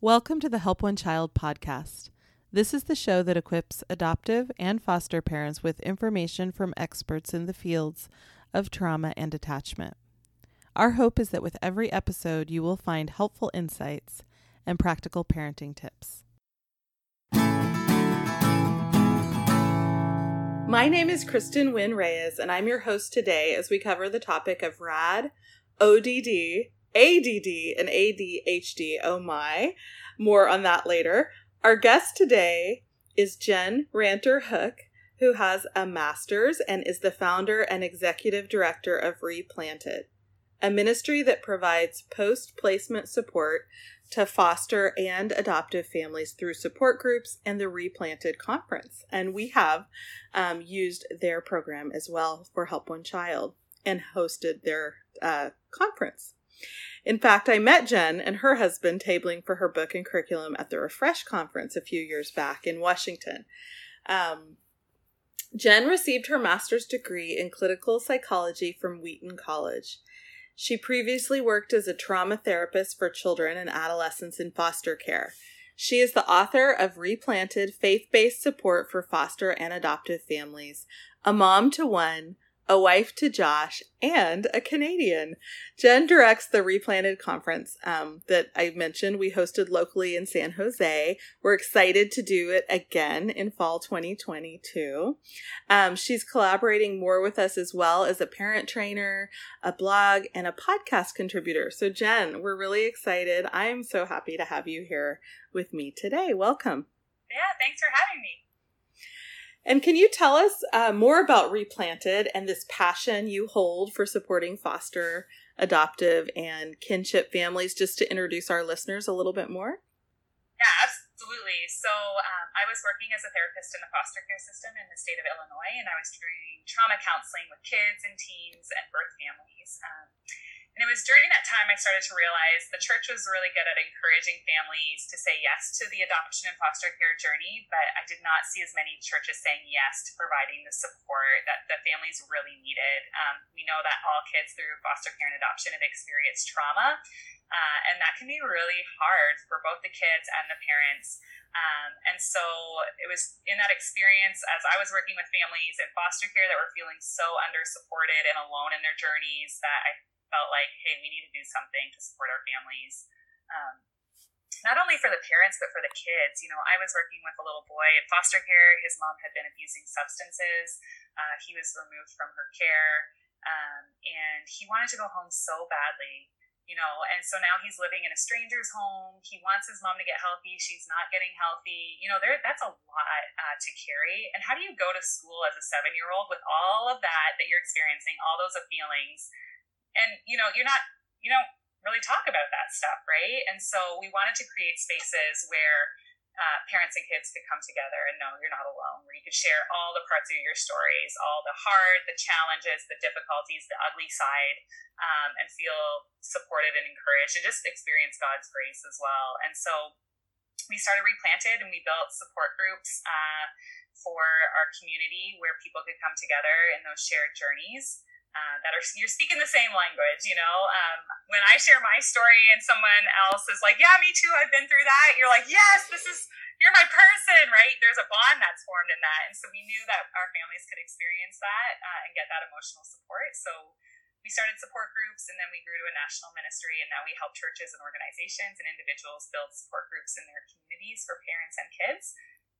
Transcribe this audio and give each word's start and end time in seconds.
Welcome 0.00 0.38
to 0.42 0.48
the 0.48 0.60
Help 0.60 0.80
One 0.80 0.94
Child 0.94 1.34
podcast. 1.34 2.10
This 2.52 2.72
is 2.72 2.84
the 2.84 2.94
show 2.94 3.24
that 3.24 3.36
equips 3.36 3.82
adoptive 3.90 4.52
and 4.56 4.80
foster 4.80 5.20
parents 5.20 5.64
with 5.64 5.80
information 5.80 6.52
from 6.52 6.72
experts 6.76 7.34
in 7.34 7.46
the 7.46 7.52
fields 7.52 8.08
of 8.54 8.70
trauma 8.70 9.12
and 9.16 9.34
attachment. 9.34 9.96
Our 10.76 10.92
hope 10.92 11.18
is 11.18 11.30
that 11.30 11.42
with 11.42 11.56
every 11.60 11.90
episode, 11.90 12.48
you 12.48 12.62
will 12.62 12.76
find 12.76 13.10
helpful 13.10 13.50
insights 13.52 14.22
and 14.64 14.78
practical 14.78 15.24
parenting 15.24 15.74
tips. 15.74 16.22
My 20.68 20.88
name 20.88 21.10
is 21.10 21.24
Kristen 21.24 21.72
Wynn 21.72 21.96
Reyes, 21.96 22.38
and 22.38 22.52
I'm 22.52 22.68
your 22.68 22.80
host 22.80 23.12
today 23.12 23.56
as 23.56 23.68
we 23.68 23.80
cover 23.80 24.08
the 24.08 24.20
topic 24.20 24.62
of 24.62 24.80
RAD, 24.80 25.32
ODD, 25.80 26.68
ADD 26.94 27.76
and 27.78 27.88
ADHD. 27.88 28.96
Oh 29.02 29.20
my. 29.20 29.74
More 30.18 30.48
on 30.48 30.62
that 30.62 30.86
later. 30.86 31.30
Our 31.62 31.76
guest 31.76 32.16
today 32.16 32.84
is 33.16 33.36
Jenn 33.36 33.86
Ranter 33.92 34.40
Hook, 34.40 34.82
who 35.18 35.34
has 35.34 35.66
a 35.74 35.86
master's 35.86 36.60
and 36.68 36.84
is 36.86 37.00
the 37.00 37.10
founder 37.10 37.62
and 37.62 37.82
executive 37.82 38.48
director 38.48 38.96
of 38.96 39.22
Replanted, 39.22 40.04
a 40.62 40.70
ministry 40.70 41.22
that 41.22 41.42
provides 41.42 42.02
post 42.02 42.56
placement 42.56 43.08
support 43.08 43.62
to 44.10 44.24
foster 44.24 44.94
and 44.96 45.32
adoptive 45.32 45.86
families 45.86 46.32
through 46.32 46.54
support 46.54 46.98
groups 46.98 47.38
and 47.44 47.60
the 47.60 47.68
Replanted 47.68 48.38
Conference. 48.38 49.04
And 49.10 49.34
we 49.34 49.48
have 49.48 49.86
um, 50.32 50.62
used 50.62 51.06
their 51.20 51.40
program 51.40 51.90
as 51.94 52.08
well 52.10 52.46
for 52.54 52.66
Help 52.66 52.88
One 52.88 53.02
Child 53.02 53.54
and 53.84 54.00
hosted 54.14 54.62
their 54.62 54.94
uh, 55.20 55.50
conference. 55.70 56.34
In 57.04 57.18
fact, 57.18 57.48
I 57.48 57.58
met 57.58 57.86
Jenn 57.86 58.20
and 58.20 58.36
her 58.36 58.56
husband 58.56 59.02
tabling 59.04 59.44
for 59.44 59.56
her 59.56 59.68
book 59.68 59.94
and 59.94 60.04
curriculum 60.04 60.56
at 60.58 60.70
the 60.70 60.78
Refresh 60.78 61.24
conference 61.24 61.76
a 61.76 61.80
few 61.80 62.00
years 62.00 62.30
back 62.30 62.66
in 62.66 62.80
Washington. 62.80 63.44
Um, 64.06 64.56
Jenn 65.56 65.86
received 65.86 66.26
her 66.26 66.38
master's 66.38 66.84
degree 66.84 67.36
in 67.38 67.50
clinical 67.50 68.00
psychology 68.00 68.76
from 68.78 69.00
Wheaton 69.00 69.36
College. 69.36 69.98
She 70.54 70.76
previously 70.76 71.40
worked 71.40 71.72
as 71.72 71.86
a 71.86 71.94
trauma 71.94 72.36
therapist 72.36 72.98
for 72.98 73.08
children 73.08 73.56
and 73.56 73.70
adolescents 73.70 74.40
in 74.40 74.50
foster 74.50 74.96
care. 74.96 75.34
She 75.76 76.00
is 76.00 76.12
the 76.12 76.28
author 76.28 76.72
of 76.72 76.98
Replanted 76.98 77.72
Faith 77.72 78.08
Based 78.10 78.42
Support 78.42 78.90
for 78.90 79.00
Foster 79.00 79.52
and 79.52 79.72
Adoptive 79.72 80.22
Families, 80.22 80.86
A 81.24 81.32
Mom 81.32 81.70
to 81.70 81.86
One, 81.86 82.34
a 82.68 82.78
wife 82.78 83.14
to 83.16 83.30
Josh, 83.30 83.82
and 84.02 84.46
a 84.52 84.60
Canadian. 84.60 85.36
Jenn 85.78 86.06
directs 86.06 86.46
the 86.46 86.62
Replanted 86.62 87.18
conference 87.18 87.76
um, 87.84 88.20
that 88.28 88.48
I 88.54 88.72
mentioned 88.76 89.18
we 89.18 89.32
hosted 89.32 89.70
locally 89.70 90.14
in 90.14 90.26
San 90.26 90.52
Jose. 90.52 91.18
We're 91.42 91.54
excited 91.54 92.12
to 92.12 92.22
do 92.22 92.50
it 92.50 92.64
again 92.68 93.30
in 93.30 93.50
fall 93.50 93.78
2022. 93.78 95.16
Um, 95.70 95.96
she's 95.96 96.24
collaborating 96.24 97.00
more 97.00 97.22
with 97.22 97.38
us 97.38 97.56
as 97.56 97.72
well 97.72 98.04
as 98.04 98.20
a 98.20 98.26
parent 98.26 98.68
trainer, 98.68 99.30
a 99.62 99.72
blog, 99.72 100.24
and 100.34 100.46
a 100.46 100.52
podcast 100.52 101.14
contributor. 101.14 101.70
So, 101.70 101.88
Jenn, 101.88 102.42
we're 102.42 102.56
really 102.56 102.86
excited. 102.86 103.46
I'm 103.52 103.82
so 103.82 104.04
happy 104.04 104.36
to 104.36 104.44
have 104.44 104.68
you 104.68 104.84
here 104.88 105.20
with 105.52 105.72
me 105.72 105.92
today. 105.96 106.34
Welcome. 106.34 106.86
Yeah, 107.30 107.58
thanks 107.58 107.80
for 107.80 107.88
having 107.92 108.22
me. 108.22 108.47
And 109.68 109.84
can 109.84 110.00
you 110.00 110.08
tell 110.08 110.32
us 110.32 110.64
uh, 110.72 110.96
more 110.96 111.20
about 111.20 111.52
Replanted 111.52 112.32
and 112.32 112.48
this 112.48 112.64
passion 112.72 113.28
you 113.28 113.52
hold 113.52 113.92
for 113.92 114.08
supporting 114.08 114.56
foster, 114.56 115.28
adoptive, 115.60 116.32
and 116.32 116.80
kinship 116.80 117.28
families, 117.28 117.76
just 117.76 118.00
to 118.00 118.08
introduce 118.08 118.48
our 118.48 118.64
listeners 118.64 119.04
a 119.04 119.12
little 119.12 119.36
bit 119.36 119.52
more? 119.52 119.84
Yeah, 120.56 120.88
absolutely. 120.88 121.68
So, 121.68 121.92
um, 121.92 122.48
I 122.56 122.64
was 122.64 122.80
working 122.80 123.12
as 123.12 123.20
a 123.28 123.30
therapist 123.36 123.76
in 123.76 123.84
the 123.84 123.92
foster 123.92 124.24
care 124.24 124.40
system 124.40 124.72
in 124.80 124.88
the 124.88 124.96
state 124.96 125.20
of 125.20 125.28
Illinois, 125.28 125.76
and 125.76 125.84
I 125.84 126.00
was 126.00 126.16
doing 126.16 126.64
trauma 126.64 126.96
counseling 127.04 127.52
with 127.52 127.60
kids 127.60 128.08
and 128.08 128.16
teens 128.16 128.72
and 128.72 128.88
birth 128.88 129.12
families. 129.20 129.76
Um, 129.84 130.08
and 130.78 130.86
it 130.86 130.94
was 130.94 131.02
during 131.02 131.26
that 131.34 131.42
time 131.42 131.66
I 131.66 131.74
started 131.74 132.06
to 132.06 132.14
realize 132.14 132.70
the 132.70 132.78
church 132.78 133.10
was 133.10 133.26
really 133.26 133.50
good 133.50 133.66
at 133.66 133.82
encouraging 133.82 134.46
families 134.46 135.10
to 135.10 135.18
say 135.18 135.34
yes 135.42 135.74
to 135.74 135.90
the 135.90 136.06
adoption 136.06 136.46
and 136.46 136.54
foster 136.54 136.94
care 137.02 137.18
journey, 137.18 137.66
but 137.66 137.82
I 137.98 138.06
did 138.06 138.22
not 138.22 138.46
see 138.46 138.62
as 138.62 138.70
many 138.78 138.94
churches 139.02 139.42
saying 139.42 139.66
yes 139.66 140.06
to 140.06 140.14
providing 140.14 140.62
the 140.62 140.70
support 140.70 141.42
that 141.50 141.66
the 141.66 141.82
families 141.82 142.22
really 142.30 142.62
needed. 142.62 143.10
Um, 143.10 143.42
we 143.58 143.66
know 143.66 143.82
that 143.82 144.06
all 144.06 144.22
kids 144.30 144.54
through 144.54 144.78
foster 144.78 145.10
care 145.18 145.26
and 145.26 145.34
adoption 145.42 145.74
have 145.74 145.82
experienced 145.82 146.46
trauma, 146.46 147.02
uh, 147.50 147.78
and 147.90 147.98
that 147.98 148.14
can 148.14 148.30
be 148.30 148.38
really 148.38 148.86
hard 149.02 149.42
for 149.50 149.58
both 149.66 149.82
the 149.82 149.90
kids 149.90 150.30
and 150.30 150.46
the 150.46 150.62
parents. 150.62 151.18
Um, 151.58 151.90
and 152.06 152.22
so 152.22 152.38
it 153.02 153.10
was 153.10 153.42
in 153.50 153.58
that 153.58 153.74
experience 153.74 154.46
as 154.46 154.62
I 154.62 154.78
was 154.78 154.94
working 154.94 155.18
with 155.18 155.26
families 155.34 155.74
in 155.82 155.90
foster 155.90 156.30
care 156.30 156.46
that 156.46 156.54
were 156.54 156.70
feeling 156.70 157.02
so 157.02 157.26
under 157.42 157.66
supported 157.66 158.30
and 158.30 158.38
alone 158.38 158.78
in 158.78 158.86
their 158.86 158.94
journeys 158.94 159.58
that 159.66 159.82
I 159.82 160.06
felt 160.30 160.48
like, 160.52 160.72
hey, 160.84 161.00
we 161.00 161.08
need 161.12 161.24
to 161.26 161.34
do 161.34 161.44
something 161.44 161.92
to 161.92 161.98
support 162.00 162.32
our 162.32 162.44
families. 162.44 163.08
Um, 163.48 163.84
not 164.66 164.80
only 164.80 164.98
for 164.98 165.10
the 165.10 165.22
parents, 165.22 165.60
but 165.60 165.70
for 165.70 165.82
the 165.84 165.92
kids. 165.94 166.42
You 166.42 166.50
know, 166.50 166.58
I 166.66 166.80
was 166.80 166.90
working 166.90 167.22
with 167.22 167.36
a 167.38 167.46
little 167.46 167.66
boy 167.68 167.88
in 167.94 168.04
foster 168.10 168.42
care. 168.42 168.80
His 168.82 168.98
mom 168.98 169.14
had 169.22 169.30
been 169.36 169.46
abusing 169.46 169.86
substances. 169.86 170.82
Uh, 171.14 171.36
he 171.46 171.54
was 171.54 171.70
removed 171.78 172.10
from 172.18 172.32
her 172.34 172.48
care. 172.54 173.14
Um, 173.46 173.94
and 174.02 174.44
he 174.50 174.66
wanted 174.66 174.90
to 174.94 174.98
go 174.98 175.06
home 175.06 175.30
so 175.30 175.70
badly, 175.70 176.34
you 176.66 176.74
know, 176.74 177.06
and 177.14 177.22
so 177.22 177.38
now 177.38 177.62
he's 177.62 177.78
living 177.78 178.02
in 178.02 178.10
a 178.10 178.18
stranger's 178.18 178.74
home. 178.74 179.22
He 179.22 179.38
wants 179.46 179.70
his 179.70 179.78
mom 179.78 179.94
to 179.94 180.04
get 180.04 180.18
healthy. 180.18 180.58
She's 180.58 180.90
not 180.90 181.06
getting 181.14 181.30
healthy. 181.38 182.02
You 182.02 182.10
know, 182.10 182.18
there 182.18 182.34
that's 182.42 182.60
a 182.66 182.74
lot 182.74 183.22
uh, 183.38 183.56
to 183.56 183.70
carry. 183.78 184.34
And 184.34 184.42
how 184.42 184.58
do 184.58 184.66
you 184.66 184.74
go 184.74 184.90
to 184.90 184.98
school 185.00 185.46
as 185.46 185.54
a 185.54 185.62
seven 185.62 185.94
year 185.94 186.10
old 186.10 186.26
with 186.26 186.42
all 186.44 186.90
of 186.90 186.98
that 186.98 187.38
that 187.38 187.46
you're 187.46 187.62
experiencing, 187.62 188.18
all 188.26 188.36
those 188.42 188.58
feelings? 188.66 189.30
And 189.98 190.10
you 190.24 190.38
know 190.38 190.48
you're 190.54 190.68
not 190.68 190.82
you 191.20 191.30
don't 191.30 191.50
really 191.82 192.02
talk 192.02 192.26
about 192.26 192.48
that 192.50 192.74
stuff 192.74 193.02
right? 193.06 193.42
And 193.50 193.58
so 193.62 193.98
we 194.02 194.10
wanted 194.10 194.34
to 194.38 194.44
create 194.50 194.78
spaces 194.78 195.46
where 195.50 195.94
uh, 196.38 196.58
parents 196.70 196.94
and 196.94 197.02
kids 197.10 197.34
could 197.34 197.42
come 197.50 197.58
together 197.58 197.98
and 198.06 198.14
know 198.22 198.30
you're 198.38 198.54
not 198.54 198.62
alone 198.62 199.02
where 199.02 199.14
you 199.18 199.26
could 199.26 199.34
share 199.34 199.66
all 199.74 199.90
the 199.90 200.06
parts 200.06 200.30
of 200.30 200.38
your 200.38 200.54
stories 200.54 201.18
all 201.18 201.42
the 201.42 201.56
hard 201.66 202.06
the 202.06 202.14
challenges 202.14 202.86
the 202.86 202.98
difficulties 203.02 203.66
the 203.66 203.78
ugly 203.82 204.06
side 204.06 204.62
um, 205.02 205.34
and 205.42 205.50
feel 205.50 206.06
supported 206.22 206.78
and 206.78 206.86
encouraged 206.86 207.34
and 207.38 207.42
just 207.42 207.66
experience 207.66 208.14
god's 208.22 208.46
grace 208.54 208.86
as 208.86 208.98
well. 209.02 209.34
And 209.42 209.54
so 209.58 209.98
we 210.70 210.76
started 210.76 211.02
replanted 211.02 211.64
and 211.64 211.72
we 211.72 211.82
built 211.82 212.12
support 212.12 212.54
groups 212.54 213.02
uh, 213.08 213.46
for 213.98 214.22
our 214.54 214.68
community 214.78 215.34
where 215.42 215.58
people 215.58 215.82
could 215.82 215.98
come 215.98 216.14
together 216.14 216.70
in 216.76 216.86
those 216.86 217.02
shared 217.02 217.34
journeys 217.34 218.04
uh, 218.38 218.56
that 218.62 218.70
are 218.70 218.84
you're 218.94 219.10
speaking 219.10 219.42
the 219.42 219.50
same 219.50 219.74
language 219.74 220.22
you 220.22 220.38
know? 220.38 220.56
Um, 220.70 220.98
when 221.26 221.42
i 221.50 221.58
share 221.58 221.82
my 221.82 221.98
story 221.98 222.42
and 222.54 222.62
someone 222.62 223.04
else 223.26 223.42
is 223.50 223.58
like 223.58 223.82
yeah 223.82 223.98
me 223.98 224.14
too 224.14 224.30
i've 224.38 224.54
been 224.54 224.70
through 224.70 224.86
that 224.86 225.18
you're 225.18 225.30
like 225.30 225.50
yes 225.50 225.90
this 225.90 226.06
is 226.06 226.30
you're 226.58 226.74
my 226.74 226.86
person 226.90 227.46
right? 227.54 227.76
There's 227.78 228.02
a 228.02 228.08
bond 228.10 228.42
that's 228.42 228.66
formed 228.66 228.90
in 228.90 228.98
that. 228.98 229.30
And 229.30 229.34
so 229.38 229.46
we 229.54 229.62
knew 229.62 229.82
that 229.86 230.10
our 230.14 230.28
families 230.34 230.66
could 230.66 230.80
experience 230.82 231.38
that 231.38 231.78
uh, 231.78 232.06
and 232.06 232.10
get 232.18 232.26
that 232.30 232.42
emotional 232.46 232.82
support. 232.82 233.38
So 233.38 233.78
we 234.26 234.30
started 234.34 234.58
support 234.58 234.90
groups 234.90 235.30
and 235.30 235.38
then 235.38 235.48
we 235.54 235.62
grew 235.62 235.78
to 235.78 235.86
a 235.86 235.94
national 235.94 236.34
ministry 236.34 236.82
and 236.82 236.90
now 236.90 237.06
we 237.06 237.14
help 237.14 237.38
churches 237.38 237.70
and 237.70 237.80
organizations 237.80 238.58
and 238.58 238.66
individuals 238.66 239.30
build 239.30 239.54
support 239.54 239.86
groups 239.88 240.18
in 240.18 240.26
their 240.26 240.42
communities 240.50 241.06
for 241.06 241.22
parents 241.22 241.56
and 241.56 241.70
kids 241.70 242.18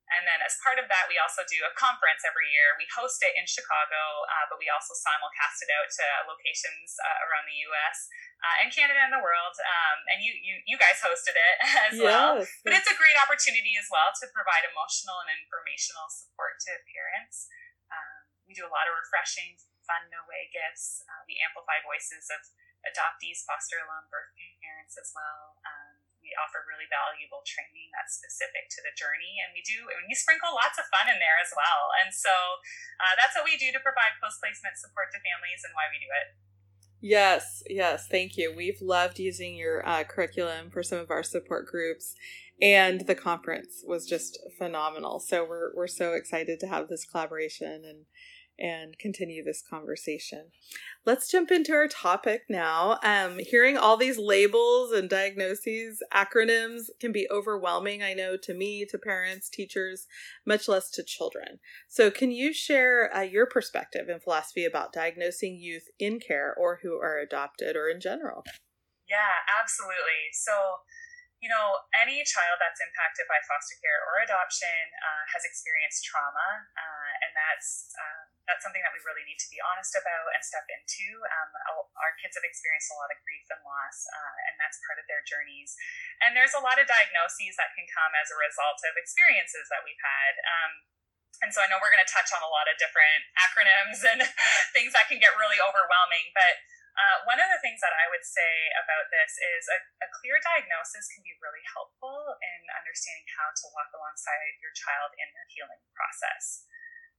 and 0.09 0.25
then, 0.25 0.41
as 0.41 0.57
part 0.65 0.81
of 0.81 0.89
that, 0.89 1.05
we 1.05 1.21
also 1.21 1.45
do 1.45 1.61
a 1.61 1.73
conference 1.77 2.25
every 2.25 2.49
year. 2.49 2.73
We 2.81 2.89
host 2.89 3.21
it 3.21 3.37
in 3.37 3.45
Chicago, 3.45 4.25
uh, 4.25 4.49
but 4.49 4.57
we 4.57 4.65
also 4.65 4.97
simulcast 4.97 5.61
it 5.61 5.69
out 5.69 5.85
to 5.85 6.05
locations 6.25 6.97
uh, 6.97 7.25
around 7.29 7.45
the 7.45 7.57
U.S. 7.69 8.09
Uh, 8.41 8.65
and 8.65 8.73
Canada 8.73 8.97
and 9.05 9.13
the 9.13 9.21
world. 9.21 9.53
Um, 9.61 9.97
and 10.09 10.25
you, 10.25 10.33
you, 10.33 10.65
you 10.65 10.77
guys 10.81 10.97
hosted 10.97 11.37
it 11.37 11.55
as 11.89 11.93
yes. 11.93 12.01
well. 12.01 12.41
But 12.65 12.73
it's 12.73 12.89
a 12.89 12.97
great 12.97 13.17
opportunity 13.21 13.77
as 13.77 13.85
well 13.93 14.09
to 14.17 14.25
provide 14.33 14.65
emotional 14.65 15.21
and 15.21 15.29
informational 15.29 16.09
support 16.09 16.57
to 16.65 16.81
parents. 16.89 17.45
Um, 17.93 18.33
we 18.49 18.57
do 18.57 18.65
a 18.65 18.73
lot 18.73 18.89
of 18.89 18.97
refreshing, 18.97 19.61
fun, 19.85 20.09
no 20.09 20.25
way 20.25 20.49
gifts. 20.49 21.05
Uh, 21.05 21.21
we 21.29 21.37
amplify 21.37 21.85
voices 21.85 22.25
of 22.33 22.49
adoptees, 22.81 23.45
foster 23.45 23.77
alum, 23.77 24.09
birth 24.09 24.33
parents 24.57 24.97
as 24.97 25.13
well. 25.13 25.61
Um, 25.61 25.78
we 26.29 26.37
offer 26.37 26.61
really 26.69 26.85
valuable 26.85 27.41
training 27.41 27.89
that's 27.97 28.13
specific 28.13 28.69
to 28.69 28.85
the 28.85 28.93
journey. 28.93 29.41
And 29.41 29.49
we 29.57 29.65
do 29.65 29.89
and 29.89 30.05
we 30.05 30.13
sprinkle 30.13 30.53
lots 30.53 30.77
of 30.77 30.85
fun 30.93 31.09
in 31.09 31.17
there 31.17 31.41
as 31.41 31.49
well. 31.57 31.89
And 32.05 32.13
so 32.13 32.61
uh, 33.01 33.17
that's 33.17 33.33
what 33.33 33.49
we 33.49 33.57
do 33.57 33.73
to 33.73 33.81
provide 33.81 34.21
post-placement 34.21 34.77
support 34.77 35.09
to 35.17 35.19
families 35.25 35.65
and 35.65 35.73
why 35.73 35.89
we 35.89 35.97
do 35.97 36.11
it. 36.13 36.27
Yes 37.01 37.65
yes 37.65 38.05
thank 38.05 38.37
you. 38.37 38.53
We've 38.53 38.83
loved 38.85 39.17
using 39.17 39.57
your 39.57 39.81
uh, 39.81 40.05
curriculum 40.05 40.69
for 40.69 40.85
some 40.85 41.01
of 41.01 41.09
our 41.09 41.25
support 41.25 41.65
groups 41.65 42.13
and 42.61 43.07
the 43.07 43.15
conference 43.15 43.83
was 43.87 44.05
just 44.05 44.37
phenomenal. 44.57 45.19
So 45.19 45.47
we're, 45.47 45.71
we're 45.73 45.87
so 45.87 46.11
excited 46.13 46.59
to 46.59 46.67
have 46.67 46.89
this 46.89 47.05
collaboration 47.05 47.83
and 47.87 48.05
and 48.59 48.97
continue 48.99 49.43
this 49.43 49.63
conversation. 49.67 50.51
Let's 51.09 51.25
jump 51.27 51.49
into 51.49 51.73
our 51.73 51.87
topic 51.87 52.43
now. 52.49 52.99
Um, 53.01 53.39
hearing 53.39 53.75
all 53.75 53.97
these 53.97 54.19
labels 54.19 54.91
and 54.91 55.09
diagnoses, 55.09 56.03
acronyms 56.13 56.93
can 56.99 57.11
be 57.11 57.25
overwhelming, 57.31 58.03
I 58.03 58.13
know, 58.13 58.37
to 58.37 58.53
me, 58.53 58.85
to 58.85 58.99
parents, 58.99 59.49
teachers, 59.49 60.05
much 60.45 60.67
less 60.67 60.91
to 60.91 61.01
children. 61.01 61.57
So, 61.87 62.11
can 62.11 62.29
you 62.29 62.53
share 62.53 63.09
uh, 63.09 63.25
your 63.25 63.47
perspective 63.47 64.05
and 64.07 64.21
philosophy 64.21 64.65
about 64.65 64.93
diagnosing 64.93 65.57
youth 65.57 65.89
in 65.97 66.19
care 66.19 66.53
or 66.53 66.77
who 66.83 67.01
are 67.01 67.17
adopted 67.17 67.75
or 67.75 67.89
in 67.89 67.99
general? 67.99 68.45
Yeah, 69.09 69.41
absolutely. 69.57 70.29
So, 70.37 70.53
you 71.41 71.49
know, 71.49 71.89
any 71.97 72.21
child 72.21 72.61
that's 72.61 72.85
impacted 72.85 73.25
by 73.25 73.41
foster 73.49 73.81
care 73.81 73.97
or 73.97 74.21
adoption 74.21 74.77
uh, 75.01 75.25
has 75.33 75.41
experienced 75.41 76.05
trauma, 76.05 76.69
uh, 76.77 77.11
and 77.25 77.33
that's 77.33 77.89
um, 77.97 78.38
that's 78.49 78.65
something 78.65 78.81
that 78.81 78.89
we 78.89 78.97
really 79.05 79.21
need 79.29 79.37
to 79.37 79.49
be 79.53 79.61
honest 79.61 79.93
about 79.93 80.33
and 80.33 80.41
step 80.41 80.65
into. 80.73 81.21
Um, 81.21 81.49
our 82.01 82.13
kids 82.17 82.33
have 82.33 82.41
experienced 82.41 82.89
a 82.89 82.97
lot 82.97 83.13
of 83.13 83.21
grief 83.21 83.45
and 83.53 83.61
loss, 83.61 83.97
uh, 84.09 84.37
and 84.49 84.57
that's 84.57 84.81
part 84.89 84.97
of 84.97 85.05
their 85.05 85.21
journeys. 85.21 85.77
And 86.25 86.33
there's 86.33 86.57
a 86.57 86.63
lot 86.65 86.81
of 86.81 86.89
diagnoses 86.89 87.53
that 87.61 87.77
can 87.77 87.85
come 87.85 88.17
as 88.17 88.33
a 88.33 88.37
result 88.41 88.81
of 88.89 88.97
experiences 88.97 89.69
that 89.69 89.85
we've 89.85 90.01
had. 90.01 90.33
Um, 90.41 90.71
and 91.45 91.53
so 91.53 91.61
I 91.61 91.69
know 91.69 91.77
we're 91.77 91.93
going 91.93 92.03
to 92.03 92.09
touch 92.09 92.33
on 92.33 92.41
a 92.41 92.51
lot 92.51 92.65
of 92.65 92.75
different 92.81 93.21
acronyms 93.37 94.01
and 94.11 94.19
things 94.73 94.97
that 94.97 95.05
can 95.05 95.21
get 95.21 95.37
really 95.37 95.61
overwhelming, 95.61 96.33
but 96.33 96.57
uh, 96.99 97.23
one 97.23 97.39
of 97.39 97.47
the 97.47 97.61
things 97.63 97.79
that 97.79 97.95
I 97.95 98.11
would 98.11 98.27
say 98.27 98.75
about 98.75 99.07
this 99.07 99.31
is 99.39 99.63
a, 99.71 99.79
a, 100.03 100.07
clear 100.19 100.35
diagnosis 100.43 101.07
can 101.15 101.23
be 101.23 101.31
really 101.39 101.63
helpful 101.71 102.35
in 102.43 102.59
understanding 102.75 103.23
how 103.39 103.47
to 103.55 103.65
walk 103.71 103.87
alongside 103.95 104.59
your 104.59 104.75
child 104.75 105.15
in 105.15 105.31
their 105.31 105.47
healing 105.47 105.79
process. 105.95 106.67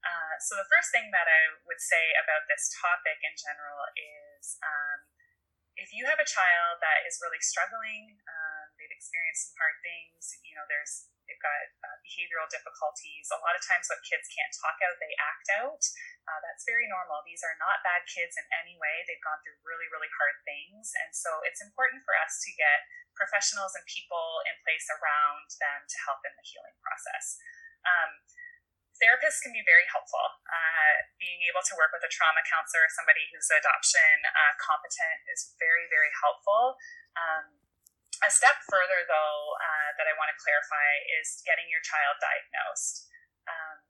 Uh, 0.01 0.35
so, 0.41 0.57
the 0.57 0.69
first 0.73 0.89
thing 0.93 1.13
that 1.13 1.29
I 1.29 1.61
would 1.69 1.81
say 1.81 2.17
about 2.17 2.49
this 2.49 2.73
topic 2.73 3.21
in 3.21 3.37
general 3.37 3.85
is 3.95 4.57
um, 4.65 4.99
if 5.77 5.93
you 5.93 6.09
have 6.09 6.21
a 6.21 6.29
child 6.29 6.81
that 6.81 7.05
is 7.05 7.21
really 7.21 7.41
struggling, 7.41 8.17
um, 8.25 8.65
they've 8.81 8.93
experienced 8.93 9.53
some 9.53 9.57
hard 9.61 9.77
things, 9.85 10.41
you 10.45 10.57
know, 10.57 10.65
there's 10.69 11.09
they've 11.31 11.41
got 11.41 11.63
uh, 11.87 11.99
behavioral 12.03 12.51
difficulties. 12.51 13.31
A 13.31 13.39
lot 13.39 13.55
of 13.55 13.63
times, 13.63 13.87
what 13.87 14.03
kids 14.03 14.27
can't 14.35 14.51
talk 14.59 14.77
out, 14.83 14.99
they 14.99 15.15
act 15.23 15.49
out. 15.63 15.83
Uh, 16.27 16.41
that's 16.43 16.67
very 16.67 16.91
normal. 16.91 17.23
These 17.23 17.47
are 17.47 17.55
not 17.63 17.87
bad 17.87 18.03
kids 18.11 18.35
in 18.35 18.45
any 18.51 18.75
way. 18.75 19.07
They've 19.07 19.23
gone 19.23 19.39
through 19.47 19.63
really, 19.63 19.87
really 19.95 20.11
hard 20.19 20.37
things. 20.43 20.91
And 21.07 21.15
so 21.15 21.45
it's 21.47 21.63
important 21.63 22.03
for 22.03 22.19
us 22.19 22.43
to 22.45 22.51
get 22.59 22.83
professionals 23.15 23.79
and 23.79 23.87
people 23.87 24.43
in 24.51 24.59
place 24.67 24.91
around 24.91 25.49
them 25.63 25.87
to 25.87 25.97
help 26.03 26.21
in 26.27 26.35
the 26.35 26.45
healing 26.45 26.77
process. 26.83 27.39
Um, 27.87 28.11
therapists 29.01 29.41
can 29.41 29.51
be 29.51 29.65
very 29.65 29.89
helpful. 29.89 30.23
Uh, 30.47 30.95
being 31.17 31.41
able 31.49 31.65
to 31.65 31.75
work 31.75 31.91
with 31.91 32.05
a 32.05 32.13
trauma 32.13 32.45
counselor, 32.47 32.87
somebody 32.93 33.27
who's 33.33 33.49
adoption 33.49 34.23
uh, 34.29 34.55
competent, 34.61 35.19
is 35.33 35.57
very, 35.57 35.89
very 35.89 36.13
helpful. 36.21 36.77
Um, 37.17 37.61
a 38.21 38.31
step 38.31 38.61
further, 38.69 39.09
though, 39.09 39.41
uh, 39.57 39.91
that 39.97 40.05
I 40.05 40.13
want 40.21 40.29
to 40.29 40.37
clarify 40.37 40.89
is 41.21 41.41
getting 41.49 41.67
your 41.73 41.81
child 41.81 42.21
diagnosed. 42.21 43.09
Um, 43.49 43.81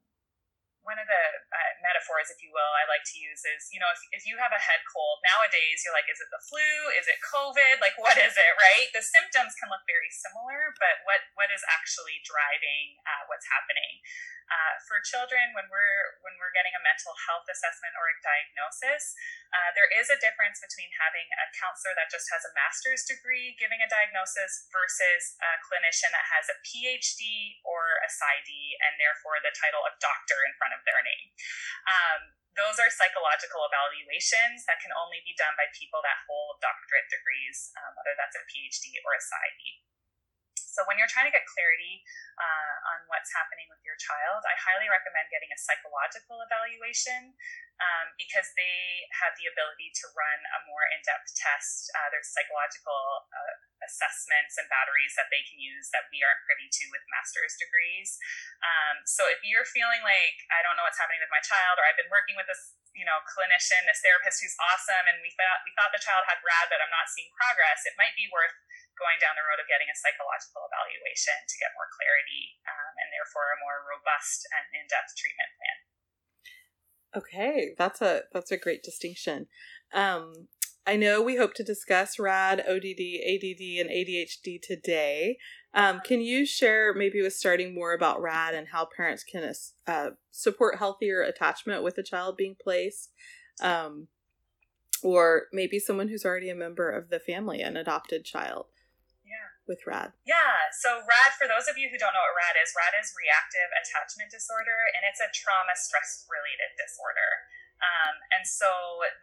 one 0.81 0.97
of 0.97 1.05
the 1.05 1.25
uh, 1.53 1.73
metaphors, 1.85 2.33
if 2.33 2.41
you 2.41 2.49
will, 2.57 2.73
I 2.73 2.89
like 2.89 3.05
to 3.12 3.17
use 3.21 3.45
is, 3.45 3.69
you 3.69 3.77
know, 3.77 3.91
if, 3.93 4.01
if 4.17 4.23
you 4.25 4.41
have 4.41 4.55
a 4.55 4.61
head 4.61 4.81
cold 4.89 5.21
nowadays, 5.21 5.85
you're 5.85 5.93
like, 5.93 6.09
is 6.09 6.19
it 6.25 6.33
the 6.33 6.41
flu? 6.49 6.71
Is 6.97 7.05
it 7.05 7.21
COVID? 7.21 7.85
Like, 7.85 8.01
what 8.01 8.17
is 8.17 8.33
it, 8.33 8.53
right? 8.57 8.89
The 8.97 9.05
symptoms 9.05 9.53
can 9.61 9.69
look 9.69 9.85
very 9.85 10.09
similar, 10.09 10.73
but 10.81 11.05
what, 11.05 11.21
what 11.37 11.53
is 11.53 11.61
actually 11.69 12.25
driving 12.25 12.97
uh, 13.05 13.29
what's 13.29 13.45
happening? 13.53 14.01
Uh, 14.50 14.75
for 14.82 14.99
children, 15.06 15.55
when 15.55 15.70
we're 15.70 16.19
when 16.26 16.35
we're 16.43 16.50
getting 16.50 16.75
a 16.75 16.82
mental 16.82 17.14
health 17.31 17.47
assessment 17.47 17.94
or 17.94 18.11
a 18.11 18.17
diagnosis, 18.19 19.14
uh, 19.55 19.70
there 19.79 19.87
is 19.94 20.11
a 20.11 20.19
difference 20.19 20.58
between 20.58 20.91
having 20.99 21.31
a 21.38 21.47
counselor 21.55 21.94
that 21.94 22.11
just 22.11 22.26
has 22.35 22.43
a 22.43 22.50
master's 22.58 23.06
degree 23.06 23.55
giving 23.62 23.79
a 23.79 23.87
diagnosis 23.87 24.67
versus 24.75 25.38
a 25.38 25.62
clinician 25.62 26.11
that 26.11 26.26
has 26.26 26.50
a 26.50 26.58
PhD 26.67 27.62
or 27.62 28.02
a 28.02 28.11
PsyD 28.11 28.50
and 28.82 28.99
therefore 28.99 29.38
the 29.38 29.55
title 29.55 29.87
of 29.87 29.94
doctor 30.02 30.43
in 30.43 30.52
front 30.58 30.75
of 30.75 30.82
their 30.82 30.99
name. 30.99 31.31
Um, 31.87 32.20
those 32.58 32.82
are 32.82 32.91
psychological 32.91 33.62
evaluations 33.62 34.67
that 34.67 34.82
can 34.82 34.91
only 34.99 35.23
be 35.23 35.38
done 35.38 35.55
by 35.55 35.70
people 35.79 36.02
that 36.02 36.26
hold 36.26 36.58
doctorate 36.58 37.06
degrees, 37.06 37.70
um, 37.79 37.94
whether 37.94 38.19
that's 38.19 38.35
a 38.35 38.43
PhD 38.50 38.99
or 39.06 39.14
a 39.14 39.23
PsyD. 39.23 39.89
So 40.81 40.88
when 40.88 40.97
you're 40.97 41.12
trying 41.12 41.29
to 41.29 41.35
get 41.37 41.44
clarity 41.44 42.00
uh, 42.41 42.75
on 42.97 43.05
what's 43.12 43.29
happening 43.37 43.69
with 43.69 43.85
your 43.85 44.00
child, 44.00 44.41
I 44.49 44.56
highly 44.56 44.88
recommend 44.88 45.29
getting 45.29 45.53
a 45.53 45.59
psychological 45.61 46.41
evaluation 46.41 47.37
um, 47.77 48.17
because 48.17 48.49
they 48.56 49.05
have 49.21 49.37
the 49.37 49.44
ability 49.53 49.93
to 49.93 50.09
run 50.17 50.41
a 50.56 50.65
more 50.65 50.88
in-depth 50.97 51.37
test. 51.37 51.93
Uh, 51.93 52.09
there's 52.09 52.32
psychological 52.32 53.29
uh, 53.29 53.61
assessments 53.85 54.56
and 54.56 54.73
batteries 54.73 55.12
that 55.21 55.29
they 55.29 55.44
can 55.44 55.61
use 55.61 55.93
that 55.93 56.09
we 56.09 56.25
aren't 56.25 56.41
privy 56.49 56.73
to 56.73 56.88
with 56.88 57.05
master's 57.12 57.61
degrees. 57.61 58.17
Um, 58.65 59.05
so 59.05 59.29
if 59.29 59.44
you're 59.44 59.69
feeling 59.69 60.00
like 60.00 60.49
I 60.49 60.65
don't 60.65 60.81
know 60.81 60.88
what's 60.88 60.97
happening 60.97 61.21
with 61.21 61.29
my 61.29 61.44
child, 61.44 61.76
or 61.76 61.85
I've 61.85 62.00
been 62.00 62.09
working 62.09 62.41
with 62.41 62.49
this 62.49 62.73
you 62.97 63.05
know 63.05 63.21
clinician, 63.29 63.85
this 63.85 64.00
therapist 64.00 64.41
who's 64.41 64.56
awesome, 64.65 65.12
and 65.12 65.21
we 65.21 65.29
thought 65.37 65.61
we 65.69 65.76
thought 65.76 65.93
the 65.93 66.00
child 66.00 66.25
had 66.25 66.41
RAD, 66.41 66.73
but 66.73 66.81
I'm 66.81 66.93
not 66.93 67.12
seeing 67.12 67.29
progress, 67.37 67.85
it 67.85 68.00
might 68.00 68.17
be 68.17 68.33
worth 68.33 68.56
going 69.00 69.17
down 69.19 69.35
the 69.35 69.47
road 69.49 69.58
of 69.58 69.67
getting 69.67 69.88
a 69.88 69.97
psychological 69.97 70.69
evaluation 70.69 71.35
to 71.49 71.56
get 71.56 71.73
more 71.73 71.88
clarity 71.97 72.61
um, 72.69 72.93
and 73.00 73.08
therefore 73.11 73.56
a 73.56 73.58
more 73.64 73.81
robust 73.88 74.44
and 74.52 74.64
in-depth 74.76 75.17
treatment 75.17 75.50
plan. 75.56 75.79
Okay, 77.11 77.75
that's 77.75 77.99
a 78.05 78.29
that's 78.31 78.52
a 78.52 78.61
great 78.61 78.85
distinction. 78.85 79.49
Um, 79.93 80.47
I 80.87 80.97
know 80.97 81.20
we 81.20 81.37
hope 81.37 81.55
to 81.55 81.64
discuss 81.64 82.19
RAD, 82.19 82.61
ODD, 82.61 83.02
ADD, 83.26 83.62
and 83.81 83.91
ADHD 83.91 84.61
today. 84.62 85.37
Um, 85.75 86.00
can 86.00 86.20
you 86.20 86.47
share, 86.47 86.94
maybe 86.94 87.23
with 87.23 87.35
starting 87.35 87.75
more 87.75 87.93
about 87.93 88.20
RAD 88.20 88.55
and 88.55 88.69
how 88.69 88.88
parents 88.97 89.23
can 89.23 89.52
uh, 89.87 90.11
support 90.31 90.79
healthier 90.79 91.23
attachment 91.23 91.82
with 91.82 91.99
a 91.99 92.02
child 92.02 92.37
being 92.37 92.56
placed? 92.61 93.12
Um, 93.61 94.08
or 95.02 95.44
maybe 95.52 95.79
someone 95.79 96.08
who's 96.08 96.25
already 96.25 96.50
a 96.50 96.55
member 96.55 96.91
of 96.91 97.08
the 97.08 97.20
family, 97.20 97.61
an 97.61 97.76
adopted 97.76 98.25
child 98.25 98.67
with 99.70 99.87
RAD? 99.87 100.11
Yeah, 100.26 100.75
so 100.75 101.06
RAD, 101.06 101.38
for 101.38 101.46
those 101.46 101.70
of 101.70 101.78
you 101.78 101.87
who 101.87 101.96
don't 101.96 102.11
know 102.11 102.26
what 102.26 102.34
RAD 102.34 102.58
is, 102.58 102.75
RAD 102.75 102.99
is 102.99 103.14
reactive 103.14 103.70
attachment 103.70 104.34
disorder, 104.34 104.90
and 104.99 105.06
it's 105.06 105.22
a 105.22 105.31
trauma 105.31 105.78
stress 105.78 106.26
related 106.26 106.75
disorder. 106.75 107.46
Um, 107.81 108.20
and 108.34 108.44
so 108.44 108.69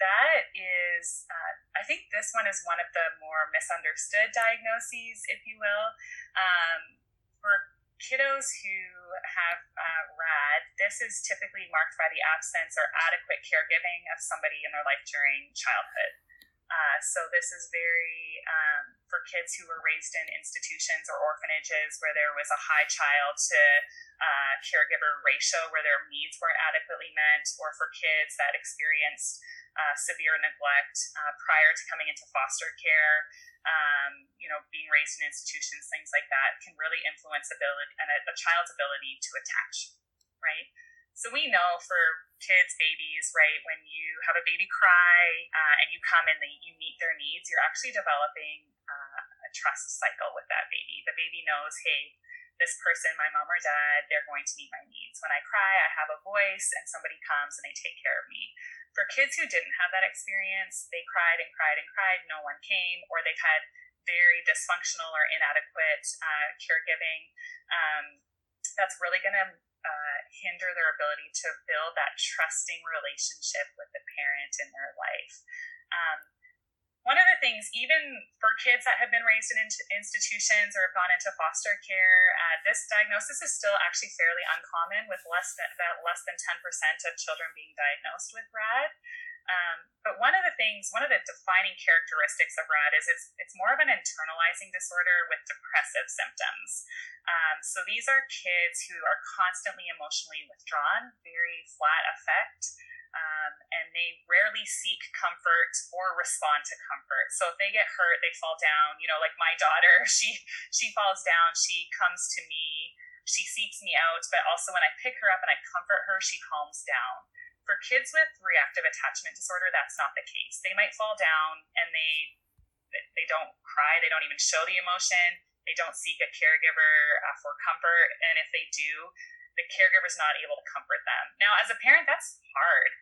that 0.01 0.49
is, 0.55 1.29
uh, 1.29 1.53
I 1.77 1.85
think 1.85 2.09
this 2.09 2.33
one 2.33 2.49
is 2.49 2.57
one 2.65 2.81
of 2.81 2.89
the 2.95 3.13
more 3.21 3.53
misunderstood 3.53 4.33
diagnoses, 4.33 5.21
if 5.29 5.45
you 5.45 5.61
will. 5.61 5.93
Um, 6.33 6.97
for 7.37 7.77
kiddos 8.01 8.49
who 8.65 8.79
have 9.21 9.61
uh, 9.77 10.03
RAD, 10.17 10.61
this 10.81 11.05
is 11.05 11.21
typically 11.21 11.69
marked 11.69 11.97
by 12.01 12.09
the 12.09 12.21
absence 12.21 12.73
or 12.77 12.89
adequate 13.09 13.45
caregiving 13.45 14.09
of 14.09 14.17
somebody 14.21 14.65
in 14.65 14.73
their 14.73 14.85
life 14.85 15.05
during 15.05 15.53
childhood. 15.53 16.17
Uh, 16.67 16.97
so 16.99 17.23
this 17.31 17.47
is 17.55 17.71
very 17.71 18.43
um, 18.43 18.99
for 19.07 19.23
kids 19.23 19.55
who 19.55 19.63
were 19.71 19.79
raised 19.79 20.11
in 20.19 20.27
institutions 20.35 21.07
or 21.07 21.15
orphanages 21.23 21.95
where 22.03 22.11
there 22.11 22.35
was 22.35 22.51
a 22.51 22.59
high 22.59 22.83
child 22.91 23.39
to 23.39 23.61
uh, 24.19 24.53
caregiver 24.67 25.23
ratio 25.23 25.71
where 25.71 25.83
their 25.83 26.03
needs 26.11 26.35
weren't 26.43 26.59
adequately 26.59 27.15
met, 27.15 27.47
or 27.63 27.71
for 27.79 27.87
kids 27.95 28.35
that 28.35 28.51
experienced 28.51 29.39
uh, 29.79 29.95
severe 29.95 30.35
neglect 30.43 30.97
uh, 31.15 31.31
prior 31.39 31.71
to 31.71 31.83
coming 31.87 32.11
into 32.11 32.27
foster 32.35 32.75
care. 32.75 33.31
Um, 33.67 34.31
you 34.39 34.47
know, 34.47 34.63
being 34.71 34.87
raised 34.87 35.19
in 35.19 35.27
institutions, 35.27 35.91
things 35.91 36.11
like 36.15 36.27
that 36.31 36.59
can 36.63 36.71
really 36.79 37.03
influence 37.03 37.51
ability 37.51 37.95
and 37.99 38.07
a, 38.11 38.17
a 38.27 38.35
child's 38.35 38.71
ability 38.71 39.19
to 39.23 39.31
attach, 39.39 39.91
right? 40.39 40.71
So 41.17 41.33
we 41.33 41.49
know 41.49 41.81
for 41.81 42.29
kids, 42.37 42.77
babies, 42.77 43.33
right, 43.33 43.57
when 43.65 43.81
you 43.89 44.21
have 44.29 44.37
a 44.37 44.45
baby 44.45 44.69
cry 44.69 45.49
uh, 45.49 45.75
and 45.81 45.89
you 45.89 45.97
come 46.05 46.29
and 46.29 46.37
you 46.61 46.77
meet 46.77 46.93
their 47.01 47.17
needs, 47.17 47.49
you're 47.49 47.65
actually 47.65 47.89
developing 47.89 48.69
uh, 48.85 49.21
a 49.41 49.49
trust 49.49 49.97
cycle 49.97 50.29
with 50.37 50.45
that 50.53 50.69
baby. 50.69 51.01
The 51.09 51.17
baby 51.17 51.41
knows, 51.41 51.73
hey, 51.81 52.21
this 52.61 52.77
person, 52.85 53.17
my 53.17 53.33
mom 53.33 53.49
or 53.49 53.57
dad, 53.57 54.05
they're 54.13 54.29
going 54.29 54.45
to 54.45 54.57
meet 54.61 54.69
my 54.69 54.85
needs. 54.85 55.17
When 55.17 55.33
I 55.33 55.41
cry, 55.41 55.73
I 55.81 55.89
have 55.97 56.13
a 56.13 56.21
voice 56.21 56.69
and 56.77 56.85
somebody 56.85 57.17
comes 57.25 57.57
and 57.57 57.65
they 57.65 57.73
take 57.73 57.97
care 57.97 58.21
of 58.21 58.29
me. 58.29 58.53
For 58.93 59.09
kids 59.09 59.33
who 59.41 59.49
didn't 59.49 59.73
have 59.81 59.89
that 59.97 60.05
experience, 60.05 60.85
they 60.93 61.01
cried 61.09 61.41
and 61.41 61.49
cried 61.49 61.81
and 61.81 61.89
cried, 61.97 62.29
no 62.29 62.45
one 62.45 62.61
came, 62.61 63.01
or 63.09 63.25
they've 63.25 63.41
had 63.41 63.65
very 64.05 64.45
dysfunctional 64.45 65.09
or 65.17 65.25
inadequate 65.33 66.05
uh, 66.21 66.53
caregiving. 66.61 67.33
Um, 67.73 68.05
that's 68.77 69.01
really 69.01 69.17
going 69.25 69.33
to 69.33 69.57
uh, 69.87 70.17
hinder 70.43 70.75
their 70.75 70.91
ability 70.91 71.31
to 71.47 71.47
build 71.63 71.95
that 71.95 72.19
trusting 72.19 72.83
relationship 72.83 73.71
with 73.79 73.87
the 73.95 74.03
parent 74.19 74.53
in 74.59 74.67
their 74.75 74.91
life. 74.99 75.35
Um, 75.95 76.19
one 77.07 77.15
of 77.15 77.23
the 77.31 77.39
things, 77.39 77.71
even 77.71 78.27
for 78.43 78.51
kids 78.59 78.83
that 78.83 78.99
have 78.99 79.07
been 79.07 79.23
raised 79.23 79.47
in 79.55 79.63
institutions 79.63 80.75
or 80.75 80.91
have 80.91 80.97
gone 80.99 81.07
into 81.07 81.31
foster 81.39 81.79
care, 81.79 82.19
uh, 82.35 82.59
this 82.67 82.83
diagnosis 82.91 83.39
is 83.39 83.55
still 83.55 83.79
actually 83.79 84.11
fairly 84.19 84.43
uncommon, 84.43 85.07
with 85.07 85.23
less 85.23 85.55
than 85.55 85.71
about 85.71 86.03
less 86.03 86.19
than 86.27 86.35
ten 86.35 86.59
percent 86.59 86.99
of 87.07 87.15
children 87.15 87.47
being 87.55 87.71
diagnosed 87.79 88.35
with 88.35 88.51
RAD. 88.51 88.91
Um, 89.47 89.87
but 90.03 90.19
one 90.19 90.35
of 90.35 90.43
the 90.43 90.55
things, 90.59 90.91
one 90.91 91.03
of 91.03 91.11
the 91.11 91.23
defining 91.23 91.75
characteristics 91.79 92.55
of 92.59 92.67
RAD 92.67 92.95
is 92.95 93.07
it's 93.07 93.31
it's 93.39 93.55
more 93.55 93.71
of 93.71 93.79
an 93.79 93.91
internalizing 93.91 94.71
disorder 94.75 95.27
with 95.31 95.43
depressive 95.47 96.07
symptoms. 96.11 96.87
Um, 97.27 97.63
so 97.63 97.83
these 97.87 98.07
are 98.07 98.27
kids 98.27 98.87
who 98.87 98.99
are 99.03 99.19
constantly 99.23 99.87
emotionally 99.91 100.47
withdrawn, 100.47 101.15
very 101.23 101.67
flat 101.67 102.03
affect 102.11 102.75
um, 103.17 103.53
and 103.73 103.85
they 103.95 104.21
rarely 104.27 104.65
seek 104.67 104.99
comfort 105.15 105.73
or 105.95 106.17
respond 106.17 106.67
to 106.67 106.75
comfort. 106.85 107.33
So 107.33 107.49
if 107.49 107.57
they 107.57 107.71
get 107.73 107.87
hurt, 107.97 108.19
they 108.21 108.33
fall 108.37 108.59
down. 108.59 108.99
You 108.99 109.07
know, 109.09 109.19
like 109.21 109.35
my 109.39 109.55
daughter, 109.57 110.05
she 110.17 110.43
she 110.69 110.93
falls 110.93 111.23
down, 111.23 111.55
she 111.57 111.87
comes 111.95 112.27
to 112.37 112.41
me, 112.45 112.97
she 113.23 113.47
seeks 113.47 113.81
me 113.83 113.95
out, 113.95 114.23
but 114.29 114.43
also 114.47 114.71
when 114.75 114.85
I 114.85 114.91
pick 114.99 115.17
her 115.23 115.31
up 115.31 115.41
and 115.43 115.51
I 115.51 115.59
comfort 115.63 116.07
her, 116.07 116.19
she 116.19 116.39
calms 116.43 116.83
down. 116.83 117.27
For 117.67 117.75
kids 117.83 118.15
with 118.15 118.31
reactive 118.39 118.87
attachment 118.87 119.35
disorder, 119.35 119.67
that's 119.75 119.99
not 119.99 120.15
the 120.15 120.23
case. 120.23 120.63
They 120.63 120.71
might 120.71 120.95
fall 120.95 121.19
down 121.19 121.67
and 121.75 121.91
they 121.91 122.39
they 123.19 123.27
don't 123.27 123.51
cry, 123.67 123.99
they 123.99 124.07
don't 124.07 124.23
even 124.23 124.39
show 124.39 124.63
the 124.63 124.79
emotion, 124.79 125.43
they 125.67 125.75
don't 125.75 125.91
seek 125.91 126.23
a 126.23 126.31
caregiver 126.31 127.19
uh, 127.19 127.35
for 127.43 127.51
comfort, 127.59 128.15
and 128.23 128.39
if 128.39 128.47
they 128.55 128.71
do, 128.71 129.11
the 129.59 129.67
caregiver's 129.67 130.15
not 130.15 130.39
able 130.39 130.55
to 130.55 130.63
comfort 130.71 131.03
them. 131.03 131.35
Now, 131.43 131.59
as 131.59 131.67
a 131.67 131.75
parent, 131.83 132.07
that's 132.07 132.39
hard 132.55 132.95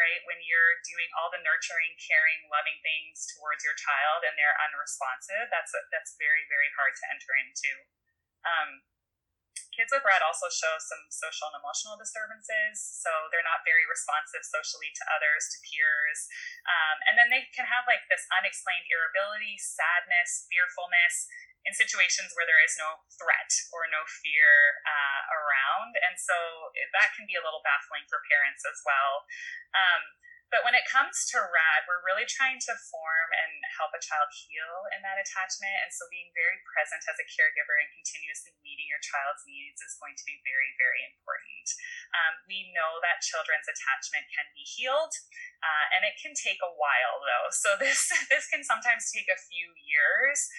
right? 0.00 0.24
When 0.24 0.40
you're 0.40 0.80
doing 0.88 1.12
all 1.20 1.28
the 1.28 1.44
nurturing, 1.44 1.92
caring, 2.00 2.48
loving 2.48 2.80
things 2.80 3.28
towards 3.36 3.60
your 3.60 3.76
child 3.76 4.24
and 4.24 4.32
they're 4.40 4.56
unresponsive, 4.56 5.52
that's 5.52 5.76
that's 5.92 6.16
very 6.16 6.48
very 6.48 6.72
hard 6.72 6.96
to 6.96 7.04
enter 7.12 7.36
into. 7.36 7.72
Um, 8.48 8.80
kids 9.74 9.90
with 9.94 10.04
RAD 10.04 10.20
also 10.20 10.50
show 10.52 10.76
some 10.78 11.08
social 11.08 11.48
and 11.50 11.56
emotional 11.56 11.96
disturbances, 11.96 12.76
so 12.78 13.08
they're 13.32 13.46
not 13.46 13.64
very 13.64 13.86
responsive 13.88 14.44
socially 14.44 14.92
to 14.92 15.04
others, 15.08 15.48
to 15.52 15.56
peers, 15.64 16.28
um, 16.68 16.96
and 17.08 17.14
then 17.16 17.32
they 17.32 17.48
can 17.56 17.64
have 17.64 17.88
like 17.88 18.04
this 18.12 18.26
unexplained 18.34 18.84
irritability, 18.90 19.56
sadness, 19.56 20.46
fearfulness 20.50 21.30
in 21.68 21.76
situations 21.76 22.32
where 22.32 22.48
there 22.48 22.60
is 22.64 22.72
no 22.80 23.04
threat 23.20 23.52
or 23.68 23.84
no 23.92 24.00
fear 24.24 24.80
uh, 24.84 25.22
around. 25.28 25.92
And 26.08 26.16
so 26.16 26.36
that 26.96 27.12
can 27.12 27.28
be 27.28 27.36
a 27.36 27.44
little 27.44 27.60
baffling 27.60 28.08
for 28.08 28.24
parents 28.32 28.64
as 28.64 28.80
well. 28.80 29.28
Um, 29.76 30.02
but 30.50 30.66
when 30.66 30.74
it 30.74 30.82
comes 30.82 31.30
to 31.30 31.38
RAD, 31.38 31.86
we're 31.86 32.02
really 32.02 32.26
trying 32.26 32.58
to 32.66 32.74
form 32.90 33.30
and 33.30 33.62
help 33.70 33.94
a 33.94 34.02
child 34.02 34.34
heal 34.34 34.90
in 34.90 34.98
that 35.06 35.22
attachment. 35.22 35.72
And 35.86 35.94
so 35.94 36.10
being 36.10 36.34
very 36.34 36.58
present 36.66 37.06
as 37.06 37.22
a 37.22 37.26
caregiver 37.30 37.78
and 37.78 37.86
continuously 37.94 38.58
meeting 38.58 38.90
your 38.90 38.98
child's 38.98 39.46
needs 39.46 39.78
is 39.78 39.94
going 40.02 40.18
to 40.18 40.26
be 40.26 40.42
very, 40.42 40.74
very 40.74 41.06
important. 41.06 41.66
Um, 42.10 42.42
we 42.50 42.74
know 42.74 42.98
that 42.98 43.22
children's 43.22 43.70
attachment 43.70 44.26
can 44.34 44.50
be 44.50 44.66
healed, 44.66 45.14
uh, 45.62 45.86
and 45.94 46.02
it 46.02 46.18
can 46.18 46.34
take 46.34 46.58
a 46.58 46.74
while 46.74 47.22
though. 47.22 47.48
So 47.54 47.78
this 47.82 48.10
this 48.26 48.50
can 48.50 48.66
sometimes 48.66 49.06
take 49.14 49.30
a 49.30 49.38
few 49.38 49.70
years 49.78 50.50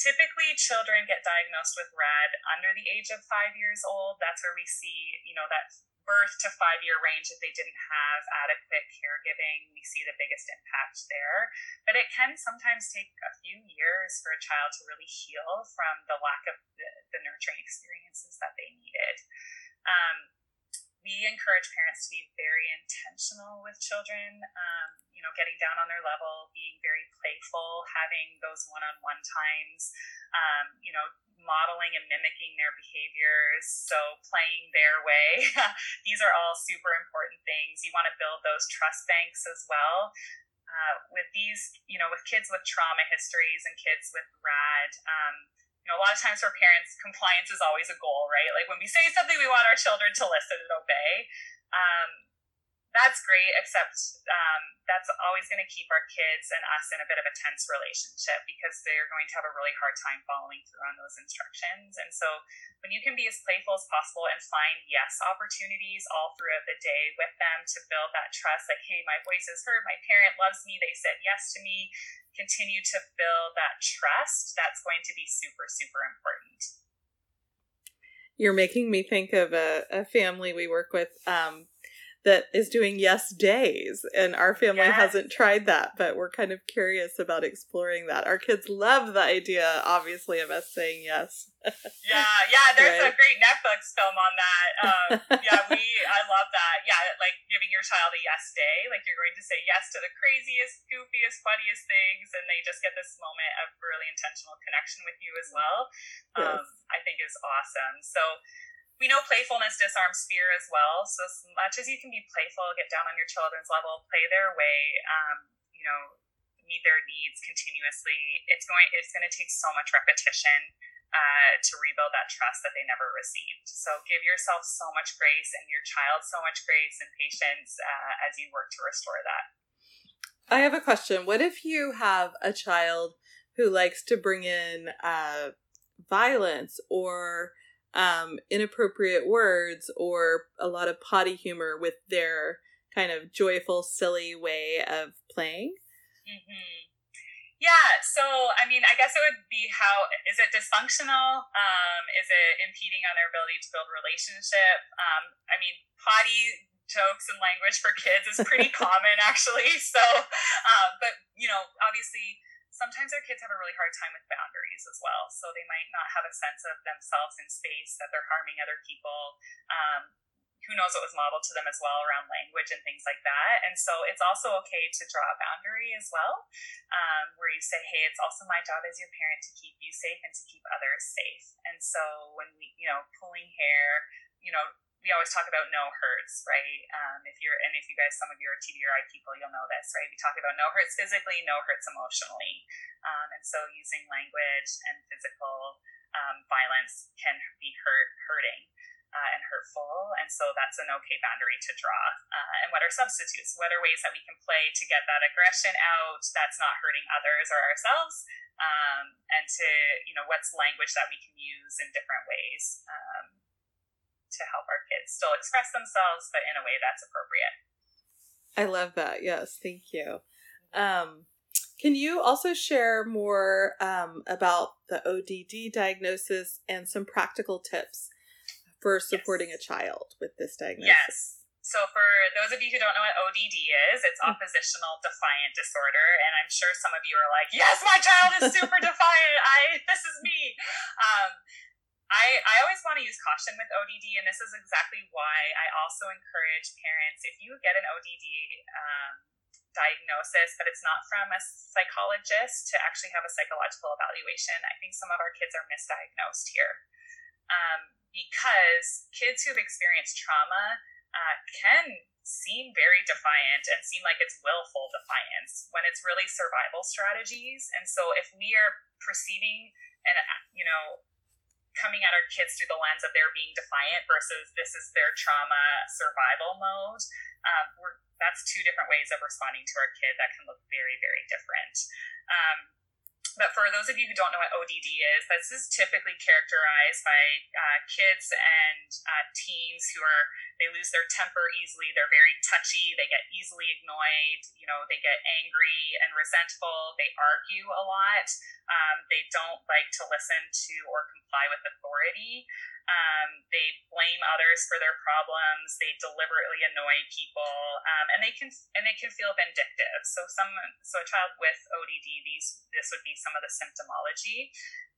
typically 0.00 0.50
children 0.58 1.06
get 1.06 1.22
diagnosed 1.22 1.78
with 1.78 1.92
RAD 1.94 2.34
under 2.50 2.74
the 2.74 2.90
age 2.90 3.12
of 3.14 3.22
five 3.30 3.54
years 3.54 3.86
old. 3.86 4.18
That's 4.18 4.42
where 4.42 4.56
we 4.56 4.66
see, 4.66 5.22
you 5.22 5.36
know, 5.36 5.46
that 5.46 5.70
birth 6.04 6.34
to 6.42 6.50
five 6.58 6.82
year 6.82 6.98
range 6.98 7.30
if 7.30 7.38
they 7.38 7.54
didn't 7.54 7.78
have 7.78 8.22
adequate 8.46 8.86
caregiving. 8.90 9.70
We 9.72 9.82
see 9.86 10.02
the 10.02 10.18
biggest 10.18 10.50
impact 10.50 11.06
there. 11.08 11.50
But 11.86 11.98
it 11.98 12.10
can 12.12 12.34
sometimes 12.36 12.90
take 12.90 13.14
a 13.22 13.32
few 13.42 13.62
years 13.76 14.20
for 14.20 14.34
a 14.34 14.42
child 14.42 14.74
to 14.78 14.88
really 14.88 15.08
heal 15.08 15.66
from 15.72 15.94
the 16.10 16.18
lack 16.18 16.44
of 16.50 16.58
the, 16.78 16.90
the 17.14 17.20
nurturing 17.22 17.62
experiences 17.62 18.38
that 18.42 18.54
they 18.58 18.70
needed. 18.74 19.16
Um, 19.86 20.41
we 21.02 21.26
encourage 21.26 21.66
parents 21.74 22.06
to 22.06 22.14
be 22.14 22.30
very 22.38 22.66
intentional 22.70 23.62
with 23.66 23.78
children 23.82 24.38
um, 24.54 24.88
you 25.14 25.22
know 25.22 25.30
getting 25.34 25.58
down 25.58 25.74
on 25.78 25.90
their 25.90 26.02
level 26.02 26.50
being 26.54 26.78
very 26.82 27.06
playful 27.18 27.86
having 27.90 28.38
those 28.42 28.66
one-on-one 28.70 29.20
times 29.22 29.90
um, 30.34 30.78
you 30.80 30.94
know 30.94 31.06
modeling 31.42 31.90
and 31.98 32.06
mimicking 32.06 32.54
their 32.54 32.70
behaviors. 32.78 33.66
So 33.66 33.98
playing 34.30 34.70
their 34.70 35.02
way 35.02 35.42
these 36.06 36.22
are 36.22 36.30
all 36.30 36.54
super 36.54 36.94
important 36.94 37.42
things. 37.42 37.82
You 37.82 37.90
want 37.90 38.06
to 38.06 38.14
build 38.14 38.46
those 38.46 38.70
trust 38.70 39.04
banks 39.10 39.42
as 39.42 39.66
well 39.66 40.14
uh, 40.72 40.94
with 41.12 41.28
these 41.36 41.76
you 41.86 42.00
know 42.00 42.08
with 42.08 42.24
kids 42.24 42.48
with 42.48 42.64
trauma 42.64 43.04
histories 43.10 43.66
and 43.68 43.76
kids 43.76 44.10
with 44.14 44.26
rad 44.40 44.90
um, 45.04 45.36
you 45.82 45.88
know, 45.90 45.98
a 45.98 46.02
lot 46.02 46.14
of 46.14 46.20
times 46.22 46.38
for 46.38 46.54
parents, 46.54 46.94
compliance 47.02 47.50
is 47.50 47.58
always 47.58 47.90
a 47.90 47.98
goal, 47.98 48.30
right? 48.30 48.50
Like 48.54 48.70
when 48.70 48.78
we 48.78 48.86
say 48.86 49.10
something, 49.10 49.34
we 49.34 49.50
want 49.50 49.66
our 49.66 49.74
children 49.74 50.14
to 50.14 50.24
listen 50.30 50.58
and 50.62 50.72
obey. 50.72 51.10
Um, 51.74 52.08
that's 52.92 53.24
great, 53.24 53.56
except 53.56 54.20
um, 54.28 54.62
that's 54.84 55.08
always 55.24 55.48
going 55.48 55.64
to 55.64 55.70
keep 55.72 55.88
our 55.88 56.04
kids 56.12 56.52
and 56.52 56.60
us 56.76 56.92
in 56.92 57.00
a 57.00 57.08
bit 57.08 57.16
of 57.16 57.24
a 57.24 57.32
tense 57.32 57.64
relationship 57.64 58.44
because 58.44 58.84
they're 58.84 59.08
going 59.08 59.24
to 59.32 59.36
have 59.40 59.48
a 59.48 59.56
really 59.56 59.72
hard 59.80 59.96
time 59.96 60.20
following 60.28 60.60
through 60.68 60.84
on 60.84 61.00
those 61.00 61.16
instructions. 61.16 61.96
And 61.96 62.12
so, 62.12 62.28
when 62.84 62.92
you 62.92 63.00
can 63.00 63.16
be 63.16 63.24
as 63.24 63.40
playful 63.48 63.80
as 63.80 63.88
possible 63.88 64.28
and 64.28 64.36
find 64.44 64.84
yes 64.92 65.16
opportunities 65.24 66.04
all 66.12 66.36
throughout 66.36 66.68
the 66.68 66.76
day 66.84 67.16
with 67.16 67.32
them 67.40 67.64
to 67.64 67.78
build 67.88 68.12
that 68.12 68.36
trust, 68.36 68.68
like, 68.68 68.84
hey, 68.84 69.00
my 69.08 69.16
voice 69.24 69.48
is 69.48 69.64
heard, 69.64 69.88
my 69.88 69.96
parent 70.04 70.36
loves 70.36 70.60
me, 70.68 70.76
they 70.76 70.92
said 70.92 71.16
yes 71.24 71.48
to 71.56 71.64
me, 71.64 71.88
continue 72.36 72.84
to 72.84 72.98
build 73.16 73.56
that 73.56 73.80
trust, 73.80 74.52
that's 74.52 74.84
going 74.84 75.00
to 75.00 75.16
be 75.16 75.24
super, 75.24 75.64
super 75.64 76.04
important. 76.04 76.60
You're 78.36 78.56
making 78.56 78.92
me 78.92 79.00
think 79.00 79.32
of 79.32 79.56
a, 79.56 79.88
a 79.88 80.04
family 80.04 80.52
we 80.52 80.68
work 80.68 80.92
with. 80.92 81.12
Um, 81.24 81.71
that 82.24 82.46
is 82.54 82.70
doing 82.70 82.98
yes 82.98 83.34
days 83.34 84.06
and 84.14 84.34
our 84.38 84.54
family 84.54 84.86
yes. 84.86 84.94
hasn't 84.94 85.30
tried 85.30 85.66
that 85.66 85.90
but 85.98 86.14
we're 86.14 86.30
kind 86.30 86.54
of 86.54 86.62
curious 86.70 87.18
about 87.18 87.42
exploring 87.42 88.06
that 88.06 88.26
our 88.26 88.38
kids 88.38 88.70
love 88.70 89.10
the 89.14 89.22
idea 89.22 89.82
obviously 89.82 90.38
of 90.38 90.50
us 90.50 90.70
saying 90.70 91.02
yes 91.02 91.50
yeah 92.06 92.38
yeah 92.50 92.70
there's 92.78 93.02
right. 93.02 93.10
a 93.10 93.18
great 93.18 93.38
netflix 93.42 93.90
film 93.94 94.14
on 94.14 94.34
that 94.38 94.70
um, 94.82 95.10
yeah 95.46 95.62
we 95.66 95.82
i 95.82 96.20
love 96.30 96.48
that 96.54 96.82
yeah 96.86 96.98
like 97.18 97.34
giving 97.50 97.70
your 97.74 97.82
child 97.82 98.14
a 98.14 98.20
yes 98.22 98.54
day 98.54 98.86
like 98.90 99.02
you're 99.06 99.18
going 99.18 99.34
to 99.34 99.42
say 99.42 99.58
yes 99.66 99.90
to 99.90 99.98
the 99.98 100.10
craziest 100.14 100.86
goofiest 100.90 101.42
funniest 101.42 101.86
things 101.90 102.30
and 102.34 102.46
they 102.46 102.62
just 102.62 102.82
get 102.82 102.94
this 102.94 103.18
moment 103.18 103.52
of 103.66 103.74
really 103.82 104.06
intentional 104.06 104.54
connection 104.62 105.02
with 105.06 105.18
you 105.18 105.34
as 105.38 105.48
well 105.50 105.78
um, 106.38 106.62
yes. 106.62 106.66
i 106.94 106.98
think 107.02 107.18
is 107.18 107.34
awesome 107.42 107.98
so 108.02 108.22
we 109.02 109.10
know 109.10 109.18
playfulness 109.26 109.82
disarms 109.82 110.30
fear 110.30 110.46
as 110.54 110.70
well. 110.70 111.02
So 111.10 111.26
as 111.26 111.42
much 111.58 111.74
as 111.82 111.90
you 111.90 111.98
can 111.98 112.14
be 112.14 112.22
playful, 112.30 112.70
get 112.78 112.86
down 112.86 113.02
on 113.10 113.18
your 113.18 113.26
children's 113.26 113.66
level, 113.66 114.06
play 114.06 114.22
their 114.30 114.54
way, 114.54 114.78
um, 115.10 115.50
you 115.74 115.82
know, 115.82 116.22
meet 116.62 116.86
their 116.86 117.02
needs 117.10 117.42
continuously. 117.42 118.46
It's 118.46 118.62
going 118.62 118.86
it's 118.94 119.10
going 119.10 119.26
to 119.26 119.34
take 119.34 119.50
so 119.50 119.66
much 119.74 119.90
repetition 119.90 120.70
uh, 121.10 121.58
to 121.58 121.72
rebuild 121.82 122.14
that 122.14 122.30
trust 122.30 122.62
that 122.62 122.78
they 122.78 122.86
never 122.86 123.10
received. 123.10 123.66
So 123.66 123.90
give 124.06 124.22
yourself 124.22 124.62
so 124.62 124.86
much 124.94 125.18
grace 125.18 125.50
and 125.50 125.66
your 125.66 125.82
child 125.82 126.22
so 126.22 126.38
much 126.38 126.62
grace 126.62 127.02
and 127.02 127.10
patience 127.18 127.74
uh, 127.82 128.26
as 128.30 128.38
you 128.38 128.54
work 128.54 128.70
to 128.78 128.86
restore 128.86 129.18
that. 129.26 129.44
I 130.46 130.62
have 130.62 130.78
a 130.78 130.84
question. 130.84 131.26
What 131.26 131.42
if 131.42 131.66
you 131.66 131.98
have 131.98 132.38
a 132.38 132.54
child 132.54 133.18
who 133.58 133.66
likes 133.66 134.06
to 134.06 134.14
bring 134.14 134.46
in 134.46 134.94
uh, 135.02 135.58
violence 136.06 136.78
or 136.86 137.50
um, 137.94 138.38
inappropriate 138.50 139.28
words 139.28 139.90
or 139.96 140.48
a 140.58 140.68
lot 140.68 140.88
of 140.88 141.00
potty 141.00 141.34
humor 141.34 141.76
with 141.78 141.94
their 142.08 142.58
kind 142.94 143.12
of 143.12 143.32
joyful, 143.32 143.82
silly 143.82 144.34
way 144.34 144.84
of 144.84 145.12
playing. 145.32 145.74
Mm-hmm. 146.28 146.82
Yeah, 147.62 148.02
so 148.02 148.50
I 148.58 148.66
mean, 148.66 148.82
I 148.82 148.98
guess 148.98 149.14
it 149.14 149.22
would 149.22 149.46
be 149.46 149.70
how 149.70 150.10
is 150.26 150.42
it 150.42 150.50
dysfunctional? 150.50 151.46
Um, 151.54 152.02
is 152.18 152.26
it 152.26 152.58
impeding 152.58 153.06
on 153.06 153.14
their 153.14 153.30
ability 153.30 153.62
to 153.62 153.70
build 153.70 153.86
relationship? 153.86 154.82
Um, 154.98 155.30
I 155.46 155.62
mean, 155.62 155.78
potty 155.94 156.66
jokes 156.90 157.30
and 157.30 157.38
language 157.38 157.78
for 157.78 157.94
kids 157.94 158.26
is 158.26 158.42
pretty 158.42 158.66
common 158.74 159.16
actually. 159.22 159.78
So, 159.78 160.02
um, 160.02 160.90
but 160.98 161.14
you 161.38 161.46
know, 161.46 161.62
obviously 161.86 162.42
sometimes 162.72 163.12
our 163.12 163.22
kids 163.22 163.44
have 163.44 163.52
a 163.52 163.60
really 163.60 163.76
hard 163.76 163.92
time 163.92 164.16
with 164.16 164.24
boundaries 164.32 164.84
as 164.88 164.98
well. 165.04 165.28
So 165.28 165.52
they 165.52 165.68
might 165.68 165.92
not 165.92 166.08
have 166.16 166.24
a 166.24 166.32
sense 166.32 166.64
of 166.66 166.80
themselves 166.82 167.36
in 167.36 167.46
space, 167.52 168.00
that 168.00 168.08
they're 168.10 168.26
harming 168.32 168.58
other 168.58 168.80
people. 168.88 169.36
Um, 169.68 170.16
who 170.70 170.78
knows 170.78 170.94
what 170.94 171.02
was 171.02 171.18
modeled 171.18 171.42
to 171.42 171.54
them 171.58 171.66
as 171.66 171.78
well 171.82 172.06
around 172.06 172.30
language 172.30 172.70
and 172.70 172.78
things 172.86 173.02
like 173.02 173.18
that. 173.26 173.66
And 173.66 173.74
so 173.74 174.06
it's 174.06 174.22
also 174.22 174.54
okay 174.62 174.86
to 174.94 175.02
draw 175.10 175.26
a 175.26 175.40
boundary 175.42 175.90
as 175.98 176.06
well, 176.14 176.46
um, 176.94 177.34
where 177.34 177.50
you 177.50 177.58
say, 177.58 177.82
hey, 177.82 178.06
it's 178.06 178.22
also 178.22 178.46
my 178.46 178.62
job 178.62 178.86
as 178.86 178.94
your 179.02 179.10
parent 179.10 179.42
to 179.42 179.52
keep 179.58 179.74
you 179.82 179.90
safe 179.90 180.22
and 180.22 180.30
to 180.30 180.42
keep 180.46 180.62
others 180.70 181.02
safe. 181.02 181.58
And 181.66 181.82
so 181.82 182.30
when 182.38 182.46
we, 182.54 182.70
you 182.78 182.86
know, 182.86 183.02
pulling 183.18 183.50
hair, 183.58 184.06
you 184.38 184.54
know, 184.54 184.62
we 185.02 185.10
always 185.10 185.34
talk 185.34 185.50
about 185.50 185.66
no 185.74 185.90
hurts, 185.98 186.46
right? 186.46 186.80
Um, 186.94 187.26
if 187.26 187.42
you're, 187.42 187.58
and 187.66 187.74
if 187.74 187.90
you 187.90 187.98
guys, 187.98 188.14
some 188.14 188.30
of 188.30 188.38
you 188.38 188.46
are 188.46 188.58
TBRI 188.62 189.02
people, 189.10 189.34
you'll 189.34 189.50
know 189.50 189.66
this, 189.66 189.90
right? 189.98 190.06
We 190.06 190.18
talk 190.18 190.38
about 190.38 190.54
no 190.54 190.70
hurts 190.70 190.94
physically, 190.94 191.42
no 191.42 191.58
hurts 191.66 191.90
emotionally. 191.90 192.62
Um, 193.02 193.34
and 193.34 193.42
so 193.42 193.66
using 193.74 194.06
language 194.06 194.70
and 194.86 195.02
physical 195.10 195.82
um, 196.14 196.46
violence 196.46 197.10
can 197.18 197.34
be 197.58 197.74
hurt, 197.82 198.10
hurting. 198.30 198.70
Uh, 199.12 199.36
and 199.36 199.44
hurtful, 199.44 200.16
and 200.16 200.32
so 200.32 200.56
that's 200.56 200.80
an 200.80 200.88
okay 200.88 201.20
boundary 201.20 201.60
to 201.60 201.76
draw. 201.76 202.00
Uh, 202.32 202.64
and 202.64 202.72
what 202.72 202.80
are 202.80 202.88
substitutes? 202.88 203.52
What 203.60 203.68
are 203.68 203.76
ways 203.84 204.00
that 204.00 204.16
we 204.16 204.24
can 204.24 204.40
play 204.40 204.72
to 204.72 204.88
get 204.88 205.04
that 205.04 205.20
aggression 205.20 205.76
out 205.76 206.24
that's 206.32 206.56
not 206.56 206.80
hurting 206.80 207.04
others 207.12 207.52
or 207.52 207.60
ourselves? 207.60 208.24
Um, 208.56 209.20
and 209.36 209.44
to, 209.44 209.68
you 210.08 210.16
know, 210.16 210.24
what's 210.24 210.56
language 210.56 210.96
that 210.96 211.12
we 211.12 211.20
can 211.20 211.36
use 211.36 211.76
in 211.76 211.92
different 211.92 212.24
ways? 212.24 212.88
Um, 212.88 213.41
to 214.32 214.42
help 214.50 214.64
our 214.68 214.82
kids 214.88 215.12
still 215.12 215.36
express 215.36 215.68
themselves, 215.70 216.32
but 216.32 216.44
in 216.48 216.56
a 216.56 216.64
way 216.64 216.80
that's 216.80 217.04
appropriate. 217.04 217.56
I 218.56 218.64
love 218.68 218.96
that. 218.96 219.22
Yes, 219.22 219.58
thank 219.60 219.92
you. 219.92 220.20
Um, 220.72 221.28
can 221.80 221.94
you 221.98 222.20
also 222.22 222.54
share 222.54 223.04
more 223.04 223.74
um, 223.80 224.22
about 224.30 224.78
the 224.88 225.02
ODD 225.02 225.72
diagnosis 225.72 226.60
and 226.68 226.88
some 226.88 227.04
practical 227.04 227.58
tips 227.58 228.08
for 228.80 229.00
supporting 229.00 229.50
yes. 229.50 229.58
a 229.58 229.66
child 229.66 230.14
with 230.20 230.38
this 230.38 230.54
diagnosis? 230.54 230.94
Yes. 230.94 231.42
So, 231.62 231.78
for 231.94 232.02
those 232.34 232.50
of 232.50 232.58
you 232.58 232.74
who 232.74 232.78
don't 232.82 232.90
know 232.90 233.06
what 233.06 233.14
ODD 233.22 233.54
is, 233.94 234.02
it's 234.02 234.18
mm. 234.18 234.34
oppositional 234.34 234.98
defiant 234.98 235.54
disorder, 235.54 236.06
and 236.26 236.34
I'm 236.34 236.50
sure 236.50 236.74
some 236.74 236.90
of 236.90 237.06
you 237.06 237.14
are 237.14 237.30
like, 237.30 237.54
"Yes, 237.54 237.78
my 237.86 238.02
child 238.02 238.30
is 238.42 238.50
super 238.50 238.82
defiant. 238.82 239.38
I 239.46 239.78
this 239.86 240.02
is 240.02 240.18
me." 240.26 240.58
Um, 240.98 241.30
I, 242.12 242.44
I 242.44 242.60
always 242.60 242.84
want 242.84 243.00
to 243.00 243.04
use 243.04 243.16
caution 243.24 243.56
with 243.56 243.72
ODD, 243.72 244.20
and 244.20 244.28
this 244.28 244.36
is 244.44 244.52
exactly 244.52 245.08
why 245.16 245.48
I 245.56 245.72
also 245.80 246.12
encourage 246.12 246.76
parents 246.76 247.24
if 247.24 247.40
you 247.40 247.56
get 247.64 247.72
an 247.72 247.88
ODD 247.88 248.26
um, 248.68 249.14
diagnosis, 249.72 250.52
but 250.60 250.68
it's 250.68 250.84
not 250.84 251.08
from 251.08 251.32
a 251.32 251.40
psychologist, 251.40 252.68
to 252.68 252.76
actually 252.84 253.16
have 253.16 253.24
a 253.24 253.32
psychological 253.32 253.96
evaluation. 253.96 254.60
I 254.60 254.76
think 254.76 254.92
some 254.92 255.08
of 255.08 255.24
our 255.24 255.32
kids 255.32 255.56
are 255.56 255.64
misdiagnosed 255.72 256.52
here 256.52 256.84
um, 257.48 257.96
because 258.12 259.08
kids 259.16 259.48
who've 259.48 259.56
experienced 259.56 260.20
trauma 260.20 260.84
uh, 261.16 261.36
can 261.48 261.96
seem 262.22 262.70
very 262.76 263.02
defiant 263.08 263.66
and 263.72 263.82
seem 263.82 264.04
like 264.06 264.20
it's 264.22 264.38
willful 264.44 264.92
defiance 264.94 265.72
when 265.74 265.82
it's 265.88 266.04
really 266.06 266.28
survival 266.28 266.84
strategies. 266.84 267.72
And 267.74 267.88
so 267.88 268.14
if 268.14 268.30
we 268.36 268.54
are 268.54 268.84
proceeding 269.00 269.74
and, 270.06 270.14
you 270.54 270.62
know, 270.62 271.02
coming 271.76 272.04
at 272.04 272.12
our 272.12 272.26
kids 272.28 272.56
through 272.56 272.68
the 272.68 272.78
lens 272.78 273.04
of 273.04 273.12
their 273.16 273.32
being 273.32 273.52
defiant 273.56 274.04
versus 274.04 274.52
this 274.56 274.76
is 274.76 274.92
their 274.92 275.12
trauma 275.16 275.88
survival 275.88 276.60
mode, 276.60 277.02
um, 277.42 277.66
we're, 277.80 277.96
that's 278.22 278.44
two 278.46 278.62
different 278.62 278.86
ways 278.92 279.10
of 279.10 279.18
responding 279.24 279.66
to 279.66 279.74
our 279.82 279.90
kid 279.98 280.14
that 280.20 280.30
can 280.36 280.46
look 280.46 280.62
very, 280.70 280.96
very 281.02 281.24
different. 281.26 281.76
Um, 282.30 282.58
but 283.36 283.52
for 283.56 283.68
those 283.72 283.88
of 283.88 283.96
you 283.96 284.08
who 284.08 284.16
don't 284.16 284.32
know 284.32 284.42
what 284.42 284.52
ODD 284.52 284.88
is, 284.88 285.22
this 285.28 285.50
is 285.52 285.72
typically 285.72 286.16
characterized 286.20 287.02
by 287.04 287.22
uh, 287.52 287.78
kids 287.88 288.32
and 288.32 288.88
uh, 289.08 289.24
teens 289.32 289.92
who 289.92 290.04
are 290.04 290.24
they 290.62 290.70
lose 290.70 290.94
their 290.94 291.08
temper 291.10 291.50
easily. 291.58 291.90
They're 291.90 292.12
very 292.12 292.38
touchy. 292.46 292.94
They 292.94 293.10
get 293.10 293.26
easily 293.34 293.66
annoyed. 293.82 294.42
You 294.54 294.70
know, 294.70 294.86
they 294.86 295.02
get 295.02 295.18
angry 295.42 295.98
and 295.98 296.14
resentful. 296.14 296.94
They 297.02 297.10
argue 297.18 297.66
a 297.66 297.82
lot. 297.82 298.28
Um, 298.70 299.02
they 299.10 299.26
don't 299.34 299.58
like 299.66 299.90
to 299.98 300.06
listen 300.06 300.38
to 300.38 300.74
or 300.86 301.10
comply 301.10 301.50
with 301.50 301.66
authority. 301.66 302.46
Um, 302.90 303.46
they 303.54 303.82
blame 303.88 304.20
others 304.34 304.66
for 304.66 304.76
their 304.82 304.98
problems. 305.00 305.78
They 305.78 305.94
deliberately 306.02 306.66
annoy 306.66 307.06
people, 307.14 307.82
um, 307.86 308.06
and 308.16 308.20
they 308.20 308.34
can 308.34 308.50
and 308.74 308.82
they 308.82 308.96
can 308.98 309.12
feel 309.14 309.32
vindictive. 309.38 310.02
So 310.02 310.26
some 310.26 310.50
so 310.82 311.00
a 311.02 311.06
child 311.06 311.38
with 311.38 311.58
ODD, 311.70 312.08
these 312.26 312.66
this 312.74 312.90
would 312.90 313.04
be 313.06 313.14
some 313.14 313.34
of 313.38 313.42
the 313.42 313.52
symptomology. 313.52 314.50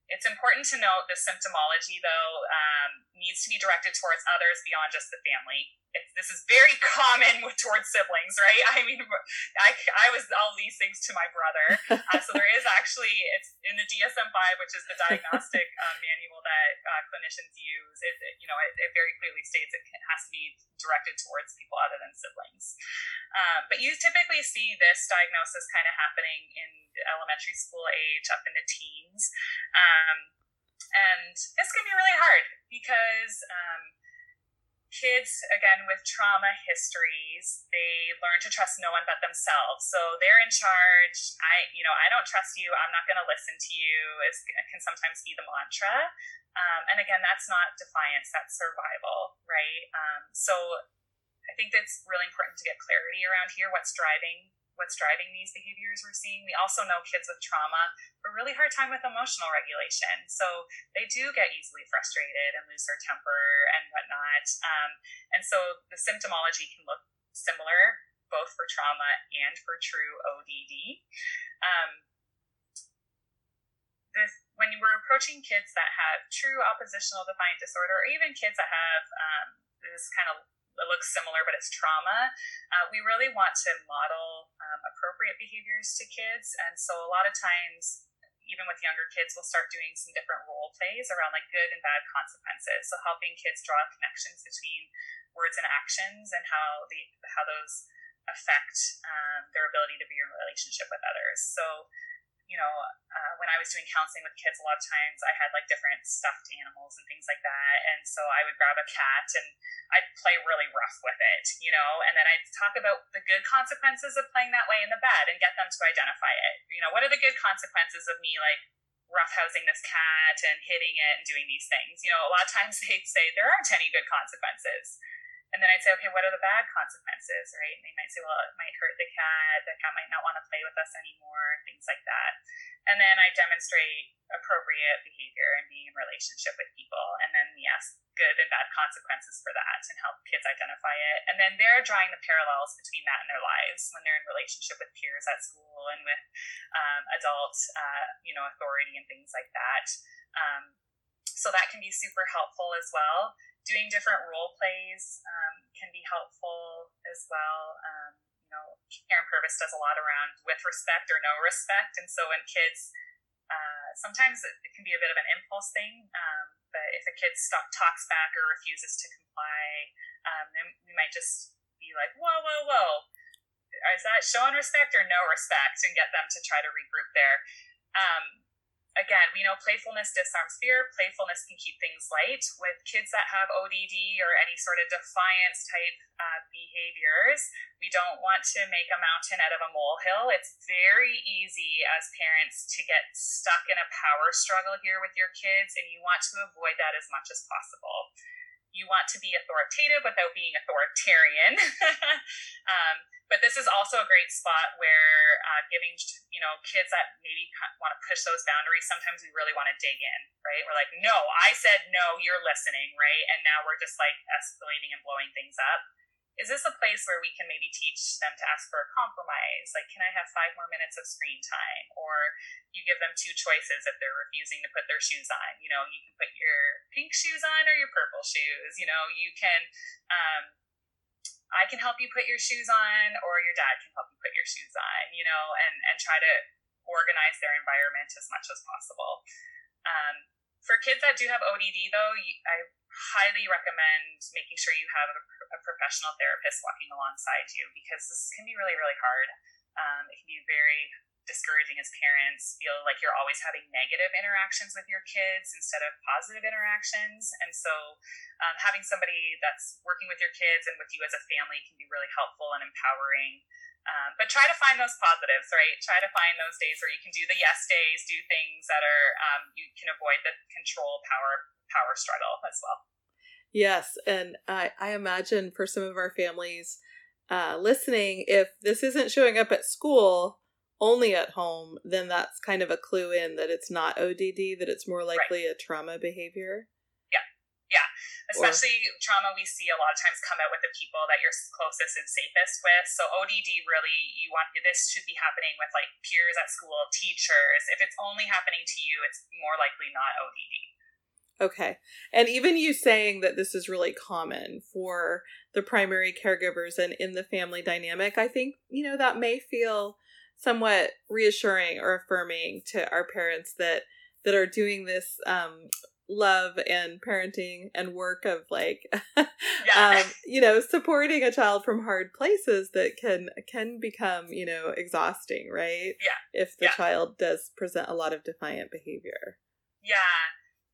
It's 0.05 0.25
important 0.29 0.69
to 0.69 0.77
note 0.77 1.09
the 1.09 1.17
symptomology, 1.17 1.97
though, 1.97 2.45
um, 2.45 3.09
needs 3.17 3.41
to 3.41 3.49
be 3.49 3.57
directed 3.57 3.97
towards 3.97 4.21
others 4.29 4.61
beyond 4.61 4.93
just 4.93 5.09
the 5.09 5.17
family. 5.25 5.73
It's, 5.97 6.11
this 6.13 6.29
is 6.29 6.45
very 6.45 6.77
common 6.97 7.41
with 7.41 7.57
towards 7.57 7.89
siblings, 7.89 8.37
right? 8.37 8.63
I 8.69 8.85
mean, 8.85 9.01
I, 9.57 9.73
I 9.73 10.13
was 10.13 10.29
all 10.37 10.53
these 10.53 10.77
things 10.77 11.01
to 11.09 11.11
my 11.17 11.25
brother. 11.33 11.67
Uh, 12.15 12.21
so 12.21 12.37
there 12.37 12.47
is 12.53 12.63
actually, 12.77 13.11
it's 13.39 13.57
in 13.65 13.75
the 13.81 13.87
DSM-5, 13.89 14.37
which 14.61 14.77
is 14.77 14.85
the 14.85 14.93
diagnostic 15.09 15.67
uh, 15.73 15.95
manual 16.05 16.39
that 16.45 16.77
uh, 16.85 17.01
clinicians 17.09 17.55
use. 17.57 17.74
It, 18.01 18.15
it 18.19 18.35
you 18.39 18.47
know, 18.47 18.57
it, 18.59 18.73
it, 18.79 18.91
very 18.95 19.13
clearly 19.19 19.43
states 19.43 19.71
it 19.75 19.83
has 20.11 20.27
to 20.27 20.31
be 20.31 20.55
directed 20.79 21.15
towards 21.19 21.55
people 21.55 21.79
other 21.79 21.99
than 21.99 22.11
siblings. 22.15 22.75
Um, 23.35 23.67
but 23.67 23.83
you 23.83 23.95
typically 23.95 24.43
see 24.43 24.75
this 24.79 25.07
diagnosis 25.07 25.67
kind 25.71 25.87
of 25.87 25.95
happening 25.95 26.51
in 26.55 26.69
elementary 27.11 27.55
school 27.55 27.87
age 27.91 28.27
up 28.31 28.43
into 28.47 28.63
teens. 28.67 29.31
Um, 29.75 30.17
and 30.95 31.35
this 31.59 31.69
can 31.75 31.83
be 31.83 31.91
really 31.91 32.15
hard 32.15 32.45
because 32.71 33.35
um, 33.51 33.83
kids, 34.95 35.43
again, 35.51 35.83
with 35.85 35.99
trauma 36.07 36.55
histories, 36.63 37.67
they 37.75 38.15
learn 38.23 38.39
to 38.41 38.49
trust 38.49 38.79
no 38.79 38.95
one 38.95 39.03
but 39.03 39.19
themselves. 39.19 39.85
So 39.91 40.15
they're 40.23 40.39
in 40.39 40.51
charge. 40.51 41.35
I, 41.43 41.67
you 41.75 41.83
know, 41.83 41.91
I 41.91 42.07
don't 42.07 42.25
trust 42.25 42.55
you. 42.55 42.71
I'm 42.71 42.93
not 42.95 43.03
going 43.03 43.19
to 43.19 43.27
listen 43.27 43.59
to 43.59 43.71
you. 43.75 43.99
Is 44.31 44.39
can 44.71 44.79
sometimes 44.79 45.21
be 45.27 45.35
the 45.35 45.45
mantra. 45.45 46.11
Um, 46.55 46.81
and 46.95 46.97
again, 47.03 47.19
that's 47.19 47.51
not 47.51 47.75
defiance. 47.75 48.31
That's 48.31 48.55
survival, 48.55 49.35
right? 49.43 49.91
Um, 49.91 50.21
so 50.31 50.55
I 51.45 51.53
think 51.59 51.75
that's 51.75 52.01
really 52.07 52.25
important 52.25 52.55
to 52.57 52.67
get 52.67 52.79
clarity 52.79 53.27
around 53.27 53.51
here. 53.53 53.67
What's 53.69 53.91
driving 53.91 54.55
what's 54.75 54.95
driving 54.99 55.31
these 55.31 55.55
behaviors 55.55 56.03
we're 56.03 56.15
seeing. 56.15 56.43
We 56.43 56.55
also 56.55 56.83
know 56.87 57.03
kids 57.03 57.27
with 57.27 57.39
trauma 57.43 57.95
have 57.95 58.31
a 58.31 58.35
really 58.35 58.55
hard 58.55 58.71
time 58.71 58.91
with 58.91 59.03
emotional 59.03 59.51
regulation. 59.51 60.27
So 60.31 60.67
they 60.95 61.07
do 61.07 61.31
get 61.35 61.55
easily 61.55 61.87
frustrated 61.87 62.59
and 62.59 62.67
lose 62.67 62.83
their 62.87 62.99
temper 62.99 63.43
and 63.75 63.83
whatnot. 63.91 64.45
Um, 64.63 64.91
and 65.35 65.41
so 65.43 65.83
the 65.91 65.99
symptomology 65.99 66.67
can 66.71 66.83
look 66.87 67.03
similar 67.35 68.05
both 68.33 68.51
for 68.57 68.65
trauma 68.67 69.21
and 69.31 69.53
for 69.61 69.77
true 69.79 70.17
ODD. 70.25 71.05
Um, 71.61 71.91
this, 74.15 74.31
when 74.55 74.71
we're 74.79 74.97
approaching 75.03 75.43
kids 75.43 75.75
that 75.75 75.91
have 75.91 76.27
true 76.31 76.63
oppositional 76.63 77.27
defiant 77.27 77.59
disorder, 77.59 77.95
or 77.99 78.07
even 78.07 78.31
kids 78.31 78.55
that 78.55 78.71
have 78.71 79.03
um, 79.11 79.47
this 79.83 80.07
kind 80.15 80.31
of 80.31 80.47
it 80.75 80.87
looks 80.91 81.11
similar, 81.11 81.41
but 81.47 81.55
it's 81.55 81.71
trauma. 81.71 82.35
Uh, 82.71 82.85
we 82.91 82.99
really 82.99 83.31
want 83.31 83.55
to 83.63 83.71
model 83.87 84.51
um, 84.59 84.79
appropriate 84.91 85.39
behaviors 85.39 85.95
to 85.99 86.03
kids. 86.07 86.51
And 86.67 86.75
so 86.75 86.93
a 86.99 87.09
lot 87.09 87.23
of 87.23 87.33
times, 87.35 88.07
even 88.45 88.69
with 88.69 88.83
younger 88.83 89.09
kids, 89.09 89.33
we'll 89.33 89.47
start 89.47 89.73
doing 89.73 89.95
some 89.97 90.13
different 90.13 90.45
role 90.45 90.75
plays 90.77 91.09
around 91.09 91.33
like 91.33 91.47
good 91.49 91.71
and 91.73 91.81
bad 91.81 92.05
consequences. 92.11 92.91
So 92.91 92.99
helping 93.01 93.33
kids 93.39 93.63
draw 93.65 93.79
connections 93.97 94.45
between 94.45 94.91
words 95.33 95.57
and 95.57 95.67
actions 95.67 96.31
and 96.31 96.43
how 96.47 96.85
the 96.87 97.01
how 97.35 97.43
those 97.43 97.89
affect 98.25 99.01
um, 99.05 99.49
their 99.53 99.69
ability 99.69 100.01
to 100.01 100.07
be 100.09 100.17
in 100.17 100.29
relationship 100.29 100.89
with 100.89 101.01
others. 101.05 101.41
So 101.41 101.89
you 102.45 102.57
know, 102.61 102.73
uh, 103.09 103.33
when 103.41 103.49
I 103.49 103.57
was 103.57 103.73
doing 103.73 103.85
counseling 103.89 104.21
with 104.21 104.37
kids, 104.37 104.61
a 104.61 104.65
lot 104.65 104.77
of 104.77 104.85
times 104.85 105.23
I 105.25 105.33
had 105.33 105.49
like 105.55 105.65
different 105.65 106.05
stuffed 106.05 106.45
animals 106.61 106.93
and 106.99 107.05
things 107.09 107.25
like 107.25 107.41
that. 107.41 107.77
And 107.89 108.05
so 108.05 108.21
I 108.21 108.45
would 108.45 108.57
grab 108.59 108.77
a 108.77 108.85
cat 108.85 109.27
and 109.33 109.47
I'd 109.97 110.09
play 110.19 110.37
really 110.45 110.69
rough 110.69 110.97
with 111.01 111.17
it, 111.17 111.45
you 111.61 111.73
know, 111.73 112.05
and 112.05 112.13
then 112.13 112.27
I'd 112.29 112.45
talk 112.53 112.77
about 112.77 113.09
the 113.15 113.23
good 113.25 113.41
consequences 113.45 114.13
of 114.13 114.29
playing 114.29 114.53
that 114.53 114.69
way 114.69 114.81
and 114.85 114.93
the 114.93 115.01
bad 115.01 115.25
and 115.31 115.41
get 115.41 115.57
them 115.57 115.69
to 115.69 115.81
identify 115.89 116.33
it. 116.33 116.55
You 116.69 116.81
know, 116.85 116.93
what 116.93 117.01
are 117.01 117.11
the 117.11 117.21
good 117.21 117.37
consequences 117.37 118.05
of 118.05 118.21
me 118.21 118.37
like 118.37 118.61
roughhousing 119.09 119.65
this 119.65 119.81
cat 119.85 120.37
and 120.45 120.57
hitting 120.65 120.97
it 120.97 121.13
and 121.21 121.25
doing 121.25 121.49
these 121.49 121.65
things? 121.65 122.05
You 122.05 122.13
know, 122.13 122.29
a 122.29 122.31
lot 122.33 122.45
of 122.45 122.53
times 122.53 122.77
they'd 122.85 123.09
say 123.09 123.33
there 123.33 123.49
aren't 123.49 123.73
any 123.73 123.89
good 123.89 124.05
consequences. 124.05 125.01
And 125.55 125.63
then 125.63 125.71
I'd 125.71 125.79
say, 125.79 125.95
okay, 125.95 126.11
what 126.11 126.27
are 126.27 126.35
the 126.35 126.43
bad 126.43 126.67
consequences, 126.67 127.55
right? 127.55 127.79
And 127.79 127.87
they 127.87 127.95
might 127.95 128.11
say, 128.11 128.19
well, 128.19 128.43
it 128.43 128.59
might 128.59 128.75
hurt 128.75 128.91
the 128.99 129.07
cat. 129.07 129.63
The 129.63 129.79
cat 129.79 129.95
might 129.95 130.11
not 130.11 130.19
want 130.19 130.35
to 130.35 130.43
play 130.51 130.59
with 130.67 130.75
us 130.75 130.91
anymore, 130.99 131.63
things 131.63 131.87
like 131.87 132.03
that. 132.03 132.43
And 132.91 132.99
then 132.99 133.15
I 133.15 133.31
demonstrate 133.31 134.19
appropriate 134.35 135.07
behavior 135.07 135.47
and 135.55 135.71
being 135.71 135.87
in 135.87 135.95
relationship 135.95 136.59
with 136.59 136.75
people. 136.75 137.07
And 137.23 137.31
then 137.31 137.47
we 137.55 137.63
ask 137.71 137.95
good 138.19 138.35
and 138.35 138.51
bad 138.51 138.67
consequences 138.75 139.39
for 139.39 139.55
that 139.55 139.79
and 139.87 139.95
help 140.03 140.19
kids 140.27 140.43
identify 140.43 140.91
it. 140.91 141.23
And 141.31 141.39
then 141.39 141.55
they're 141.55 141.87
drawing 141.87 142.11
the 142.11 142.19
parallels 142.19 142.75
between 142.75 143.07
that 143.07 143.23
and 143.23 143.31
their 143.31 143.39
lives 143.39 143.95
when 143.95 144.03
they're 144.03 144.19
in 144.19 144.27
relationship 144.27 144.75
with 144.75 144.91
peers 144.99 145.23
at 145.23 145.39
school 145.39 145.87
and 145.95 146.03
with 146.03 146.23
um, 146.75 147.01
adult, 147.15 147.55
uh, 147.79 148.11
you 148.27 148.35
know, 148.35 148.43
authority 148.43 148.99
and 148.99 149.07
things 149.07 149.31
like 149.31 149.55
that. 149.55 149.87
Um, 150.35 150.75
so 151.31 151.47
that 151.55 151.71
can 151.71 151.79
be 151.79 151.95
super 151.95 152.27
helpful 152.27 152.75
as 152.75 152.91
well 152.91 153.39
doing 153.65 153.89
different 153.89 154.21
role 154.29 154.53
plays 154.57 155.25
um, 155.25 155.65
can 155.73 155.89
be 155.89 156.05
helpful 156.05 156.93
as 157.09 157.25
well. 157.29 157.77
Um, 157.81 158.13
you 158.45 158.49
know, 158.53 158.77
Karyn 159.09 159.25
Purvis 159.25 159.57
does 159.57 159.73
a 159.73 159.81
lot 159.81 159.97
around 159.97 160.37
with 160.45 160.61
respect 160.61 161.09
or 161.09 161.17
no 161.21 161.33
respect, 161.41 161.97
and 161.97 162.05
so 162.05 162.29
when 162.29 162.45
kids, 162.45 162.93
uh, 163.49 163.89
sometimes 163.97 164.41
it 164.45 164.71
can 164.77 164.85
be 164.85 164.93
a 164.93 165.01
bit 165.01 165.09
of 165.09 165.17
an 165.17 165.27
impulse 165.33 165.73
thing. 165.73 166.09
Um, 166.13 166.47
but 166.69 166.85
if 166.97 167.05
if 167.05 167.13
a 167.13 167.21
kid 167.21 167.37
stop, 167.37 167.69
talks 167.69 168.09
back 168.09 168.33
or 168.33 168.49
refuses 168.49 168.97
to 168.97 169.05
comply, 169.13 169.93
um, 170.25 170.49
then 170.57 170.73
we 170.89 170.97
might 170.97 171.13
just 171.13 171.53
be 171.77 171.93
like, 171.93 172.17
whoa, 172.17 172.41
whoa, 172.41 172.65
whoa. 172.65 173.05
Is 173.93 174.01
that 174.01 174.25
showing 174.25 174.57
respect 174.57 174.97
or 174.97 175.05
no 175.05 175.21
respect? 175.29 175.85
And 175.85 175.93
get 175.93 176.09
them 176.09 176.25
to 176.25 176.39
try 176.41 176.65
to 176.65 176.73
regroup 176.73 177.13
there. 177.13 177.45
Um, 177.93 178.44
again, 178.95 179.27
we 179.35 179.43
know 179.43 179.59
playfulness 179.59 180.15
disarms 180.15 180.55
fear. 180.59 180.87
Playfulness 180.95 181.43
can 181.47 181.59
keep 181.59 181.75
things 181.79 182.07
light. 182.11 182.43
With 182.59 182.79
kids 182.87 183.11
that 183.11 183.27
have 183.31 183.51
ODD 183.51 183.95
or 184.23 184.31
any 184.39 184.55
sort 184.55 184.79
of 184.79 184.87
defiance 184.87 185.67
type 185.67 185.99
uh, 186.19 186.39
behaviors, 186.51 187.43
we 187.83 187.91
don't 187.91 188.23
want 188.23 188.47
to 188.55 188.67
make 188.71 188.87
a 188.89 188.99
mountain 189.03 189.43
out 189.43 189.53
of 189.55 189.61
a 189.61 189.71
molehill. 189.75 190.31
It's 190.31 190.55
very 190.63 191.19
easy 191.27 191.83
as 191.95 192.07
parents 192.15 192.65
to 192.75 192.81
get 192.87 193.11
stuck 193.11 193.67
in 193.67 193.77
a 193.77 193.91
power 193.91 194.31
struggle 194.31 194.79
here 194.79 195.03
with 195.03 195.13
your 195.19 195.31
kids, 195.35 195.75
and 195.75 195.85
you 195.91 195.99
want 195.99 196.23
to 196.31 196.47
avoid 196.47 196.79
that 196.79 196.95
as 196.95 197.07
much 197.11 197.27
as 197.29 197.43
possible. 197.45 198.15
You 198.75 198.91
want 198.91 199.07
to 199.15 199.17
be 199.23 199.31
authoritative 199.31 200.03
without 200.03 200.35
being 200.35 200.51
authoritarian. 200.51 201.55
um, 202.75 202.95
but 203.25 203.41
this 203.41 203.57
is 203.57 203.65
also 203.65 204.03
a 204.03 204.07
great 204.07 204.29
spot 204.29 204.77
where 204.77 205.41
uh, 205.49 205.65
giving 205.73 205.97
you 206.29 206.37
know 206.43 206.61
kids 206.61 206.93
that 206.93 207.17
maybe 207.25 207.49
want 207.81 207.95
to 207.95 207.99
push 208.05 208.21
those 208.21 208.45
boundaries 208.45 208.85
sometimes 208.85 209.25
we 209.25 209.33
really 209.33 209.55
want 209.55 209.65
to 209.71 209.75
dig 209.81 209.97
in 209.97 210.19
right? 210.45 210.61
We're 210.61 210.77
like 210.77 210.93
no 211.01 211.15
i 211.41 211.55
said 211.57 211.89
no 211.89 212.21
you're 212.21 212.41
listening 212.45 212.93
right? 212.99 213.25
And 213.33 213.41
now 213.41 213.65
we're 213.65 213.79
just 213.81 213.97
like 213.97 214.15
escalating 214.29 214.93
and 214.93 215.01
blowing 215.01 215.33
things 215.33 215.57
up 215.57 215.81
is 216.35 216.51
this 216.51 216.67
a 216.67 216.75
place 216.75 217.07
where 217.07 217.23
we 217.23 217.31
can 217.31 217.47
maybe 217.47 217.71
teach 217.71 218.19
them 218.19 218.35
to 218.35 218.45
ask 218.51 218.67
for 218.67 218.83
a 218.83 218.91
compromise? 218.91 219.71
Like 219.71 219.87
can 219.87 220.03
i 220.03 220.11
have 220.11 220.27
five 220.35 220.51
more 220.59 220.67
minutes 220.67 220.99
of 220.99 221.07
screen 221.07 221.39
time? 221.39 221.85
Or 221.95 222.35
you 222.75 222.83
give 222.83 222.99
them 222.99 223.15
two 223.15 223.31
choices 223.31 223.87
if 223.87 223.95
they're 224.03 224.15
refusing 224.15 224.59
to 224.67 224.73
put 224.75 224.87
their 224.91 224.99
shoes 224.99 225.31
on. 225.31 225.59
You 225.63 225.71
know 225.71 225.87
you 225.87 226.03
can 226.03 226.15
put 226.19 226.31
your 226.35 226.87
pink 226.91 227.15
shoes 227.15 227.43
on 227.43 227.67
or 227.67 227.75
your 227.79 227.91
purple 227.91 228.23
shoes. 228.23 228.75
You 228.75 228.87
know 228.87 229.07
you 229.15 229.31
can 229.35 229.61
um, 230.11 230.43
I 231.55 231.69
can 231.71 231.79
help 231.79 232.03
you 232.03 232.11
put 232.11 232.27
your 232.27 232.41
shoes 232.41 232.67
on, 232.67 233.15
or 233.23 233.39
your 233.39 233.55
dad 233.55 233.79
can 233.79 233.95
help 233.95 234.11
you 234.11 234.19
put 234.19 234.35
your 234.35 234.43
shoes 234.43 234.75
on, 234.75 235.13
you 235.15 235.23
know, 235.23 235.43
and, 235.55 235.75
and 235.87 235.95
try 236.01 236.19
to 236.19 236.33
organize 236.83 237.37
their 237.39 237.55
environment 237.55 238.11
as 238.17 238.27
much 238.27 238.49
as 238.51 238.59
possible. 238.65 239.23
Um, 239.87 240.15
for 240.65 240.81
kids 240.81 240.99
that 241.05 241.15
do 241.15 241.29
have 241.29 241.45
ODD, 241.45 241.93
though, 241.93 242.13
I 242.17 242.73
highly 243.13 243.45
recommend 243.45 244.17
making 244.33 244.57
sure 244.57 244.73
you 244.73 244.89
have 244.97 245.13
a, 245.13 245.19
a, 245.53 245.59
professional 245.61 246.15
therapist 246.15 246.63
walking 246.63 246.87
alongside 246.89 247.51
you 247.51 247.67
because 247.75 248.07
this 248.07 248.31
can 248.33 248.47
be 248.47 248.55
really, 248.55 248.73
really 248.79 248.95
hard. 248.97 249.29
Um, 249.75 250.07
it 250.07 250.15
can 250.23 250.29
be 250.31 250.41
very 250.47 250.89
discouraging 251.27 251.81
as 251.81 251.89
parents, 251.99 252.55
feel 252.61 252.85
like 252.85 253.01
you're 253.01 253.13
always 253.17 253.41
having 253.41 253.65
negative 253.73 254.13
interactions 254.13 254.77
with 254.77 254.85
your 254.85 255.01
kids 255.09 255.51
instead 255.57 255.81
of 255.81 255.97
positive 256.05 256.45
interactions. 256.45 257.33
And 257.41 257.51
so, 257.51 257.73
um, 258.45 258.55
having 258.61 258.85
somebody 258.85 259.35
that's 259.41 259.81
working 259.81 260.05
with 260.07 260.21
your 260.21 260.31
kids 260.31 260.69
and 260.69 260.77
with 260.77 260.93
you 260.93 261.01
as 261.01 261.17
a 261.17 261.21
family 261.27 261.65
can 261.65 261.75
be 261.81 261.89
really 261.89 262.09
helpful 262.13 262.53
and 262.53 262.61
empowering. 262.61 263.41
Um, 263.85 264.17
but 264.17 264.33
try 264.33 264.49
to 264.49 264.57
find 264.57 264.81
those 264.81 264.97
positives, 264.97 265.53
right? 265.53 265.77
Try 265.85 266.01
to 266.01 266.09
find 266.09 266.41
those 266.41 266.57
days 266.57 266.81
where 266.81 266.89
you 266.89 266.97
can 267.01 267.13
do 267.13 267.29
the 267.29 267.37
yes 267.37 267.69
days, 267.69 268.01
do 268.09 268.17
things 268.25 268.65
that 268.65 268.81
are 268.81 269.05
um, 269.21 269.53
you 269.53 269.69
can 269.77 269.93
avoid 269.93 270.25
the 270.25 270.33
control 270.49 271.05
power 271.05 271.53
power 271.69 271.93
struggle 271.93 272.41
as 272.41 272.57
well. 272.65 272.79
Yes, 273.53 273.93
and 274.09 274.41
I 274.49 274.73
I 274.81 274.97
imagine 274.97 275.53
for 275.53 275.69
some 275.69 275.85
of 275.85 276.01
our 276.01 276.09
families 276.17 276.81
uh, 277.29 277.57
listening, 277.59 278.25
if 278.27 278.49
this 278.61 278.83
isn't 278.83 279.11
showing 279.11 279.37
up 279.37 279.51
at 279.51 279.65
school, 279.65 280.39
only 280.79 281.15
at 281.15 281.31
home, 281.31 281.77
then 281.83 282.07
that's 282.07 282.39
kind 282.39 282.61
of 282.61 282.69
a 282.69 282.77
clue 282.77 283.11
in 283.11 283.35
that 283.35 283.49
it's 283.49 283.71
not 283.71 283.97
ODD, 283.97 284.59
that 284.59 284.69
it's 284.69 284.87
more 284.87 285.03
likely 285.03 285.45
right. 285.45 285.51
a 285.51 285.55
trauma 285.59 285.97
behavior. 285.99 286.67
Yeah. 287.69 287.87
Especially 288.29 288.73
or, 288.85 288.97
trauma, 289.01 289.33
we 289.33 289.45
see 289.45 289.69
a 289.73 289.77
lot 289.77 289.93
of 289.93 289.97
times 289.97 290.21
come 290.21 290.37
out 290.37 290.53
with 290.53 290.61
the 290.61 290.73
people 290.77 291.01
that 291.09 291.21
you're 291.21 291.33
closest 291.53 291.97
and 291.97 292.05
safest 292.05 292.61
with. 292.61 292.85
So 292.89 293.09
ODD 293.09 293.49
really, 293.65 293.99
you 294.17 294.29
want 294.29 294.53
this 294.53 294.89
should 294.89 295.05
be 295.05 295.17
happening 295.17 295.57
with 295.57 295.73
like 295.73 295.89
peers 296.05 296.37
at 296.37 296.53
school, 296.53 296.89
teachers. 296.93 297.63
If 297.73 297.81
it's 297.81 297.97
only 297.97 298.29
happening 298.29 298.61
to 298.65 298.79
you, 298.81 299.01
it's 299.05 299.25
more 299.41 299.57
likely 299.57 299.89
not 299.93 300.13
ODD. 300.17 300.75
Okay. 301.41 301.77
And 302.13 302.29
even 302.29 302.55
you 302.57 302.73
saying 302.73 303.21
that 303.21 303.35
this 303.35 303.53
is 303.53 303.67
really 303.67 303.93
common 303.93 304.61
for 304.71 305.23
the 305.53 305.61
primary 305.61 306.13
caregivers 306.13 306.77
and 306.77 306.95
in 306.99 307.11
the 307.11 307.23
family 307.23 307.61
dynamic, 307.61 308.17
I 308.17 308.27
think, 308.27 308.55
you 308.69 308.83
know, 308.83 308.97
that 308.97 309.19
may 309.19 309.39
feel 309.39 309.97
somewhat 310.37 310.91
reassuring 311.09 311.79
or 311.79 311.95
affirming 311.95 312.61
to 312.67 312.89
our 312.91 313.05
parents 313.05 313.53
that 313.57 313.83
that 314.23 314.33
are 314.33 314.47
doing 314.47 314.85
this 314.85 315.17
um, 315.27 315.69
love 316.09 316.59
and 316.69 317.01
parenting 317.01 317.69
and 317.73 317.93
work 317.93 318.25
of 318.25 318.41
like 318.51 318.81
yeah. 319.17 319.25
um, 319.75 320.11
you 320.25 320.39
know 320.39 320.59
supporting 320.59 321.23
a 321.23 321.31
child 321.31 321.63
from 321.63 321.83
hard 321.83 322.13
places 322.13 322.69
that 322.73 322.91
can 322.99 323.29
can 323.51 323.79
become 323.79 324.27
you 324.29 324.45
know 324.45 324.71
exhausting 324.77 325.49
right 325.51 325.93
yeah 325.99 326.19
if 326.33 326.55
the 326.59 326.65
yeah. 326.65 326.71
child 326.71 327.17
does 327.17 327.51
present 327.57 327.89
a 327.89 327.93
lot 327.93 328.13
of 328.13 328.23
defiant 328.23 328.69
behavior 328.71 329.37
yeah 329.83 329.95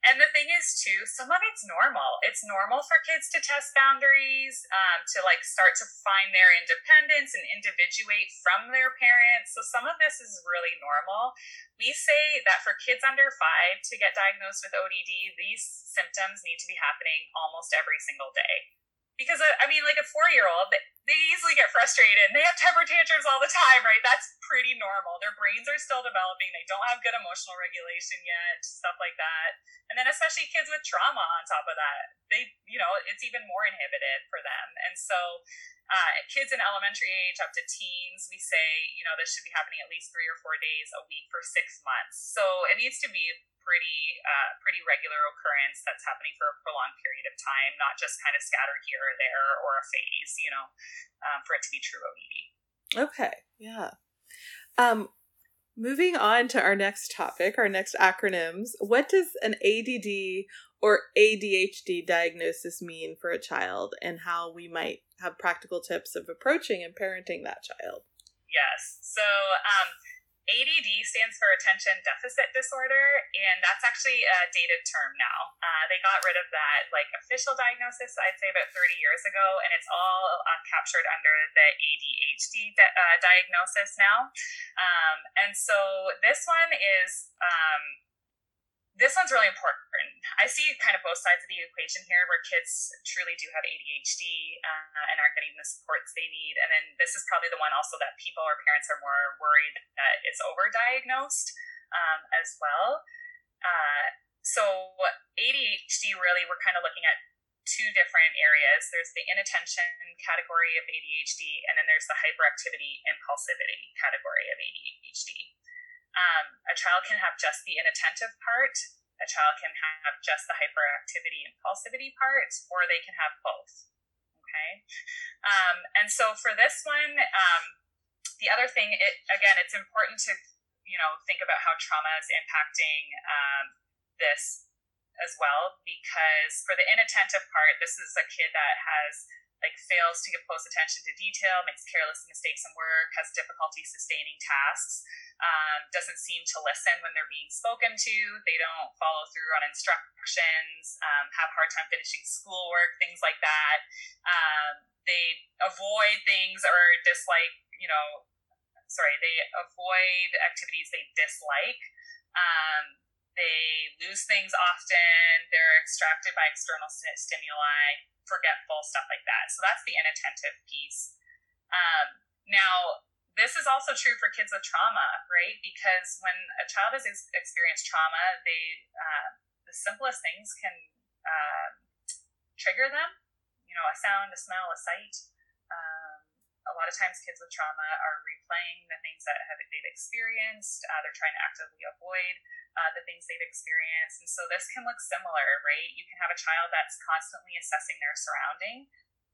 and 0.01 0.17
the 0.17 0.33
thing 0.33 0.49
is, 0.49 0.81
too, 0.81 1.05
some 1.05 1.29
of 1.29 1.41
it's 1.45 1.61
normal. 1.61 2.17
It's 2.25 2.41
normal 2.41 2.81
for 2.89 2.97
kids 3.05 3.29
to 3.33 3.39
test 3.39 3.69
boundaries, 3.77 4.65
um, 4.73 5.05
to 5.13 5.21
like 5.21 5.45
start 5.45 5.77
to 5.77 5.85
find 6.01 6.33
their 6.33 6.49
independence 6.57 7.37
and 7.37 7.45
individuate 7.53 8.33
from 8.41 8.73
their 8.73 8.97
parents. 8.97 9.53
So 9.53 9.61
some 9.61 9.85
of 9.85 10.01
this 10.01 10.17
is 10.17 10.41
really 10.41 10.73
normal. 10.81 11.37
We 11.77 11.93
say 11.93 12.41
that 12.49 12.65
for 12.65 12.73
kids 12.81 13.05
under 13.05 13.29
five 13.37 13.85
to 13.93 14.01
get 14.01 14.17
diagnosed 14.17 14.65
with 14.65 14.73
ODD, 14.73 15.37
these 15.37 15.61
symptoms 15.85 16.41
need 16.41 16.57
to 16.57 16.69
be 16.69 16.81
happening 16.81 17.29
almost 17.37 17.69
every 17.77 18.01
single 18.01 18.33
day 18.33 18.80
because 19.21 19.37
uh, 19.37 19.61
I 19.61 19.69
mean, 19.69 19.85
like 19.85 20.01
a 20.01 20.07
four 20.09 20.25
year 20.33 20.49
old, 20.49 20.73
they 20.73 21.17
easily 21.29 21.53
get 21.53 21.69
frustrated. 21.69 22.29
and 22.29 22.33
They 22.33 22.41
have 22.41 22.57
temper 22.57 22.81
tantrums 22.85 23.29
all 23.29 23.37
the 23.37 23.49
time, 23.53 23.85
right? 23.85 24.01
That's 24.01 24.37
pretty 24.41 24.73
normal. 24.77 25.21
Their 25.21 25.37
brains 25.37 25.69
are 25.69 25.77
still 25.77 26.01
developing. 26.01 26.49
They 26.49 26.65
don't 26.65 26.85
have 26.89 27.05
good 27.05 27.13
emotional 27.13 27.57
regulation 27.61 28.21
yet, 28.25 28.65
stuff 28.65 28.97
like 28.97 29.17
that. 29.21 29.61
And 29.93 29.97
then 29.97 30.09
especially 30.09 30.49
kids 30.49 30.69
with 30.69 30.81
trauma 30.81 31.21
on 31.21 31.45
top 31.45 31.69
of 31.69 31.77
that, 31.77 32.17
they, 32.33 32.53
you 32.65 32.81
know, 32.81 32.89
it's 33.05 33.21
even 33.21 33.45
more 33.45 33.69
inhibited 33.69 34.25
for 34.33 34.41
them. 34.41 34.67
And 34.89 34.97
so, 34.97 35.45
uh, 35.91 36.23
kids 36.31 36.55
in 36.55 36.63
elementary 36.63 37.11
age 37.11 37.43
up 37.43 37.51
to 37.51 37.63
teens, 37.67 38.31
we 38.31 38.39
say, 38.39 38.87
you 38.95 39.03
know, 39.03 39.11
this 39.19 39.35
should 39.35 39.43
be 39.43 39.51
happening 39.51 39.83
at 39.83 39.91
least 39.91 40.15
three 40.15 40.29
or 40.31 40.39
four 40.39 40.55
days 40.55 40.87
a 40.95 41.03
week 41.11 41.27
for 41.27 41.43
six 41.43 41.83
months. 41.83 42.15
So 42.31 42.41
it 42.71 42.79
needs 42.79 42.95
to 43.03 43.11
be 43.11 43.27
pretty 43.65 44.21
uh, 44.25 44.49
pretty 44.61 44.81
regular 44.83 45.17
occurrence 45.31 45.81
that's 45.85 46.05
happening 46.05 46.33
for 46.37 46.49
a 46.49 46.55
prolonged 46.61 46.97
period 47.01 47.25
of 47.29 47.35
time, 47.37 47.73
not 47.77 47.97
just 47.97 48.19
kind 48.21 48.33
of 48.33 48.41
scattered 48.41 48.83
here 48.85 49.01
or 49.01 49.15
there 49.17 49.47
or 49.63 49.71
a 49.81 49.85
phase, 49.87 50.33
you 50.41 50.51
know, 50.51 50.65
um, 51.25 51.39
for 51.45 51.57
it 51.57 51.63
to 51.65 51.71
be 51.71 51.81
true 51.81 52.01
ODD. 52.01 52.35
Okay, 53.07 53.35
yeah. 53.61 53.97
Um, 54.77 55.09
moving 55.77 56.17
on 56.17 56.47
to 56.51 56.59
our 56.61 56.75
next 56.75 57.13
topic, 57.15 57.55
our 57.57 57.69
next 57.69 57.95
acronyms. 57.97 58.75
What 58.79 59.07
does 59.07 59.33
an 59.41 59.55
ADD 59.61 60.45
or 60.81 61.13
ADHD 61.17 62.05
diagnosis 62.05 62.81
mean 62.81 63.15
for 63.19 63.29
a 63.29 63.41
child, 63.41 63.95
and 64.01 64.25
how 64.25 64.51
we 64.51 64.67
might 64.67 65.05
have 65.21 65.39
practical 65.39 65.79
tips 65.79 66.15
of 66.15 66.27
approaching 66.27 66.83
and 66.83 66.93
parenting 66.97 67.43
that 67.45 67.63
child? 67.63 68.03
Yes. 68.49 68.99
So. 69.01 69.21
Um, 69.21 69.93
ADD 70.51 70.89
stands 71.07 71.39
for 71.39 71.47
attention 71.55 71.95
deficit 72.03 72.51
disorder, 72.51 73.23
and 73.31 73.57
that's 73.63 73.87
actually 73.87 74.19
a 74.21 74.37
dated 74.51 74.83
term 74.83 75.15
now. 75.15 75.55
Uh, 75.63 75.83
they 75.87 75.97
got 76.03 76.19
rid 76.27 76.35
of 76.35 76.47
that 76.51 76.91
like 76.91 77.07
official 77.15 77.55
diagnosis, 77.55 78.19
I'd 78.19 78.37
say 78.37 78.51
about 78.51 78.67
30 78.75 78.99
years 78.99 79.23
ago, 79.23 79.47
and 79.63 79.71
it's 79.71 79.87
all 79.87 80.43
uh, 80.43 80.59
captured 80.67 81.07
under 81.07 81.33
the 81.55 81.67
ADHD 81.79 82.75
de- 82.75 82.95
uh, 82.95 83.15
diagnosis 83.23 83.95
now. 83.95 84.29
Um, 84.75 85.17
and 85.47 85.51
so 85.55 85.75
this 86.19 86.43
one 86.43 86.75
is 86.75 87.31
um, 87.39 87.83
this 88.99 89.15
one's 89.15 89.31
really 89.31 89.47
important. 89.47 89.87
I 90.37 90.45
see 90.51 90.67
kind 90.77 90.93
of 90.93 91.01
both 91.01 91.19
sides 91.19 91.41
of 91.41 91.49
the 91.49 91.63
equation 91.63 92.03
here 92.05 92.27
where 92.27 92.43
kids 92.43 92.91
truly 93.07 93.33
do 93.39 93.47
have 93.55 93.63
ADHD 93.63 94.21
uh, 94.61 95.03
and 95.11 95.17
aren't 95.17 95.35
getting 95.37 95.55
the 95.55 95.65
supports 95.65 96.11
they 96.11 96.27
need. 96.27 96.59
And 96.59 96.69
then 96.69 96.85
this 96.99 97.15
is 97.15 97.23
probably 97.31 97.49
the 97.49 97.61
one 97.61 97.71
also 97.71 97.95
that 98.03 98.19
people 98.19 98.43
or 98.43 98.59
parents 98.67 98.91
are 98.91 98.99
more 98.99 99.39
worried 99.39 99.75
that 99.95 100.21
it's 100.27 100.43
overdiagnosed 100.43 101.55
um, 101.95 102.19
as 102.35 102.59
well. 102.59 103.07
Uh, 103.63 104.05
so, 104.41 104.97
ADHD 105.37 106.17
really, 106.17 106.43
we're 106.49 106.61
kind 106.65 106.73
of 106.73 106.81
looking 106.81 107.05
at 107.05 107.17
two 107.65 107.93
different 107.93 108.33
areas. 108.41 108.89
There's 108.89 109.13
the 109.13 109.21
inattention 109.29 109.85
category 110.17 110.75
of 110.81 110.85
ADHD, 110.89 111.61
and 111.69 111.77
then 111.77 111.85
there's 111.85 112.09
the 112.09 112.17
hyperactivity 112.17 113.05
impulsivity 113.05 113.93
category 114.01 114.49
of 114.49 114.57
ADHD. 114.57 115.60
Um, 116.11 116.59
a 116.67 116.75
child 116.75 117.07
can 117.07 117.19
have 117.23 117.39
just 117.39 117.63
the 117.63 117.79
inattentive 117.79 118.35
part, 118.43 118.75
a 119.21 119.27
child 119.29 119.55
can 119.61 119.71
have 119.77 120.17
just 120.25 120.49
the 120.49 120.57
hyperactivity 120.57 121.45
impulsivity 121.45 122.11
part, 122.17 122.51
or 122.73 122.89
they 122.89 122.99
can 123.05 123.15
have 123.21 123.37
both. 123.45 123.87
Okay. 124.43 124.83
Um, 125.47 125.87
and 125.95 126.11
so 126.11 126.35
for 126.35 126.51
this 126.51 126.83
one, 126.83 127.15
um, 127.15 127.63
the 128.41 128.51
other 128.51 128.67
thing, 128.67 128.91
it 128.91 129.23
again, 129.31 129.55
it's 129.61 129.77
important 129.77 130.19
to 130.27 130.33
you 130.83 130.97
know 130.97 131.21
think 131.29 131.39
about 131.39 131.63
how 131.63 131.77
trauma 131.77 132.11
is 132.19 132.27
impacting 132.33 133.15
um, 133.29 133.65
this 134.19 134.67
as 135.21 135.37
well 135.37 135.79
because 135.85 136.65
for 136.65 136.73
the 136.73 136.85
inattentive 136.89 137.45
part, 137.53 137.77
this 137.77 137.97
is 138.01 138.13
a 138.17 138.25
kid 138.27 138.51
that 138.53 138.75
has 138.81 139.29
like 139.61 139.77
fails 139.85 140.25
to 140.25 140.33
give 140.33 140.41
close 140.49 140.65
attention 140.65 141.05
to 141.05 141.13
detail, 141.13 141.61
makes 141.69 141.85
careless 141.85 142.25
mistakes 142.25 142.65
in 142.65 142.73
work, 142.73 143.13
has 143.13 143.29
difficulty 143.37 143.85
sustaining 143.85 144.33
tasks, 144.41 145.05
um, 145.37 145.85
doesn't 145.93 146.17
seem 146.17 146.41
to 146.49 146.57
listen 146.65 146.97
when 147.05 147.13
they're 147.13 147.29
being 147.29 147.49
spoken 147.53 147.93
to, 147.93 148.15
they 148.49 148.57
don't 148.57 148.89
follow 148.97 149.29
through 149.29 149.53
on 149.53 149.61
instructions, 149.69 150.97
um, 151.05 151.29
have 151.37 151.53
hard 151.53 151.69
time 151.69 151.85
finishing 151.93 152.25
schoolwork, 152.25 152.97
things 152.97 153.21
like 153.21 153.37
that. 153.45 153.85
Um, 154.25 154.89
they 155.05 155.45
avoid 155.61 156.25
things 156.25 156.65
or 156.65 156.81
dislike, 157.05 157.53
you 157.77 157.89
know, 157.89 158.25
sorry, 158.89 159.13
they 159.21 159.37
avoid 159.53 160.29
activities 160.41 160.89
they 160.89 161.05
dislike. 161.13 161.81
They 163.41 163.97
lose 164.05 164.29
things 164.29 164.53
often. 164.53 165.49
They're 165.49 165.81
extracted 165.81 166.37
by 166.37 166.45
external 166.45 166.93
stimuli, 166.93 168.05
forgetful, 168.29 168.85
stuff 168.85 169.09
like 169.09 169.25
that. 169.25 169.49
So 169.49 169.65
that's 169.65 169.81
the 169.81 169.97
inattentive 169.97 170.61
piece. 170.69 171.17
Um, 171.73 172.21
now, 172.45 173.01
this 173.33 173.57
is 173.57 173.65
also 173.65 173.97
true 173.97 174.13
for 174.21 174.29
kids 174.29 174.53
with 174.53 174.61
trauma, 174.61 175.25
right? 175.25 175.57
Because 175.65 176.21
when 176.21 176.37
a 176.61 176.69
child 176.69 176.93
has 176.93 177.07
experienced 177.33 177.89
trauma, 177.89 178.43
they 178.45 178.85
uh, 178.93 179.41
the 179.65 179.73
simplest 179.73 180.21
things 180.21 180.53
can 180.53 180.75
uh, 181.25 181.67
trigger 182.61 182.91
them. 182.91 183.17
You 183.65 183.73
know, 183.73 183.87
a 183.87 183.95
sound, 183.97 184.35
a 184.35 184.37
smell, 184.37 184.69
a 184.69 184.77
sight. 184.77 185.15
A 186.71 186.75
lot 186.79 186.87
of 186.87 186.95
times, 186.95 187.19
kids 187.19 187.43
with 187.43 187.51
trauma 187.51 187.99
are 187.99 188.23
replaying 188.23 188.87
the 188.87 188.95
things 189.03 189.27
that 189.27 189.35
have, 189.51 189.59
they've 189.59 189.91
experienced. 189.91 190.87
Uh, 190.87 191.03
they're 191.03 191.15
trying 191.15 191.35
to 191.35 191.43
actively 191.43 191.83
avoid 191.83 192.35
uh, 192.79 192.95
the 192.95 193.03
things 193.03 193.27
they've 193.27 193.43
experienced. 193.43 194.23
And 194.23 194.31
so 194.31 194.47
this 194.47 194.71
can 194.71 194.87
look 194.87 195.03
similar, 195.03 195.59
right? 195.67 195.91
You 195.99 196.07
can 196.07 196.15
have 196.23 196.31
a 196.31 196.39
child 196.39 196.71
that's 196.71 196.95
constantly 197.03 197.59
assessing 197.59 197.99
their 197.99 198.15
surrounding, 198.15 198.87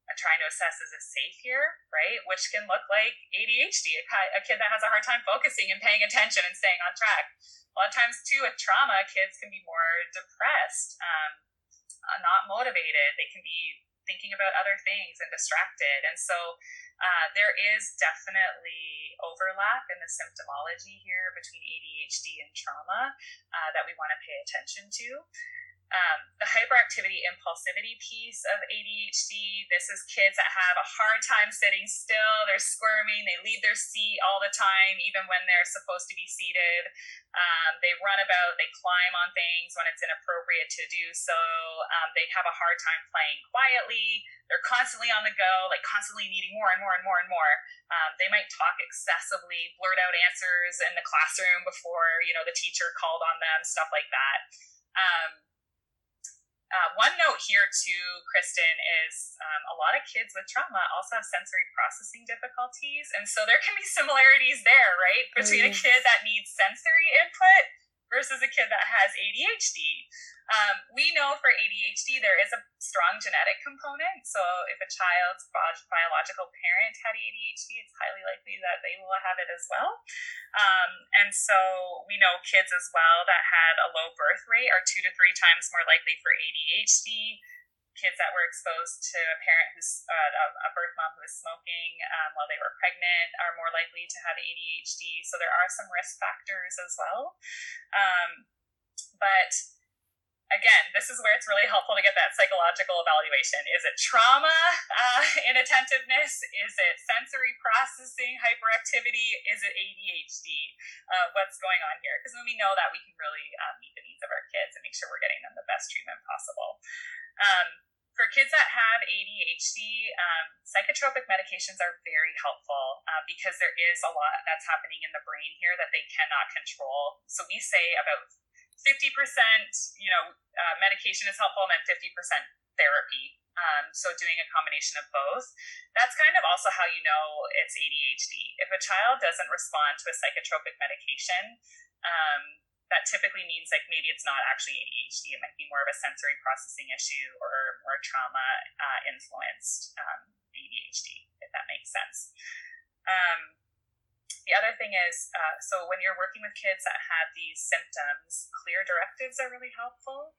uh, 0.09 0.15
trying 0.15 0.39
to 0.41 0.47
assess 0.49 0.79
is 0.81 0.95
it 0.95 1.03
safe 1.03 1.35
here, 1.43 1.83
right? 1.91 2.23
Which 2.25 2.49
can 2.49 2.65
look 2.65 2.87
like 2.89 3.13
ADHD, 3.35 4.01
a, 4.01 4.05
a 4.39 4.41
kid 4.41 4.57
that 4.57 4.73
has 4.73 4.81
a 4.81 4.89
hard 4.89 5.05
time 5.05 5.21
focusing 5.27 5.69
and 5.69 5.83
paying 5.83 6.01
attention 6.01 6.47
and 6.47 6.55
staying 6.55 6.79
on 6.81 6.95
track. 6.95 7.35
A 7.37 7.85
lot 7.85 7.91
of 7.91 7.95
times, 7.95 8.25
too, 8.25 8.41
with 8.41 8.57
trauma, 8.57 9.05
kids 9.05 9.37
can 9.37 9.53
be 9.53 9.61
more 9.67 10.09
depressed, 10.09 10.97
um, 10.97 11.45
uh, 12.07 12.19
not 12.25 12.49
motivated. 12.49 13.13
They 13.19 13.29
can 13.29 13.45
be 13.45 13.85
thinking 14.07 14.31
about 14.31 14.55
other 14.55 14.79
things 14.81 15.19
and 15.19 15.29
distracted. 15.29 16.07
And 16.07 16.17
so 16.17 16.57
uh, 16.97 17.29
there 17.37 17.53
is 17.53 17.93
definitely 18.01 19.13
overlap 19.21 19.85
in 19.91 19.99
the 20.01 20.09
symptomology 20.09 21.03
here 21.03 21.35
between 21.37 21.61
ADHD 21.61 22.41
and 22.41 22.51
trauma 22.57 23.13
uh, 23.53 23.69
that 23.75 23.85
we 23.85 23.93
want 23.99 24.09
to 24.15 24.19
pay 24.23 24.37
attention 24.41 24.89
to. 24.89 25.27
Um, 25.87 26.19
the 26.43 26.49
hyperactivity 26.51 27.23
impulsivity 27.23 27.95
piece 28.03 28.43
of 28.43 28.59
ADHD. 28.67 29.63
This 29.71 29.87
is 29.87 30.03
kids 30.11 30.35
that 30.35 30.51
have 30.51 30.75
a 30.75 30.83
hard 30.83 31.23
time 31.23 31.47
sitting 31.47 31.87
still. 31.87 32.43
They're 32.43 32.59
squirming. 32.59 33.23
They 33.23 33.39
leave 33.39 33.63
their 33.63 33.79
seat 33.79 34.19
all 34.19 34.43
the 34.43 34.51
time, 34.51 34.99
even 34.99 35.23
when 35.31 35.47
they're 35.47 35.63
supposed 35.63 36.11
to 36.11 36.15
be 36.19 36.27
seated. 36.27 36.91
Um, 37.31 37.79
they 37.79 37.95
run 38.03 38.19
about. 38.19 38.59
They 38.59 38.67
climb 38.75 39.15
on 39.15 39.31
things 39.31 39.79
when 39.79 39.87
it's 39.87 40.03
inappropriate 40.03 40.67
to 40.75 40.83
do 40.91 41.15
so. 41.15 41.39
Um, 41.95 42.11
they 42.19 42.27
have 42.35 42.43
a 42.43 42.57
hard 42.59 42.75
time 42.83 43.07
playing 43.07 43.39
quietly. 43.47 44.27
They're 44.51 44.63
constantly 44.67 45.07
on 45.07 45.23
the 45.23 45.31
go, 45.39 45.71
like 45.71 45.87
constantly 45.87 46.27
needing 46.27 46.51
more 46.51 46.67
and 46.75 46.83
more 46.83 46.99
and 46.99 47.05
more 47.07 47.23
and 47.23 47.31
more. 47.31 47.53
Um, 47.95 48.11
they 48.19 48.27
might 48.27 48.51
talk 48.51 48.75
excessively, 48.83 49.71
blurt 49.79 49.95
out 50.03 50.11
answers 50.27 50.83
in 50.83 50.99
the 50.99 51.05
classroom 51.07 51.63
before 51.63 52.19
you 52.27 52.35
know 52.35 52.43
the 52.43 52.55
teacher 52.59 52.91
called 52.99 53.23
on 53.23 53.39
them, 53.39 53.63
stuff 53.63 53.87
like 53.95 54.11
that. 54.11 54.51
Um, 54.97 55.46
uh, 56.67 56.89
one 56.99 57.15
note 57.15 57.39
here 57.47 57.65
too, 57.71 58.07
Kristen, 58.27 58.75
is 59.07 59.39
um, 59.39 59.61
a 59.71 59.75
lot 59.79 59.95
of 59.95 60.03
kids 60.03 60.35
with 60.35 60.47
trauma 60.51 60.83
also 60.91 61.15
have 61.15 61.27
sensory 61.27 61.63
processing 61.71 62.27
difficulties, 62.27 63.07
and 63.15 63.23
so 63.23 63.47
there 63.47 63.61
can 63.63 63.75
be 63.79 63.87
similarities 63.87 64.67
there, 64.67 64.91
right, 64.99 65.27
between 65.31 65.63
a 65.63 65.73
kid 65.73 66.03
that 66.03 66.27
needs 66.27 66.51
sensory 66.51 67.07
input 67.15 67.63
versus 68.11 68.39
a 68.43 68.49
kid 68.49 68.71
that 68.71 68.87
has 68.87 69.13
ADHD. 69.15 70.07
Um, 70.47 70.79
we 70.95 71.11
know 71.11 71.35
for 71.43 71.51
ADHD 71.51 72.23
there 72.23 72.39
is 72.39 72.55
a 72.55 72.63
strong 72.79 73.19
genetic 73.19 73.59
component. 73.59 74.23
So 74.23 74.39
if 74.71 74.79
a 74.79 74.87
child's 74.87 75.43
biological 75.51 76.47
parent 76.55 76.95
had 77.03 77.19
ADHD, 77.19 77.83
it's 77.83 77.91
highly 77.99 78.23
likely 78.23 78.55
that 78.63 78.79
they 78.79 78.95
will 78.95 79.19
have 79.19 79.35
it 79.43 79.51
as 79.51 79.67
well. 79.67 79.99
Um, 80.55 80.91
and 81.19 81.35
so 81.35 81.59
we 82.07 82.15
know 82.15 82.39
kids 82.47 82.71
as 82.71 82.87
well 82.95 83.27
that 83.27 83.43
had 83.43 83.75
a 83.83 83.91
low 83.91 84.15
birth 84.15 84.47
rate 84.47 84.71
are 84.71 84.83
two 84.87 85.03
to 85.03 85.11
three 85.11 85.35
times 85.35 85.67
more 85.75 85.83
likely 85.83 86.15
for 86.23 86.31
ADHD. 86.31 87.43
Kids 87.97 88.17
that 88.21 88.29
were 88.29 88.45
exposed 88.45 89.01
to 89.09 89.19
a 89.19 89.37
parent 89.41 89.73
who's 89.73 90.05
uh, 90.05 90.69
a 90.69 90.71
birth 90.77 90.93
mom 90.93 91.17
who 91.17 91.25
was 91.25 91.33
smoking 91.33 91.97
um, 92.13 92.37
while 92.37 92.45
they 92.45 92.61
were 92.61 92.77
pregnant 92.77 93.33
are 93.41 93.57
more 93.57 93.73
likely 93.73 94.05
to 94.05 94.17
have 94.29 94.37
ADHD. 94.37 95.25
So 95.25 95.41
there 95.41 95.49
are 95.49 95.65
some 95.73 95.89
risk 95.89 96.21
factors 96.21 96.77
as 96.77 96.93
well. 96.93 97.41
Um, 97.97 98.45
but 99.17 99.51
again, 100.47 100.83
this 100.95 101.11
is 101.11 101.19
where 101.19 101.35
it's 101.35 101.47
really 101.47 101.67
helpful 101.67 101.95
to 101.95 102.03
get 102.03 102.15
that 102.15 102.31
psychological 102.35 103.03
evaluation. 103.03 103.59
Is 103.75 103.83
it 103.83 103.99
trauma, 103.99 104.53
uh, 104.91 105.23
inattentiveness? 105.51 106.39
Is 106.39 106.73
it 106.75 106.95
sensory 107.03 107.55
processing, 107.59 108.39
hyperactivity? 108.39 109.43
Is 109.51 109.63
it 109.63 109.75
ADHD? 109.75 110.47
Uh, 111.11 111.27
what's 111.35 111.59
going 111.59 111.83
on 111.83 111.99
here? 111.99 112.15
Because 112.19 112.35
when 112.39 112.47
we 112.47 112.55
know 112.55 112.71
that, 112.79 112.95
we 112.95 112.99
can 113.03 113.15
really 113.19 113.47
um, 113.67 113.75
meet 113.83 113.91
the 113.95 114.03
needs 114.07 114.23
of 114.23 114.31
our 114.31 114.43
kids 114.51 114.75
and 114.79 114.81
make 114.83 114.95
sure 114.95 115.11
we're 115.11 115.23
getting 115.23 115.43
them 115.43 115.55
the 115.55 115.67
best 115.67 115.91
treatment 115.91 116.19
possible. 116.23 116.79
Um, 117.43 117.83
for 118.17 118.25
kids 118.33 118.49
that 118.49 118.73
have 118.73 119.05
ADHD, 119.05 120.09
um, 120.17 120.57
psychotropic 120.65 121.29
medications 121.29 121.77
are 121.77 122.01
very 122.01 122.33
helpful 122.41 123.05
uh, 123.05 123.21
because 123.29 123.61
there 123.61 123.77
is 123.77 124.01
a 124.01 124.09
lot 124.09 124.41
that's 124.49 124.65
happening 124.65 125.05
in 125.05 125.13
the 125.13 125.21
brain 125.21 125.53
here 125.61 125.77
that 125.77 125.93
they 125.93 126.01
cannot 126.09 126.49
control. 126.49 127.21
So 127.29 127.45
we 127.45 127.61
say 127.61 127.93
about 127.93 128.25
50%, 128.85 129.13
you 129.97 130.09
know, 130.09 130.33
uh, 130.33 130.75
medication 130.81 131.25
is 131.29 131.37
helpful 131.37 131.65
and 131.65 131.77
then 131.77 131.83
50% 131.85 132.13
therapy. 132.77 133.41
Um, 133.57 133.89
so 133.89 134.13
doing 134.21 134.37
a 134.37 134.45
combination 134.53 135.01
of 135.01 135.09
both. 135.09 135.49
That's 135.97 136.13
kind 136.13 136.37
of 136.37 136.45
also 136.45 136.69
how 136.69 136.85
you 136.85 137.01
know 137.01 137.41
it's 137.57 137.73
ADHD. 137.73 138.53
If 138.61 138.69
a 138.69 138.77
child 138.77 139.17
doesn't 139.17 139.49
respond 139.49 139.97
to 140.05 140.13
a 140.13 140.15
psychotropic 140.15 140.77
medication, 140.77 141.57
um, 142.05 142.61
that 142.93 143.09
typically 143.09 143.43
means 143.49 143.73
like 143.73 143.83
maybe 143.89 144.13
it's 144.13 144.23
not 144.23 144.39
actually 144.45 144.77
ADHD. 144.79 145.35
It 145.35 145.41
might 145.41 145.57
be 145.57 145.65
more 145.67 145.83
of 145.83 145.89
a 145.89 145.97
sensory 145.97 146.37
processing 146.45 146.87
issue 146.93 147.33
or 147.41 147.81
more 147.83 147.97
trauma 148.05 148.47
uh, 148.77 148.99
influenced 149.09 149.97
um, 149.99 150.31
ADHD, 150.53 151.27
if 151.41 151.49
that 151.51 151.65
makes 151.65 151.89
sense. 151.89 152.31
Um, 153.09 153.57
the 154.47 154.55
other 154.55 154.75
thing 154.79 154.95
is, 154.95 155.27
uh, 155.35 155.55
so 155.59 155.87
when 155.91 155.99
you're 155.99 156.15
working 156.15 156.43
with 156.43 156.55
kids 156.55 156.87
that 156.87 156.99
have 157.11 157.35
these 157.35 157.59
symptoms, 157.59 158.47
clear 158.63 158.83
directives 158.87 159.39
are 159.43 159.51
really 159.51 159.71
helpful. 159.75 160.35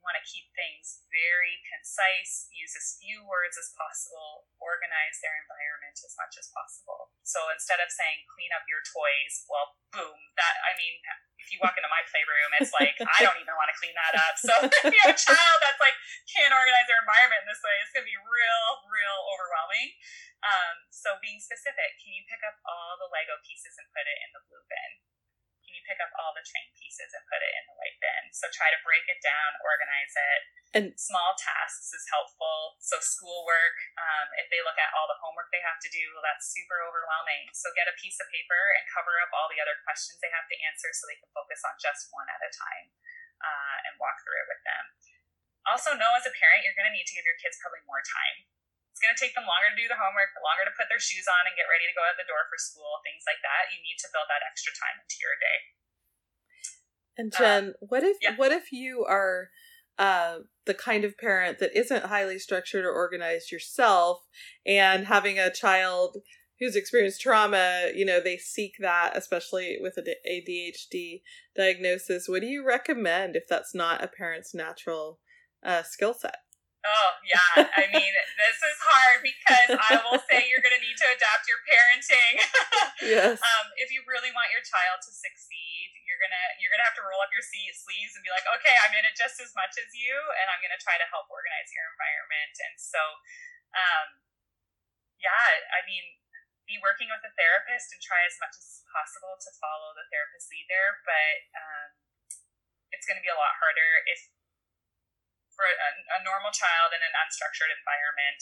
Want 0.00 0.16
to 0.16 0.24
keep 0.24 0.48
things 0.56 1.04
very 1.12 1.60
concise, 1.68 2.48
use 2.48 2.72
as 2.72 2.96
few 2.96 3.20
words 3.28 3.60
as 3.60 3.68
possible, 3.76 4.48
organize 4.56 5.20
their 5.20 5.36
environment 5.44 6.00
as 6.00 6.16
much 6.16 6.40
as 6.40 6.48
possible. 6.56 7.12
So 7.20 7.52
instead 7.52 7.84
of 7.84 7.92
saying 7.92 8.24
clean 8.32 8.48
up 8.56 8.64
your 8.64 8.80
toys, 8.80 9.44
well, 9.46 9.76
boom, 9.92 10.16
that, 10.40 10.56
I 10.64 10.72
mean, 10.80 10.96
if 11.36 11.52
you 11.52 11.60
walk 11.60 11.76
into 11.76 11.92
my 11.92 12.00
playroom, 12.08 12.50
it's 12.56 12.72
like, 12.72 12.96
I 13.00 13.20
don't 13.20 13.36
even 13.36 13.52
want 13.56 13.68
to 13.68 13.76
clean 13.76 13.92
that 13.92 14.14
up. 14.16 14.34
So 14.40 14.52
if 14.88 14.92
you 14.92 15.00
have 15.04 15.16
a 15.16 15.20
child 15.20 15.56
that's 15.60 15.80
like, 15.80 15.96
can't 16.32 16.52
organize 16.52 16.88
their 16.88 17.00
environment 17.04 17.44
in 17.44 17.48
this 17.52 17.60
way, 17.60 17.76
it's 17.84 17.92
going 17.92 18.04
to 18.04 18.10
be 18.10 18.16
real, 18.16 18.66
real 18.88 19.18
overwhelming. 19.36 19.92
Um, 20.40 20.88
so 20.88 21.20
being 21.20 21.40
specific, 21.40 22.00
can 22.00 22.16
you 22.16 22.24
pick 22.24 22.40
up 22.40 22.56
all 22.64 22.96
the 22.96 23.08
Lego 23.12 23.36
pieces 23.44 23.76
and 23.76 23.84
put 23.92 24.08
it 24.08 24.18
in 24.24 24.32
the 24.32 24.40
blue 24.48 24.64
bin? 24.64 25.09
You 25.80 25.88
pick 25.88 25.96
up 26.04 26.12
all 26.20 26.36
the 26.36 26.44
train 26.44 26.68
pieces 26.76 27.08
and 27.16 27.24
put 27.24 27.40
it 27.40 27.56
in 27.56 27.64
the 27.64 27.72
white 27.80 27.96
bin? 28.04 28.28
So 28.36 28.52
try 28.52 28.68
to 28.68 28.84
break 28.84 29.08
it 29.08 29.16
down, 29.24 29.56
organize 29.64 30.12
it. 30.12 30.40
And 30.76 30.84
small 31.00 31.32
tasks 31.40 31.88
is 31.96 32.04
helpful. 32.12 32.76
So 32.84 33.00
schoolwork, 33.00 33.80
um, 33.96 34.28
if 34.36 34.52
they 34.52 34.60
look 34.60 34.76
at 34.76 34.92
all 34.92 35.08
the 35.08 35.16
homework 35.24 35.48
they 35.48 35.64
have 35.64 35.80
to 35.80 35.88
do, 35.88 36.04
that's 36.20 36.52
super 36.52 36.84
overwhelming. 36.84 37.48
So 37.56 37.72
get 37.72 37.88
a 37.88 37.96
piece 37.96 38.20
of 38.20 38.28
paper 38.28 38.76
and 38.76 38.84
cover 38.92 39.16
up 39.24 39.32
all 39.32 39.48
the 39.48 39.56
other 39.56 39.80
questions 39.88 40.20
they 40.20 40.28
have 40.36 40.44
to 40.52 40.56
answer 40.68 40.92
so 40.92 41.08
they 41.08 41.16
can 41.16 41.32
focus 41.32 41.64
on 41.64 41.72
just 41.80 42.12
one 42.12 42.28
at 42.28 42.44
a 42.44 42.52
time 42.52 42.92
uh, 43.40 43.88
and 43.88 43.96
walk 43.96 44.20
through 44.20 44.36
it 44.36 44.52
with 44.52 44.60
them. 44.68 44.84
Also, 45.64 45.96
know 45.96 46.12
as 46.12 46.28
a 46.28 46.34
parent, 46.36 46.60
you're 46.60 46.76
going 46.76 46.92
to 46.92 46.92
need 46.92 47.08
to 47.08 47.16
give 47.16 47.24
your 47.24 47.40
kids 47.40 47.56
probably 47.56 47.80
more 47.88 48.04
time 48.04 48.44
it's 48.90 49.00
going 49.00 49.14
to 49.14 49.20
take 49.20 49.32
them 49.32 49.46
longer 49.46 49.70
to 49.72 49.78
do 49.78 49.86
the 49.86 49.96
homework, 49.96 50.34
longer 50.42 50.66
to 50.66 50.74
put 50.74 50.90
their 50.90 51.00
shoes 51.00 51.24
on 51.30 51.48
and 51.48 51.54
get 51.54 51.70
ready 51.70 51.86
to 51.86 51.94
go 51.94 52.02
out 52.04 52.18
the 52.18 52.26
door 52.26 52.44
for 52.50 52.58
school, 52.58 53.00
things 53.06 53.22
like 53.24 53.40
that. 53.40 53.70
You 53.72 53.80
need 53.80 53.96
to 54.02 54.10
build 54.12 54.28
that 54.28 54.42
extra 54.44 54.74
time 54.76 54.98
into 55.00 55.16
your 55.22 55.36
day. 55.38 55.58
And 57.16 57.30
um, 57.32 57.38
Jenn, 57.38 57.64
um, 57.64 57.88
what 57.88 58.02
if 58.02 58.16
yeah. 58.20 58.36
what 58.36 58.52
if 58.52 58.72
you 58.72 59.06
are 59.06 59.50
uh, 59.98 60.44
the 60.66 60.74
kind 60.74 61.04
of 61.04 61.18
parent 61.18 61.58
that 61.58 61.76
isn't 61.76 62.06
highly 62.06 62.38
structured 62.38 62.84
or 62.84 62.92
organized 62.92 63.52
yourself, 63.52 64.26
and 64.66 65.06
having 65.06 65.38
a 65.38 65.52
child 65.52 66.18
who's 66.58 66.76
experienced 66.76 67.20
trauma, 67.20 67.90
you 67.94 68.04
know, 68.04 68.20
they 68.20 68.36
seek 68.36 68.74
that, 68.80 69.16
especially 69.16 69.78
with 69.80 69.96
an 69.96 70.04
ADHD 70.30 71.22
diagnosis. 71.56 72.28
What 72.28 72.42
do 72.42 72.46
you 72.46 72.66
recommend 72.66 73.34
if 73.34 73.48
that's 73.48 73.74
not 73.74 74.04
a 74.04 74.08
parent's 74.08 74.54
natural 74.54 75.20
uh, 75.64 75.82
skill 75.82 76.14
set? 76.14 76.36
Oh, 76.80 77.10
yeah. 77.28 77.68
I 77.76 77.84
mean, 77.92 78.12
this 78.40 78.58
is 78.64 78.78
hard 78.80 79.20
because 79.20 79.68
I 79.76 80.00
will 80.00 80.16
say 80.24 80.44
you're 80.48 80.64
going 80.64 80.72
to 80.72 80.80
need 80.80 80.96
to 80.96 81.08
adapt 81.12 81.44
your 81.44 81.60
parenting. 81.68 82.34
yes. 83.20 83.36
Um, 83.36 83.66
if 83.76 83.92
you 83.92 84.00
really 84.08 84.32
want 84.32 84.48
your 84.48 84.64
child 84.64 85.04
to 85.04 85.12
succeed, 85.12 85.92
you're 86.08 86.16
going 86.16 86.32
to 86.32 86.46
you're 86.56 86.72
to 86.72 86.86
have 86.88 86.96
to 86.96 87.04
roll 87.04 87.20
up 87.20 87.28
your 87.36 87.44
sleeves 87.44 88.16
and 88.16 88.24
be 88.24 88.32
like, 88.32 88.48
"Okay, 88.60 88.72
I'm 88.80 88.96
in 88.96 89.04
it 89.04 89.12
just 89.12 89.36
as 89.44 89.52
much 89.52 89.76
as 89.76 89.92
you 89.92 90.16
and 90.40 90.48
I'm 90.48 90.64
going 90.64 90.72
to 90.72 90.80
try 90.80 90.96
to 90.96 91.04
help 91.12 91.28
organize 91.28 91.68
your 91.68 91.84
environment." 91.92 92.54
And 92.64 92.74
so 92.80 93.00
um, 93.76 94.24
yeah, 95.20 95.68
I 95.76 95.84
mean, 95.84 96.16
be 96.64 96.80
working 96.80 97.12
with 97.12 97.20
a 97.26 97.32
therapist 97.36 97.92
and 97.92 98.00
try 98.00 98.24
as 98.24 98.40
much 98.40 98.56
as 98.56 98.86
possible 98.88 99.36
to 99.36 99.50
follow 99.60 99.92
the 99.92 100.06
therapist 100.08 100.48
lead 100.48 100.66
there, 100.70 101.02
but 101.04 101.36
um, 101.54 101.88
it's 102.94 103.04
going 103.04 103.20
to 103.20 103.24
be 103.24 103.30
a 103.30 103.38
lot 103.38 103.58
harder 103.60 104.06
if 104.08 104.30
for 105.60 105.68
a, 105.68 105.90
a 106.16 106.20
normal 106.24 106.48
child 106.56 106.96
in 106.96 107.04
an 107.04 107.12
unstructured 107.20 107.68
environment, 107.68 108.40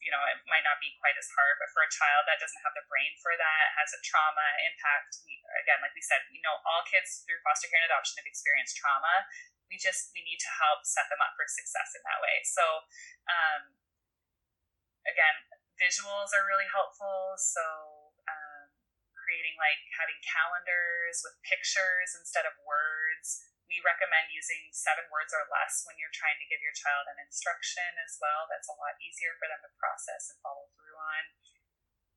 you 0.00 0.08
know, 0.08 0.24
it 0.32 0.40
might 0.48 0.64
not 0.64 0.80
be 0.80 0.96
quite 1.04 1.12
as 1.20 1.28
hard, 1.36 1.60
but 1.60 1.68
for 1.76 1.84
a 1.84 1.92
child 1.92 2.24
that 2.24 2.40
doesn't 2.40 2.64
have 2.64 2.72
the 2.72 2.88
brain 2.88 3.12
for 3.20 3.36
that, 3.36 3.76
has 3.76 3.92
a 3.92 4.00
trauma 4.00 4.48
impact, 4.64 5.20
we, 5.28 5.36
again, 5.60 5.84
like 5.84 5.92
we 5.92 6.00
said, 6.00 6.24
you 6.32 6.40
know, 6.40 6.56
all 6.64 6.80
kids 6.88 7.28
through 7.28 7.44
foster 7.44 7.68
care 7.68 7.84
and 7.84 7.92
adoption 7.92 8.16
have 8.16 8.28
experienced 8.28 8.80
trauma. 8.80 9.28
We 9.68 9.76
just, 9.76 10.16
we 10.16 10.24
need 10.24 10.40
to 10.40 10.50
help 10.56 10.88
set 10.88 11.12
them 11.12 11.20
up 11.20 11.36
for 11.36 11.44
success 11.44 11.92
in 11.92 12.00
that 12.08 12.24
way. 12.24 12.40
So, 12.48 12.64
um, 13.28 13.76
again, 15.04 15.36
visuals 15.76 16.32
are 16.32 16.48
really 16.48 16.70
helpful. 16.72 17.36
So, 17.36 17.60
um, 18.24 18.72
creating 19.12 19.58
like 19.58 19.82
having 19.98 20.16
calendars 20.22 21.20
with 21.20 21.36
pictures 21.44 22.14
instead 22.14 22.46
of 22.46 22.54
words 22.62 23.42
we 23.66 23.82
recommend 23.82 24.30
using 24.30 24.70
seven 24.70 25.06
words 25.10 25.34
or 25.34 25.42
less 25.50 25.82
when 25.86 25.98
you're 25.98 26.14
trying 26.14 26.38
to 26.38 26.46
give 26.46 26.62
your 26.62 26.74
child 26.74 27.10
an 27.10 27.18
instruction 27.18 27.98
as 28.02 28.18
well. 28.22 28.46
That's 28.46 28.70
a 28.70 28.78
lot 28.78 28.94
easier 29.02 29.34
for 29.38 29.50
them 29.50 29.62
to 29.62 29.70
process 29.78 30.30
and 30.30 30.38
follow 30.42 30.70
through 30.78 30.94
on. 30.94 31.24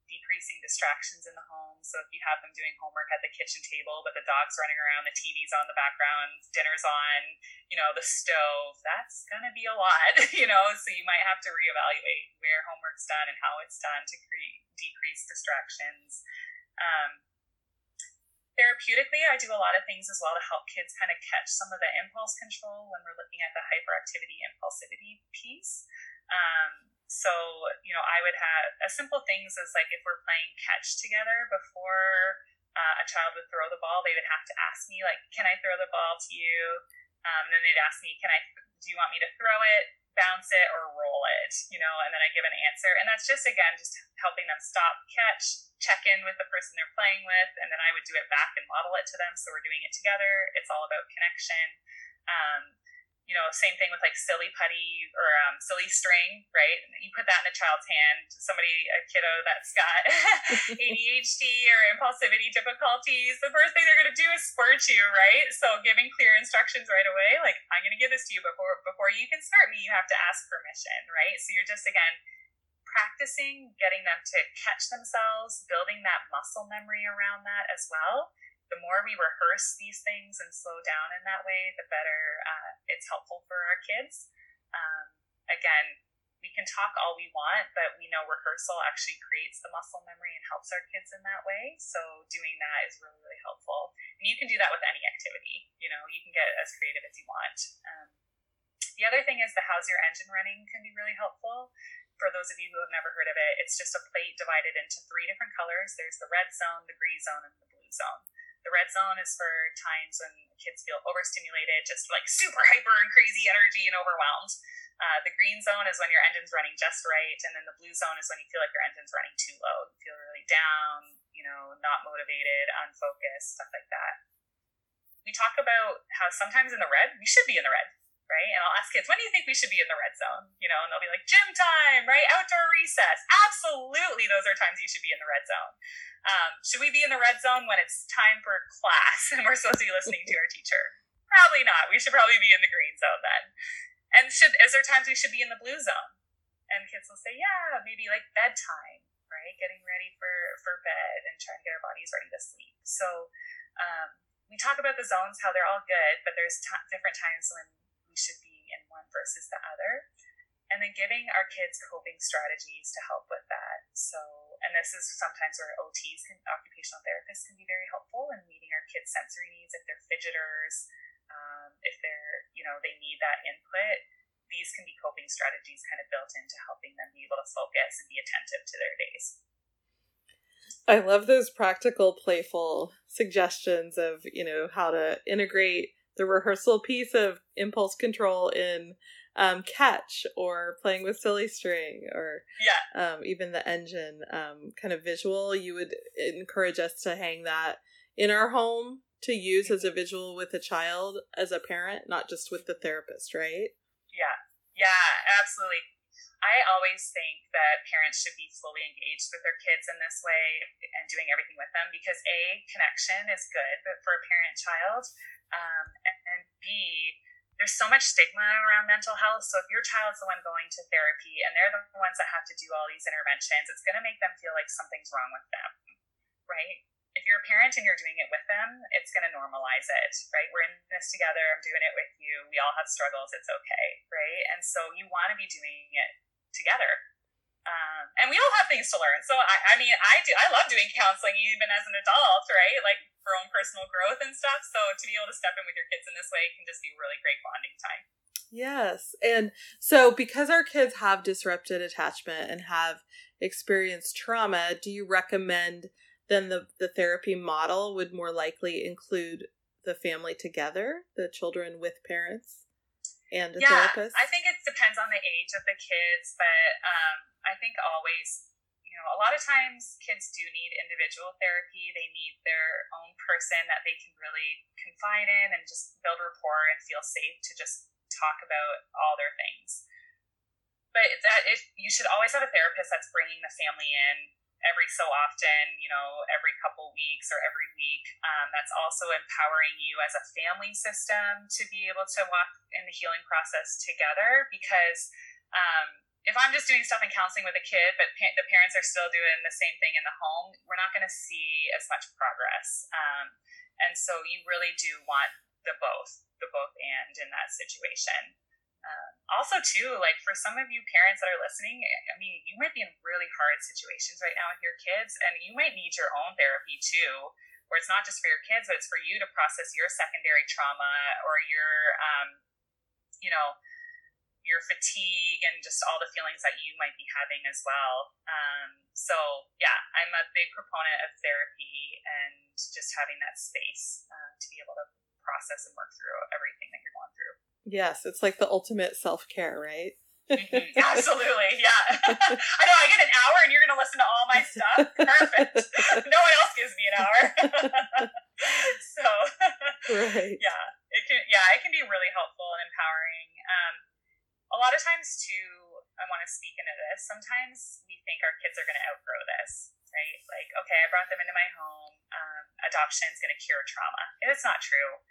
Decreasing 0.09 0.57
distractions 0.65 1.29
in 1.29 1.38
the 1.38 1.45
home. 1.45 1.77
So 1.85 2.01
if 2.01 2.09
you 2.09 2.17
have 2.25 2.41
them 2.41 2.49
doing 2.57 2.73
homework 2.81 3.13
at 3.13 3.21
the 3.21 3.29
kitchen 3.29 3.62
table, 3.62 4.01
but 4.01 4.17
the 4.17 4.25
dog's 4.25 4.57
running 4.57 4.77
around, 4.81 5.05
the 5.05 5.13
TV's 5.13 5.53
on 5.53 5.69
the 5.69 5.77
background, 5.77 6.33
dinner's 6.49 6.81
on, 6.81 7.21
you 7.69 7.77
know, 7.77 7.93
the 7.93 8.01
stove, 8.01 8.81
that's 8.81 9.29
going 9.29 9.45
to 9.45 9.53
be 9.53 9.69
a 9.69 9.77
lot, 9.77 10.17
you 10.39 10.49
know, 10.49 10.73
so 10.73 10.89
you 10.89 11.05
might 11.05 11.21
have 11.29 11.38
to 11.45 11.53
reevaluate 11.53 12.33
where 12.41 12.65
homework's 12.65 13.05
done 13.05 13.29
and 13.29 13.38
how 13.38 13.62
it's 13.62 13.77
done 13.77 14.01
to 14.01 14.17
create 14.25 14.65
decrease 14.81 15.29
distractions. 15.29 16.25
Um, 16.81 17.28
therapeutically, 18.60 19.24
I 19.24 19.39
do 19.39 19.56
a 19.56 19.58
lot 19.58 19.80
of 19.80 19.88
things 19.88 20.12
as 20.12 20.19
well 20.19 20.36
to 20.36 20.43
help 20.43 20.67
kids 20.67 20.91
kind 21.00 21.08
of 21.08 21.15
catch 21.24 21.48
some 21.48 21.72
of 21.72 21.80
the 21.80 21.88
impulse 22.04 22.36
control 22.36 22.91
when 22.91 23.00
we're 23.08 23.15
looking 23.15 23.39
at 23.39 23.56
the 23.56 23.63
hyperactivity 23.63 24.43
impulsivity 24.43 25.24
piece. 25.32 25.88
Um, 26.28 26.91
so, 27.08 27.32
you 27.82 27.95
know, 27.95 28.04
I 28.04 28.19
would 28.22 28.36
have 28.36 28.63
a 28.84 28.89
simple 28.91 29.24
things 29.24 29.56
as 29.56 29.72
like 29.72 29.88
if 29.89 30.04
we're 30.04 30.22
playing 30.28 30.52
catch 30.60 31.00
together 31.00 31.48
before 31.48 32.43
uh, 32.76 33.02
a 33.02 33.06
child 33.08 33.34
would 33.39 33.48
throw 33.50 33.65
the 33.72 33.82
ball, 33.82 34.04
they 34.04 34.13
would 34.13 34.30
have 34.30 34.45
to 34.45 34.54
ask 34.69 34.91
me, 34.91 35.02
like, 35.02 35.17
can 35.34 35.48
I 35.48 35.58
throw 35.63 35.74
the 35.80 35.89
ball 35.89 36.19
to 36.19 36.32
you? 36.36 36.84
Um, 37.26 37.50
and 37.50 37.52
then 37.56 37.63
they'd 37.65 37.82
ask 37.82 38.04
me, 38.06 38.13
can 38.22 38.30
I, 38.30 38.39
do 38.84 38.93
you 38.93 38.98
want 39.00 39.15
me 39.15 39.19
to 39.24 39.32
throw 39.39 39.58
it? 39.80 39.86
Bounce 40.19 40.51
it 40.51 40.67
or 40.75 40.91
roll 40.91 41.23
it, 41.39 41.55
you 41.71 41.79
know, 41.79 41.95
and 42.03 42.12
then 42.12 42.19
I 42.19 42.27
give 42.36 42.43
an 42.43 42.51
answer. 42.67 42.91
And 42.99 43.08
that's 43.08 43.23
just, 43.23 43.47
again, 43.47 43.79
just 43.79 43.95
helping 44.19 44.43
them 44.51 44.60
stop, 44.60 44.99
catch, 45.08 45.71
check 45.79 46.03
in 46.03 46.27
with 46.27 46.36
the 46.36 46.51
person 46.51 46.75
they're 46.75 46.91
playing 46.99 47.23
with, 47.23 47.51
and 47.63 47.71
then 47.71 47.79
I 47.79 47.95
would 47.95 48.03
do 48.03 48.19
it 48.19 48.27
back 48.27 48.51
and 48.60 48.67
model 48.67 48.91
it 48.99 49.08
to 49.08 49.17
them. 49.17 49.32
So 49.39 49.55
we're 49.55 49.63
doing 49.63 49.79
it 49.88 49.95
together. 49.95 50.51
It's 50.60 50.67
all 50.67 50.84
about 50.84 51.08
connection. 51.08 51.79
Um, 52.27 52.75
you 53.29 53.37
know, 53.37 53.45
same 53.53 53.77
thing 53.77 53.93
with 53.93 54.01
like 54.01 54.17
silly 54.17 54.49
putty 54.57 55.05
or 55.13 55.29
um, 55.45 55.61
silly 55.61 55.85
string, 55.85 56.49
right? 56.49 56.81
You 56.97 57.13
put 57.13 57.29
that 57.29 57.45
in 57.45 57.53
a 57.53 57.53
child's 57.53 57.85
hand, 57.85 58.25
somebody, 58.33 58.89
a 58.89 59.05
kiddo 59.05 59.45
that's 59.45 59.69
got 59.77 60.01
ADHD 60.81 61.45
or 61.69 61.79
impulsivity 61.93 62.49
difficulties, 62.49 63.37
the 63.37 63.53
first 63.53 63.77
thing 63.77 63.85
they're 63.85 64.01
going 64.01 64.09
to 64.09 64.17
do 64.17 64.25
is 64.33 64.41
squirt 64.49 64.81
you, 64.89 65.05
right? 65.13 65.45
So 65.53 65.77
giving 65.85 66.09
clear 66.17 66.33
instructions 66.41 66.89
right 66.89 67.05
away, 67.05 67.37
like 67.45 67.61
I'm 67.69 67.85
going 67.85 67.93
to 67.93 68.01
give 68.01 68.09
this 68.09 68.25
to 68.27 68.33
you 68.33 68.41
before 68.41 68.81
before 68.81 69.13
you 69.13 69.29
can 69.29 69.45
start 69.45 69.69
me, 69.69 69.77
you 69.85 69.93
have 69.93 70.09
to 70.09 70.17
ask 70.25 70.49
permission, 70.49 70.97
right? 71.13 71.37
So 71.37 71.53
you're 71.53 71.69
just 71.69 71.85
again 71.85 72.17
practicing 72.89 73.77
getting 73.77 74.01
them 74.09 74.25
to 74.25 74.39
catch 74.57 74.89
themselves, 74.89 75.69
building 75.69 76.01
that 76.01 76.25
muscle 76.33 76.65
memory 76.65 77.05
around 77.05 77.45
that 77.45 77.69
as 77.69 77.85
well 77.93 78.33
the 78.69 78.82
more 78.82 79.01
we 79.01 79.17
rehearse 79.17 79.75
these 79.77 80.01
things 80.05 80.38
and 80.38 80.53
slow 80.53 80.77
down 80.86 81.13
in 81.17 81.25
that 81.25 81.41
way, 81.45 81.73
the 81.75 81.89
better 81.89 82.41
uh, 82.45 82.71
it's 82.89 83.10
helpful 83.10 83.45
for 83.49 83.58
our 83.58 83.79
kids. 83.86 84.29
Um, 84.73 85.17
again, 85.49 86.05
we 86.39 86.49
can 86.55 86.63
talk 86.63 86.95
all 86.95 87.19
we 87.19 87.27
want, 87.36 87.67
but 87.75 87.99
we 87.99 88.08
know 88.08 88.23
rehearsal 88.23 88.79
actually 88.88 89.19
creates 89.19 89.60
the 89.60 89.71
muscle 89.75 89.99
memory 90.08 90.32
and 90.39 90.45
helps 90.47 90.71
our 90.71 90.84
kids 90.88 91.12
in 91.12 91.19
that 91.27 91.43
way. 91.43 91.75
So 91.84 91.99
doing 92.32 92.55
that 92.63 92.88
is 92.88 92.95
really, 93.03 93.19
really 93.19 93.41
helpful. 93.43 93.91
And 94.23 94.25
you 94.27 94.39
can 94.39 94.47
do 94.47 94.55
that 94.55 94.71
with 94.71 94.84
any 94.88 95.03
activity. 95.03 95.67
You 95.84 95.91
know, 95.91 95.99
you 96.08 96.23
can 96.23 96.32
get 96.32 96.47
as 96.63 96.71
creative 96.79 97.03
as 97.03 97.15
you 97.19 97.27
want. 97.27 97.60
Um, 97.84 98.08
the 98.95 99.08
other 99.08 99.23
thing 99.23 99.43
is 99.43 99.51
the 99.55 99.63
how's 99.67 99.88
your 99.88 99.99
engine 100.03 100.32
running 100.32 100.67
can 100.71 100.84
be 100.84 100.95
really 100.95 101.15
helpful. 101.15 101.75
For 102.19 102.32
those 102.36 102.51
of 102.51 102.60
you 102.60 102.67
who 102.71 102.84
have 102.84 102.91
never 102.91 103.15
heard 103.15 103.32
of 103.32 103.36
it, 103.39 103.53
it's 103.63 103.79
just 103.79 103.95
a 103.95 104.03
plate 104.12 104.36
divided 104.36 104.75
into 104.75 104.99
three 105.08 105.23
different 105.27 105.55
colors. 105.55 105.95
There's 105.95 106.19
the 106.19 106.27
red 106.27 106.51
zone, 106.51 106.84
the 106.84 106.99
green 106.99 107.19
zone, 107.19 107.47
and 107.47 107.55
the 107.63 107.67
blue 107.71 107.91
zone. 107.95 108.23
The 108.63 108.74
red 108.76 108.91
zone 108.91 109.17
is 109.19 109.36
for 109.39 109.50
times 109.80 110.19
when 110.19 110.36
kids 110.60 110.84
feel 110.84 111.00
overstimulated, 111.08 111.88
just 111.88 112.12
like 112.12 112.28
super 112.28 112.60
hyper 112.72 112.91
and 113.00 113.10
crazy 113.12 113.48
energy 113.48 113.88
and 113.88 113.95
overwhelmed. 113.95 114.52
Uh, 115.00 115.24
the 115.24 115.32
green 115.39 115.63
zone 115.63 115.88
is 115.88 115.95
when 115.95 116.12
your 116.12 116.19
engine's 116.28 116.52
running 116.52 116.76
just 116.76 117.08
right, 117.08 117.39
and 117.48 117.56
then 117.56 117.63
the 117.63 117.78
blue 117.80 117.95
zone 117.95 118.19
is 118.19 118.28
when 118.28 118.36
you 118.43 118.48
feel 118.52 118.60
like 118.60 118.76
your 118.76 118.84
engine's 118.84 119.15
running 119.15 119.32
too 119.39 119.56
low. 119.63 119.88
You 119.95 120.12
feel 120.12 120.19
really 120.19 120.43
down, 120.52 121.15
you 121.32 121.48
know, 121.48 121.80
not 121.80 122.04
motivated, 122.04 122.67
unfocused, 122.84 123.56
stuff 123.56 123.72
like 123.72 123.88
that. 123.95 124.28
We 125.24 125.32
talk 125.32 125.56
about 125.56 126.04
how 126.19 126.28
sometimes 126.36 126.76
in 126.76 126.84
the 126.84 126.91
red, 126.91 127.15
we 127.15 127.28
should 127.28 127.48
be 127.48 127.56
in 127.56 127.63
the 127.63 127.72
red 127.72 127.98
right? 128.29 128.49
And 128.53 128.61
I'll 128.61 128.77
ask 128.77 128.93
kids, 128.93 129.09
when 129.09 129.17
do 129.17 129.25
you 129.25 129.33
think 129.33 129.49
we 129.49 129.57
should 129.57 129.73
be 129.73 129.81
in 129.81 129.89
the 129.89 129.97
red 129.97 130.13
zone? 130.13 130.53
You 130.61 130.69
know, 130.69 130.77
and 130.85 130.93
they'll 130.93 131.01
be 131.03 131.09
like, 131.09 131.25
gym 131.25 131.49
time, 131.57 132.05
right? 132.05 132.23
Outdoor 132.29 132.69
recess. 132.69 133.25
Absolutely, 133.49 134.29
those 134.29 134.45
are 134.45 134.55
times 134.55 134.77
you 134.77 134.87
should 134.87 135.03
be 135.03 135.11
in 135.11 135.19
the 135.19 135.27
red 135.27 135.43
zone. 135.49 135.73
Um, 136.29 136.61
should 136.61 136.79
we 136.79 136.93
be 136.93 137.01
in 137.01 137.09
the 137.09 137.19
red 137.19 137.41
zone 137.41 137.65
when 137.65 137.81
it's 137.81 138.05
time 138.05 138.45
for 138.45 138.69
class 138.69 139.19
and 139.33 139.41
we're 139.43 139.57
supposed 139.57 139.81
to 139.81 139.89
be 139.89 139.93
listening 139.93 140.23
to 140.29 140.37
our 140.37 140.47
teacher? 140.47 141.01
Probably 141.25 141.65
not. 141.65 141.89
We 141.89 141.97
should 141.97 142.13
probably 142.13 142.37
be 142.37 142.53
in 142.53 142.61
the 142.61 142.71
green 142.71 142.95
zone 143.01 143.21
then. 143.25 143.43
And 144.09 144.25
should 144.33 144.53
is 144.61 144.73
there 144.73 144.85
times 144.85 145.05
we 145.05 145.17
should 145.17 145.33
be 145.33 145.45
in 145.45 145.53
the 145.53 145.61
blue 145.61 145.77
zone? 145.77 146.09
And 146.69 146.89
kids 146.89 147.09
will 147.09 147.17
say, 147.17 147.33
yeah, 147.33 147.81
maybe 147.81 148.09
like 148.09 148.25
bedtime, 148.33 149.01
right? 149.29 149.53
Getting 149.57 149.81
ready 149.85 150.13
for 150.17 150.29
for 150.65 150.81
bed 150.81 151.25
and 151.29 151.37
trying 151.37 151.61
to 151.61 151.65
get 151.65 151.77
our 151.77 151.85
bodies 151.85 152.09
ready 152.09 152.29
to 152.33 152.41
sleep. 152.41 152.77
So 152.81 153.29
um, 153.77 154.17
we 154.49 154.57
talk 154.57 154.81
about 154.81 154.97
the 154.97 155.05
zones, 155.05 155.37
how 155.45 155.53
they're 155.53 155.69
all 155.69 155.85
good, 155.85 156.25
but 156.25 156.33
there's 156.33 156.57
t- 156.57 156.89
different 156.89 157.13
times 157.13 157.53
when 157.53 157.69
should 158.17 158.39
be 158.41 158.69
in 158.72 158.82
one 158.89 159.06
versus 159.12 159.50
the 159.50 159.60
other. 159.62 160.10
And 160.69 160.78
then 160.86 160.93
giving 160.93 161.26
our 161.34 161.50
kids 161.50 161.82
coping 161.82 162.22
strategies 162.22 162.93
to 162.93 163.02
help 163.10 163.26
with 163.26 163.41
that. 163.50 163.89
So, 163.98 164.22
and 164.62 164.69
this 164.78 164.93
is 164.93 165.02
sometimes 165.17 165.58
where 165.58 165.74
OTs, 165.82 166.30
can, 166.30 166.38
occupational 166.45 167.02
therapists, 167.02 167.50
can 167.50 167.58
be 167.58 167.65
very 167.65 167.89
helpful 167.89 168.30
in 168.30 168.45
meeting 168.45 168.69
our 168.69 168.86
kids' 168.86 169.10
sensory 169.10 169.50
needs. 169.50 169.74
If 169.74 169.82
they're 169.89 170.06
fidgeters, 170.06 170.93
um, 171.34 171.74
if 171.82 171.98
they're, 172.06 172.45
you 172.54 172.62
know, 172.62 172.78
they 172.86 173.02
need 173.02 173.17
that 173.17 173.41
input, 173.50 173.98
these 174.54 174.69
can 174.78 174.86
be 174.86 174.98
coping 175.02 175.26
strategies 175.26 175.82
kind 175.89 176.02
of 176.02 176.10
built 176.13 176.30
into 176.38 176.58
helping 176.69 176.93
them 176.98 177.10
be 177.17 177.26
able 177.26 177.41
to 177.41 177.50
focus 177.50 178.02
and 178.02 178.10
be 178.13 178.22
attentive 178.22 178.65
to 178.65 178.76
their 178.78 178.95
days. 178.98 179.26
I 180.89 181.06
love 181.06 181.30
those 181.30 181.54
practical, 181.54 182.17
playful 182.17 182.93
suggestions 183.06 183.98
of, 183.98 184.26
you 184.26 184.43
know, 184.43 184.69
how 184.74 184.89
to 184.89 185.22
integrate 185.30 185.93
the 186.19 186.25
rehearsal 186.25 186.82
piece 186.82 187.15
of 187.15 187.39
impulse 187.55 187.95
control 187.95 188.49
in 188.49 188.93
um, 189.38 189.63
catch 189.63 190.25
or 190.36 190.75
playing 190.82 191.01
with 191.01 191.17
silly 191.17 191.47
string 191.47 192.01
or 192.13 192.41
yeah. 192.60 193.13
um, 193.13 193.21
even 193.23 193.53
the 193.53 193.67
engine 193.67 194.19
um, 194.32 194.71
kind 194.79 194.93
of 194.93 195.03
visual 195.03 195.55
you 195.55 195.73
would 195.73 195.95
encourage 196.36 196.77
us 196.77 197.01
to 197.03 197.15
hang 197.15 197.43
that 197.43 197.77
in 198.17 198.29
our 198.29 198.49
home 198.49 198.99
to 199.21 199.32
use 199.32 199.71
as 199.71 199.86
a 199.86 199.91
visual 199.91 200.36
with 200.36 200.53
a 200.53 200.60
child 200.60 201.19
as 201.38 201.53
a 201.53 201.60
parent 201.60 202.03
not 202.10 202.29
just 202.29 202.51
with 202.51 202.65
the 202.65 202.75
therapist 202.75 203.34
right? 203.34 203.69
Yeah. 204.12 204.36
Yeah 204.75 205.39
absolutely 205.39 205.77
I 206.39 206.63
always 206.71 207.12
think 207.12 207.52
that 207.52 207.84
parents 207.84 208.23
should 208.23 208.36
be 208.39 208.47
fully 208.47 208.88
engaged 208.88 209.28
with 209.36 209.43
their 209.43 209.60
kids 209.60 209.91
in 209.91 209.99
this 209.99 210.23
way 210.23 210.63
and 210.95 211.04
doing 211.12 211.28
everything 211.28 211.60
with 211.60 211.71
them 211.75 211.91
because 211.91 212.15
A, 212.23 212.63
connection 212.72 213.28
is 213.28 213.51
good, 213.51 213.84
but 213.84 213.99
for 214.07 214.16
a 214.16 214.24
parent 214.24 214.55
child, 214.55 215.03
um, 215.51 215.86
and, 216.07 216.43
B, 216.63 217.16
there's 217.59 217.76
so 217.76 217.91
much 217.91 218.07
stigma 218.07 218.43
around 218.68 218.88
mental 218.88 219.20
health. 219.20 219.43
So 219.43 219.59
if 219.59 219.68
your 219.68 219.84
child's 219.84 220.24
the 220.24 220.32
one 220.32 220.39
going 220.43 220.72
to 220.72 220.82
therapy 220.88 221.43
and 221.43 221.51
they're 221.55 221.76
the 221.76 221.84
ones 221.99 222.16
that 222.16 222.32
have 222.32 222.47
to 222.47 222.55
do 222.55 222.72
all 222.72 222.88
these 222.88 223.03
interventions, 223.03 223.68
it's 223.68 223.84
going 223.84 223.99
to 223.99 224.05
make 224.05 224.20
them 224.24 224.32
feel 224.39 224.55
like 224.55 224.72
something's 224.72 225.11
wrong 225.11 225.32
with 225.36 225.47
them, 225.51 225.72
right? 226.47 226.88
If 227.20 227.28
you're 227.28 227.43
a 227.43 227.47
parent 227.51 227.76
and 227.76 227.84
you're 227.84 227.99
doing 227.99 228.16
it 228.16 228.32
with 228.32 228.47
them, 228.47 228.80
it's 228.95 229.11
going 229.11 229.28
to 229.28 229.34
normalize 229.36 229.91
it, 229.91 230.13
right? 230.32 230.47
We're 230.55 230.72
in 230.72 230.76
this 230.88 231.11
together. 231.11 231.43
I'm 231.51 231.59
doing 231.59 231.84
it 231.84 231.95
with 231.99 232.11
you. 232.16 232.47
We 232.47 232.63
all 232.63 232.72
have 232.80 232.88
struggles. 232.88 233.36
It's 233.36 233.51
okay, 233.51 233.88
right? 234.07 234.43
And 234.55 234.63
so 234.63 234.95
you 234.95 235.11
want 235.11 235.36
to 235.36 235.36
be 235.36 235.49
doing 235.51 235.91
it 235.99 236.11
together. 236.54 236.91
Um, 237.68 238.10
and 238.18 238.28
we 238.34 238.39
all 238.39 238.54
have 238.58 238.66
things 238.72 238.89
to 238.89 238.97
learn. 238.97 239.22
So 239.22 239.38
I, 239.38 239.76
I 239.76 239.78
mean, 239.78 239.93
I 239.93 240.26
do. 240.26 240.34
I 240.34 240.50
love 240.50 240.66
doing 240.72 240.89
counseling 240.95 241.38
even 241.38 241.70
as 241.70 241.86
an 241.86 241.93
adult, 241.93 242.50
right? 242.50 242.82
Like 242.82 243.02
for 243.22 243.38
own 243.38 243.52
personal 243.54 243.86
growth 243.91 244.18
and 244.24 244.34
stuff. 244.34 244.66
So 244.66 244.80
to 244.97 245.06
be 245.06 245.14
able 245.14 245.30
to 245.30 245.38
step 245.38 245.54
in 245.60 245.68
with 245.70 245.78
your 245.78 245.86
kids 245.91 246.10
in 246.10 246.18
this 246.18 246.34
way 246.34 246.50
can 246.58 246.66
just 246.66 246.82
be 246.82 246.95
really 246.97 247.20
great 247.22 247.38
bonding 247.45 247.78
time. 247.78 248.04
Yes. 248.50 249.14
And 249.22 249.52
so 249.78 250.10
because 250.10 250.50
our 250.50 250.66
kids 250.66 250.97
have 250.97 251.22
disrupted 251.22 251.82
attachment 251.82 252.50
and 252.50 252.66
have 252.66 253.06
experienced 253.38 254.18
trauma, 254.18 254.74
do 254.82 254.89
you 254.89 255.06
recommend 255.06 255.93
then 256.30 256.50
the, 256.50 256.68
the 256.80 256.89
therapy 256.89 257.34
model 257.34 257.95
would 257.95 258.14
more 258.14 258.32
likely 258.32 258.86
include 258.86 259.47
the 259.86 259.95
family 259.95 260.36
together, 260.38 261.06
the 261.18 261.30
children 261.32 261.80
with 261.80 261.93
parents 262.08 262.66
and 263.32 263.56
a 263.56 263.60
yeah, 263.60 263.88
therapist? 263.89 264.16
I 264.18 264.26
think 264.26 264.45
it 264.45 264.59
on 265.00 265.10
the 265.10 265.24
age 265.24 265.56
of 265.56 265.64
the 265.64 265.76
kids, 265.80 266.36
but 266.36 266.70
um, 266.84 267.18
I 267.47 267.56
think 267.58 267.80
always 267.80 268.50
you 268.89 268.97
know, 268.97 269.14
a 269.14 269.22
lot 269.22 269.38
of 269.38 269.41
times 269.45 270.02
kids 270.02 270.34
do 270.34 270.41
need 270.50 270.74
individual 270.82 271.38
therapy. 271.38 271.93
They 271.93 272.10
need 272.10 272.41
their 272.41 272.89
own 272.89 273.14
person 273.22 273.62
that 273.70 273.86
they 273.86 273.93
can 274.02 274.18
really 274.18 274.66
confide 274.82 275.30
in 275.30 275.54
and 275.54 275.62
just 275.70 276.02
build 276.02 276.18
rapport 276.18 276.74
and 276.74 276.82
feel 276.82 277.06
safe 277.06 277.38
to 277.45 277.54
just 277.54 277.93
talk 278.10 278.41
about 278.41 278.89
all 278.97 279.14
their 279.14 279.38
things. 279.38 279.86
But 280.89 281.06
that 281.22 281.45
it, 281.45 281.62
you 281.78 281.93
should 281.93 282.10
always 282.10 282.34
have 282.34 282.41
a 282.41 282.50
therapist 282.50 282.89
that's 282.89 283.14
bringing 283.14 283.45
the 283.45 283.54
family 283.54 283.93
in 283.93 284.34
every 284.68 284.88
so 284.91 285.07
often, 285.07 285.80
you 285.80 285.88
know, 285.88 286.28
every 286.28 286.51
couple 286.60 286.91
weeks 286.91 287.32
or 287.32 287.39
every 287.43 287.70
week. 287.80 288.05
Um, 288.24 288.51
that's 288.51 288.74
also 288.76 289.12
empowering 289.12 289.80
you 289.80 289.99
as 290.03 290.16
a 290.16 290.24
family 290.36 290.76
system 290.76 291.47
to 291.47 291.64
be 291.72 291.88
able 291.88 292.07
to 292.07 292.22
walk 292.28 292.51
in 292.76 292.84
the 292.84 292.95
healing 292.95 293.24
process 293.24 293.80
together 293.80 294.51
because 294.51 295.12
um, 295.55 296.03
if 296.28 296.36
I'm 296.36 296.51
just 296.51 296.68
doing 296.68 296.84
stuff 296.84 297.01
in 297.01 297.10
counseling 297.10 297.47
with 297.47 297.55
a 297.55 297.64
kid, 297.64 297.95
but 297.95 298.12
pa- 298.20 298.36
the 298.36 298.45
parents 298.51 298.76
are 298.76 298.86
still 298.86 299.07
doing 299.10 299.39
the 299.41 299.55
same 299.55 299.76
thing 299.80 299.95
in 299.95 300.03
the 300.03 300.16
home, 300.20 300.53
we're 300.68 300.80
not 300.80 300.91
going 300.91 301.05
to 301.05 301.12
see 301.12 301.72
as 301.74 301.88
much 301.88 302.12
progress. 302.20 302.91
Um, 302.91 303.32
and 303.80 303.95
so 303.95 304.20
you 304.28 304.43
really 304.43 304.76
do 304.76 304.99
want 305.07 305.32
the 305.64 305.76
both, 305.80 306.28
the 306.43 306.51
both 306.51 306.76
and 306.76 307.16
in 307.16 307.32
that 307.32 307.49
situation. 307.55 308.36
Also, 309.30 309.61
too, 309.61 309.97
like 310.01 310.17
for 310.25 310.34
some 310.34 310.57
of 310.57 310.73
you 310.73 310.82
parents 310.89 311.21
that 311.21 311.30
are 311.30 311.41
listening, 311.41 311.86
I 312.09 312.17
mean, 312.17 312.41
you 312.49 312.57
might 312.57 312.73
be 312.73 312.82
in 312.82 312.89
really 313.05 313.30
hard 313.38 313.61
situations 313.61 314.17
right 314.25 314.34
now 314.34 314.49
with 314.49 314.61
your 314.65 314.73
kids, 314.82 315.13
and 315.21 315.38
you 315.45 315.53
might 315.53 315.77
need 315.77 315.93
your 315.93 316.09
own 316.17 316.34
therapy 316.34 316.82
too, 316.82 317.30
where 317.69 317.77
it's 317.77 317.89
not 317.89 318.03
just 318.03 318.19
for 318.25 318.30
your 318.30 318.41
kids, 318.41 318.65
but 318.65 318.82
it's 318.82 318.89
for 318.89 318.97
you 318.97 319.21
to 319.21 319.30
process 319.38 319.77
your 319.77 319.86
secondary 319.88 320.43
trauma 320.49 321.21
or 321.30 321.38
your, 321.45 321.71
um, 322.01 322.41
you 323.21 323.30
know, 323.30 323.53
your 324.41 324.65
fatigue 324.65 325.45
and 325.45 325.61
just 325.61 325.77
all 325.86 326.01
the 326.01 326.09
feelings 326.09 326.41
that 326.41 326.57
you 326.65 326.73
might 326.82 326.97
be 326.97 327.05
having 327.13 327.45
as 327.45 327.61
well. 327.61 328.17
Um, 328.25 328.82
so, 328.97 329.13
yeah, 329.61 329.77
I'm 329.93 330.09
a 330.15 330.25
big 330.34 330.49
proponent 330.57 331.05
of 331.05 331.13
therapy 331.21 332.01
and 332.01 332.34
just 332.57 332.97
having 332.97 333.21
that 333.21 333.38
space 333.38 334.09
uh, 334.09 334.34
to 334.41 334.45
be 334.49 334.57
able 334.57 334.73
to 334.73 334.89
process 335.21 335.69
and 335.69 335.77
work 335.77 335.93
through 335.93 336.17
everything 336.34 336.73
that 336.73 336.82
you're 336.82 336.97
going 336.97 337.13
through. 337.13 337.36
Yes, 337.70 338.01
it's 338.05 338.24
like 338.24 338.39
the 338.39 338.49
ultimate 338.49 338.95
self 338.95 339.26
care, 339.30 339.61
right? 339.61 339.93
mm-hmm. 340.30 340.78
Absolutely, 340.78 341.51
yeah. 341.61 341.82
I 342.09 342.63
know. 342.65 342.78
I 342.78 342.86
get 342.89 343.01
an 343.01 343.13
hour, 343.13 343.38
and 343.45 343.49
you're 343.53 343.61
going 343.65 343.78
to 343.78 343.82
listen 343.82 344.01
to 344.01 344.07
all 344.09 344.26
my 344.30 344.41
stuff. 344.41 344.78
Perfect. 344.97 345.70
no 346.09 346.20
one 346.22 346.34
else 346.41 346.53
gives 346.57 346.74
me 346.78 346.86
an 346.89 346.95
hour. 347.01 347.20
so, 348.97 349.05
right. 349.93 350.38
Yeah, 350.38 350.63
it 350.93 351.03
can. 351.05 351.22
Yeah, 351.30 351.45
it 351.53 351.61
can 351.61 351.74
be 351.74 351.82
really 351.86 352.11
helpful 352.13 352.49
and 352.57 352.65
empowering. 352.70 353.30
Um, 353.45 353.76
a 354.49 354.57
lot 354.57 354.74
of 354.74 354.82
times 354.82 355.22
too 355.22 355.49
i 356.01 356.05
want 356.09 356.22
to 356.26 356.30
speak 356.30 356.57
into 356.57 356.74
this 356.74 357.05
sometimes 357.05 357.86
we 357.86 358.01
think 358.05 358.22
our 358.26 358.34
kids 358.41 358.57
are 358.57 358.65
going 358.65 358.78
to 358.78 358.88
outgrow 358.89 359.22
this 359.38 359.74
right 359.93 360.17
like 360.30 360.49
okay 360.65 360.80
i 360.82 360.89
brought 360.89 361.09
them 361.09 361.22
into 361.22 361.34
my 361.38 361.45
home 361.53 361.95
um, 362.13 362.43
adoption 362.65 363.05
is 363.13 363.22
going 363.22 363.34
to 363.34 363.41
cure 363.41 363.61
trauma 363.70 364.03
it's 364.26 364.45
not 364.45 364.57
true 364.61 365.01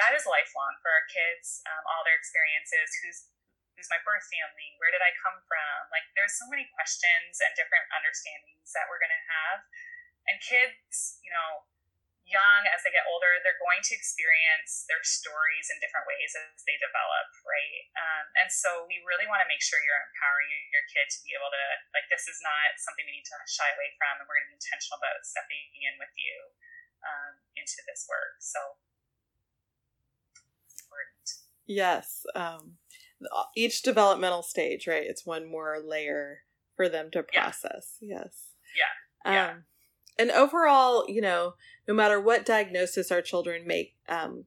that 0.00 0.16
is 0.16 0.24
lifelong 0.24 0.72
for 0.80 0.88
our 0.88 1.04
kids 1.12 1.60
um, 1.68 1.84
all 1.84 2.00
their 2.08 2.16
experiences 2.16 2.88
who's 3.04 3.28
who's 3.76 3.92
my 3.92 4.00
birth 4.02 4.24
family 4.32 4.72
where 4.80 4.88
did 4.88 5.04
i 5.04 5.12
come 5.20 5.36
from 5.44 5.76
like 5.92 6.08
there's 6.16 6.34
so 6.40 6.48
many 6.48 6.64
questions 6.72 7.36
and 7.44 7.52
different 7.52 7.84
understandings 7.92 8.72
that 8.72 8.88
we're 8.88 9.00
going 9.00 9.12
to 9.12 9.26
have 9.28 9.60
and 10.32 10.40
kids 10.40 11.20
you 11.20 11.28
know 11.28 11.68
young, 12.30 12.62
as 12.70 12.86
they 12.86 12.94
get 12.94 13.02
older, 13.10 13.42
they're 13.42 13.58
going 13.58 13.82
to 13.82 13.92
experience 13.92 14.86
their 14.86 15.02
stories 15.02 15.66
in 15.66 15.76
different 15.82 16.06
ways 16.06 16.30
as 16.38 16.62
they 16.62 16.78
develop, 16.78 17.26
right? 17.42 17.82
Um, 17.98 18.24
and 18.38 18.48
so 18.48 18.86
we 18.86 19.02
really 19.02 19.26
want 19.26 19.42
to 19.42 19.50
make 19.50 19.60
sure 19.60 19.82
you're 19.82 19.98
empowering 19.98 20.48
your 20.70 20.86
kid 20.94 21.10
to 21.10 21.18
be 21.26 21.34
able 21.34 21.50
to, 21.50 21.66
like, 21.90 22.06
this 22.06 22.30
is 22.30 22.38
not 22.40 22.78
something 22.78 23.02
we 23.02 23.18
need 23.20 23.26
to 23.26 23.36
shy 23.50 23.66
away 23.74 23.90
from, 23.98 24.22
and 24.22 24.24
we're 24.30 24.38
going 24.38 24.46
to 24.46 24.54
be 24.54 24.62
intentional 24.62 25.02
about 25.02 25.18
stepping 25.26 25.66
in 25.74 25.98
with 25.98 26.14
you 26.14 26.34
um, 27.02 27.34
into 27.58 27.82
this 27.84 28.06
work. 28.06 28.38
So 28.38 28.78
important. 30.86 31.26
Yes. 31.70 32.26
Um, 32.34 32.72
each 33.56 33.82
developmental 33.82 34.42
stage, 34.42 34.88
right? 34.88 35.04
It's 35.06 35.24
one 35.24 35.48
more 35.48 35.78
layer 35.84 36.40
for 36.74 36.88
them 36.88 37.10
to 37.12 37.22
process. 37.22 37.96
Yeah. 38.00 38.22
Yes. 38.24 38.46
Yeah. 39.24 39.32
Yeah. 39.32 39.50
Um, 39.50 39.64
and 40.18 40.30
overall, 40.32 41.04
you 41.08 41.20
know, 41.20 41.54
no 41.86 41.94
matter 41.94 42.20
what 42.20 42.44
diagnosis 42.44 43.12
our 43.12 43.22
children 43.22 43.68
may 43.68 43.94
um, 44.08 44.46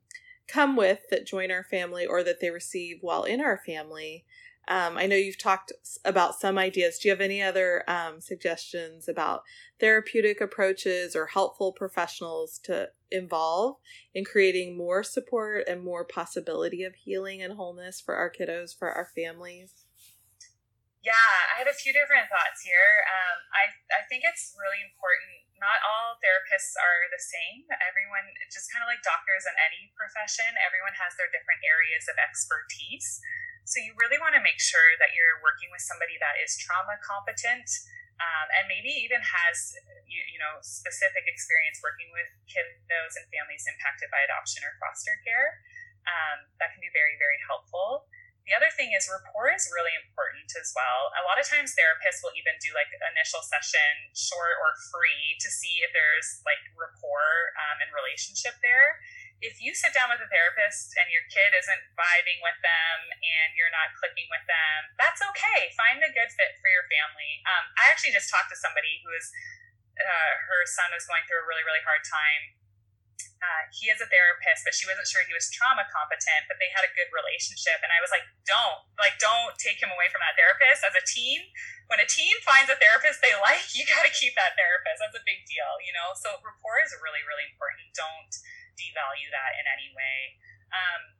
come 0.50 0.76
with 0.76 1.00
that 1.12 1.26
join 1.26 1.50
our 1.50 1.64
family 1.64 2.06
or 2.06 2.24
that 2.24 2.42
they 2.42 2.50
receive 2.50 2.98
while 3.00 3.24
in 3.24 3.40
our 3.40 3.62
family, 3.66 4.26
um, 4.68 4.97
I 4.97 5.07
know 5.07 5.16
you've 5.16 5.41
talked 5.41 5.72
about 6.05 6.39
some 6.39 6.57
ideas. 6.57 6.99
Do 6.99 7.07
you 7.07 7.11
have 7.11 7.22
any 7.22 7.41
other 7.41 7.84
um, 7.88 8.22
suggestions 8.22 9.09
about 9.09 9.43
therapeutic 9.80 10.39
approaches 10.39 11.16
or 11.16 11.28
helpful 11.28 11.74
professionals 11.74 12.59
to 12.64 12.89
involve 13.11 13.76
in 14.14 14.24
creating 14.24 14.78
more 14.78 15.03
support 15.03 15.68
and 15.68 15.84
more 15.84 16.05
possibility 16.05 16.84
of 16.84 16.95
healing 16.95 17.41
and 17.41 17.53
wholeness 17.53 17.99
for 17.99 18.16
our 18.16 18.32
kiddos, 18.32 18.72
for 18.78 18.89
our 18.89 19.09
families? 19.16 19.74
Yeah, 21.03 21.36
I 21.51 21.59
have 21.59 21.68
a 21.68 21.76
few 21.76 21.91
different 21.91 22.32
thoughts 22.32 22.64
here. 22.64 23.03
Um, 23.11 23.38
I, 23.51 23.64
I 23.99 24.07
think 24.07 24.24
it's 24.24 24.55
really 24.55 24.80
important 24.80 25.43
not 25.64 25.80
all 25.80 26.20
therapists 26.20 26.76
are 26.76 27.07
the 27.07 27.24
same. 27.24 27.64
Everyone, 27.88 28.28
just 28.51 28.68
kind 28.68 28.84
of 28.84 28.91
like 28.91 28.99
doctors 28.99 29.47
in 29.47 29.55
any 29.64 29.95
profession, 29.95 30.51
everyone 30.59 30.91
has 30.99 31.16
their 31.16 31.32
different 31.32 31.64
areas 31.64 32.03
of 32.11 32.20
expertise. 32.20 33.24
So 33.64 33.80
you 33.80 33.95
really 33.95 34.20
want 34.20 34.36
to 34.36 34.43
make 34.43 34.59
sure 34.59 34.99
that 34.99 35.16
you're 35.16 35.39
working 35.39 35.72
with 35.72 35.84
somebody 35.84 36.20
that 36.20 36.39
is 36.43 36.59
trauma 36.59 36.99
competent 36.99 37.68
um, 38.22 38.47
and 38.59 38.70
maybe 38.70 38.91
even 38.91 39.24
has 39.24 39.74
you, 40.05 40.22
you 40.30 40.39
know 40.39 40.61
specific 40.61 41.26
experience 41.26 41.82
working 41.82 42.11
with 42.14 42.30
kiddos 42.45 43.18
and 43.18 43.26
families 43.34 43.66
impacted 43.66 44.11
by 44.14 44.22
adoption 44.22 44.61
or 44.61 44.76
foster 44.78 45.18
care. 45.26 45.64
Um, 46.03 46.51
that 46.59 46.76
can 46.76 46.84
be 46.84 46.91
very 46.93 47.16
very 47.18 47.39
helpful. 47.47 48.05
The 48.43 48.51
other 48.51 48.68
thing 48.76 48.91
is 48.91 49.07
rapport 49.07 49.55
is 49.55 49.72
really 49.72 49.95
important 49.95 50.51
as 50.59 50.76
well. 50.76 51.16
A 51.16 51.24
lot 51.24 51.39
of 51.39 51.47
times 51.47 51.72
therapists 51.80 52.20
will 52.20 52.36
even 52.36 52.59
do 52.59 52.76
like 52.76 52.91
initial 53.16 53.39
session, 53.39 54.11
short 54.11 54.59
or 54.59 54.76
free, 54.91 55.39
to 55.39 55.47
see 55.47 55.80
if 55.80 55.95
there's 55.95 56.43
like 56.43 56.59
rapport 56.76 57.55
um, 57.55 57.80
and 57.80 57.88
relationship 57.95 58.59
there. 58.59 58.99
If 59.44 59.60
you 59.60 59.76
sit 59.76 59.91
down 59.91 60.08
with 60.08 60.24
a 60.24 60.30
therapist 60.32 60.96
and 60.96 61.12
your 61.12 61.28
kid 61.28 61.52
isn't 61.52 61.84
vibing 62.00 62.39
with 62.39 62.56
them 62.64 62.98
and 63.12 63.52
you're 63.60 63.74
not 63.76 63.91
clicking 64.00 64.32
with 64.32 64.48
them, 64.48 64.96
that's 64.96 65.20
okay. 65.20 65.68
Find 65.76 66.00
a 66.00 66.08
good 66.08 66.32
fit 66.32 66.56
for 66.64 66.72
your 66.72 66.88
family. 66.88 67.44
Um, 67.44 67.68
I 67.76 67.91
actually 67.91 68.16
just 68.16 68.32
talked 68.32 68.48
to 68.56 68.58
somebody 68.58 69.04
who 69.04 69.12
is, 69.12 69.28
uh, 70.00 70.34
her 70.48 70.64
son 70.64 70.96
was 70.96 71.04
going 71.04 71.28
through 71.28 71.44
a 71.44 71.48
really, 71.48 71.68
really 71.68 71.84
hard 71.84 72.08
time 72.08 72.56
uh, 73.44 73.68
he 73.76 73.91
is 73.91 74.00
a 74.00 74.08
therapist, 74.08 74.64
but 74.64 74.72
she 74.72 74.88
wasn't 74.88 75.04
sure 75.04 75.20
he 75.28 75.36
was 75.36 75.52
trauma 75.52 75.84
competent, 75.91 76.48
but 76.48 76.56
they 76.64 76.72
had 76.72 76.88
a 76.88 76.91
good 76.96 77.12
relationship. 77.12 77.84
And 77.84 77.91
I 77.91 78.00
was 78.00 78.08
like, 78.08 78.24
don't, 78.48 78.88
like, 78.96 79.20
don't 79.20 79.52
take 79.60 79.84
him 79.84 79.91
away 79.91 80.08
from 80.08 80.24
that 80.24 80.39
therapist 80.39 80.88
as 80.88 80.96
a 80.96 81.04
team. 81.04 81.44
When 81.91 82.00
a 82.00 82.08
team 82.08 82.32
finds 82.48 82.72
a 82.72 82.80
therapist 82.80 83.20
they 83.20 83.36
like, 83.44 83.68
you 83.76 83.84
got 83.84 84.08
to 84.08 84.14
keep 84.16 84.39
that 84.39 84.56
therapist. 84.56 85.04
That's 85.04 85.20
a 85.20 85.28
big 85.28 85.44
deal, 85.44 85.76
you 85.84 85.91
know? 85.91 86.16
So 86.16 86.39
rapport 86.39 86.80
is 86.88 86.96
really, 87.04 87.20
really 87.28 87.52
important. 87.52 87.91
Don't 87.91 88.32
devalue 88.76 89.30
that 89.34 89.58
in 89.60 89.66
any 89.70 89.94
way. 89.94 90.38
Um, 90.74 91.18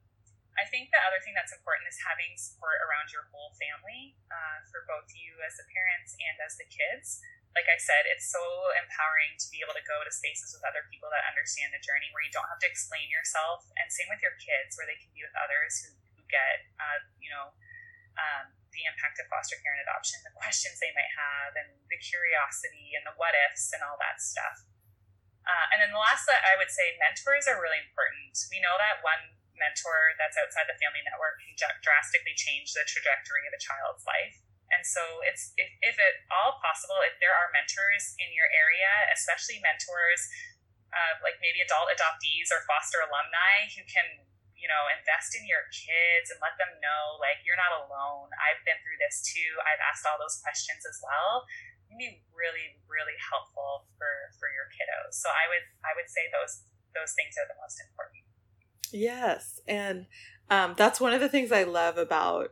I 0.54 0.66
think 0.70 0.94
the 0.94 1.02
other 1.02 1.18
thing 1.18 1.34
that's 1.34 1.50
important 1.50 1.90
is 1.90 1.98
having 1.98 2.38
support 2.38 2.78
around 2.86 3.10
your 3.10 3.26
whole 3.34 3.50
family 3.58 4.14
uh, 4.30 4.62
for 4.70 4.86
both 4.86 5.10
you 5.10 5.42
as 5.42 5.58
the 5.58 5.66
parents 5.66 6.14
and 6.14 6.38
as 6.38 6.54
the 6.54 6.66
kids 6.70 7.18
like 7.54 7.70
I 7.70 7.78
said, 7.78 8.02
it's 8.10 8.26
so 8.26 8.42
empowering 8.74 9.38
to 9.38 9.46
be 9.54 9.62
able 9.62 9.78
to 9.78 9.86
go 9.86 10.02
to 10.02 10.10
spaces 10.10 10.50
with 10.50 10.66
other 10.66 10.82
people 10.90 11.06
that 11.14 11.22
understand 11.30 11.70
the 11.70 11.78
journey 11.78 12.10
where 12.10 12.26
you 12.26 12.34
don't 12.34 12.50
have 12.50 12.58
to 12.66 12.68
explain 12.68 13.06
yourself. 13.06 13.62
And 13.78 13.86
same 13.94 14.10
with 14.10 14.18
your 14.20 14.34
kids, 14.42 14.74
where 14.74 14.90
they 14.90 14.98
can 14.98 15.14
be 15.14 15.22
with 15.22 15.34
others 15.38 15.86
who 15.86 15.94
get, 16.26 16.66
uh, 16.82 16.98
you 17.22 17.30
know, 17.30 17.54
um, 18.18 18.50
the 18.74 18.82
impact 18.90 19.22
of 19.22 19.30
foster 19.30 19.54
care 19.62 19.70
and 19.70 19.86
adoption, 19.86 20.18
the 20.26 20.34
questions 20.34 20.82
they 20.82 20.90
might 20.98 21.14
have, 21.14 21.54
and 21.54 21.70
the 21.86 21.98
curiosity 22.02 22.98
and 22.98 23.06
the 23.06 23.14
what 23.14 23.38
ifs 23.50 23.70
and 23.70 23.86
all 23.86 23.98
that 24.02 24.18
stuff. 24.18 24.66
Uh, 25.44 25.66
and 25.72 25.78
then 25.84 25.92
the 25.92 26.00
last, 26.00 26.24
that 26.24 26.40
I 26.44 26.56
would 26.56 26.72
say, 26.72 26.96
mentors 26.96 27.44
are 27.44 27.60
really 27.60 27.80
important. 27.80 28.32
We 28.48 28.64
know 28.64 28.80
that 28.80 29.04
one 29.04 29.36
mentor 29.54 30.16
that's 30.18 30.40
outside 30.40 30.66
the 30.66 30.78
family 30.80 31.04
network 31.04 31.38
can 31.38 31.54
drastically 31.84 32.34
change 32.34 32.74
the 32.74 32.82
trajectory 32.88 33.46
of 33.46 33.54
a 33.54 33.60
child's 33.60 34.02
life. 34.08 34.40
And 34.72 34.82
so 34.82 35.22
it's 35.22 35.54
if, 35.60 35.70
if 35.84 35.96
at 36.00 36.24
all 36.32 36.58
possible, 36.58 36.98
if 37.04 37.14
there 37.20 37.30
are 37.30 37.52
mentors 37.52 38.16
in 38.18 38.32
your 38.34 38.48
area, 38.50 38.90
especially 39.12 39.60
mentors 39.60 40.26
uh, 40.94 41.18
like 41.26 41.38
maybe 41.42 41.58
adult 41.60 41.90
adoptees 41.90 42.54
or 42.54 42.62
foster 42.70 43.02
alumni 43.02 43.66
who 43.74 43.82
can 43.90 44.06
you 44.54 44.70
know 44.70 44.86
invest 44.94 45.34
in 45.34 45.42
your 45.44 45.66
kids 45.74 46.30
and 46.30 46.38
let 46.38 46.54
them 46.56 46.70
know 46.78 47.18
like 47.18 47.42
you're 47.42 47.58
not 47.58 47.74
alone 47.84 48.30
i've 48.38 48.62
been 48.62 48.78
through 48.80 48.96
this 49.02 49.20
too 49.26 49.58
i've 49.66 49.82
asked 49.82 50.06
all 50.06 50.16
those 50.16 50.38
questions 50.40 50.86
as 50.86 51.02
well 51.02 51.42
can 51.94 52.02
be 52.02 52.26
really 52.34 52.82
really 52.90 53.14
helpful 53.22 53.86
for 53.94 54.10
for 54.42 54.50
your 54.50 54.66
kiddos. 54.74 55.14
So 55.22 55.30
i 55.30 55.46
would 55.46 55.64
i 55.86 55.94
would 55.94 56.10
say 56.10 56.26
those 56.34 56.66
those 56.90 57.14
things 57.14 57.38
are 57.38 57.46
the 57.46 57.58
most 57.62 57.78
important. 57.78 58.26
Yes 58.90 59.62
and 59.70 60.06
um, 60.50 60.74
that's 60.76 61.00
one 61.00 61.14
of 61.14 61.20
the 61.20 61.28
things 61.28 61.50
i 61.52 61.62
love 61.62 61.96
about 61.96 62.50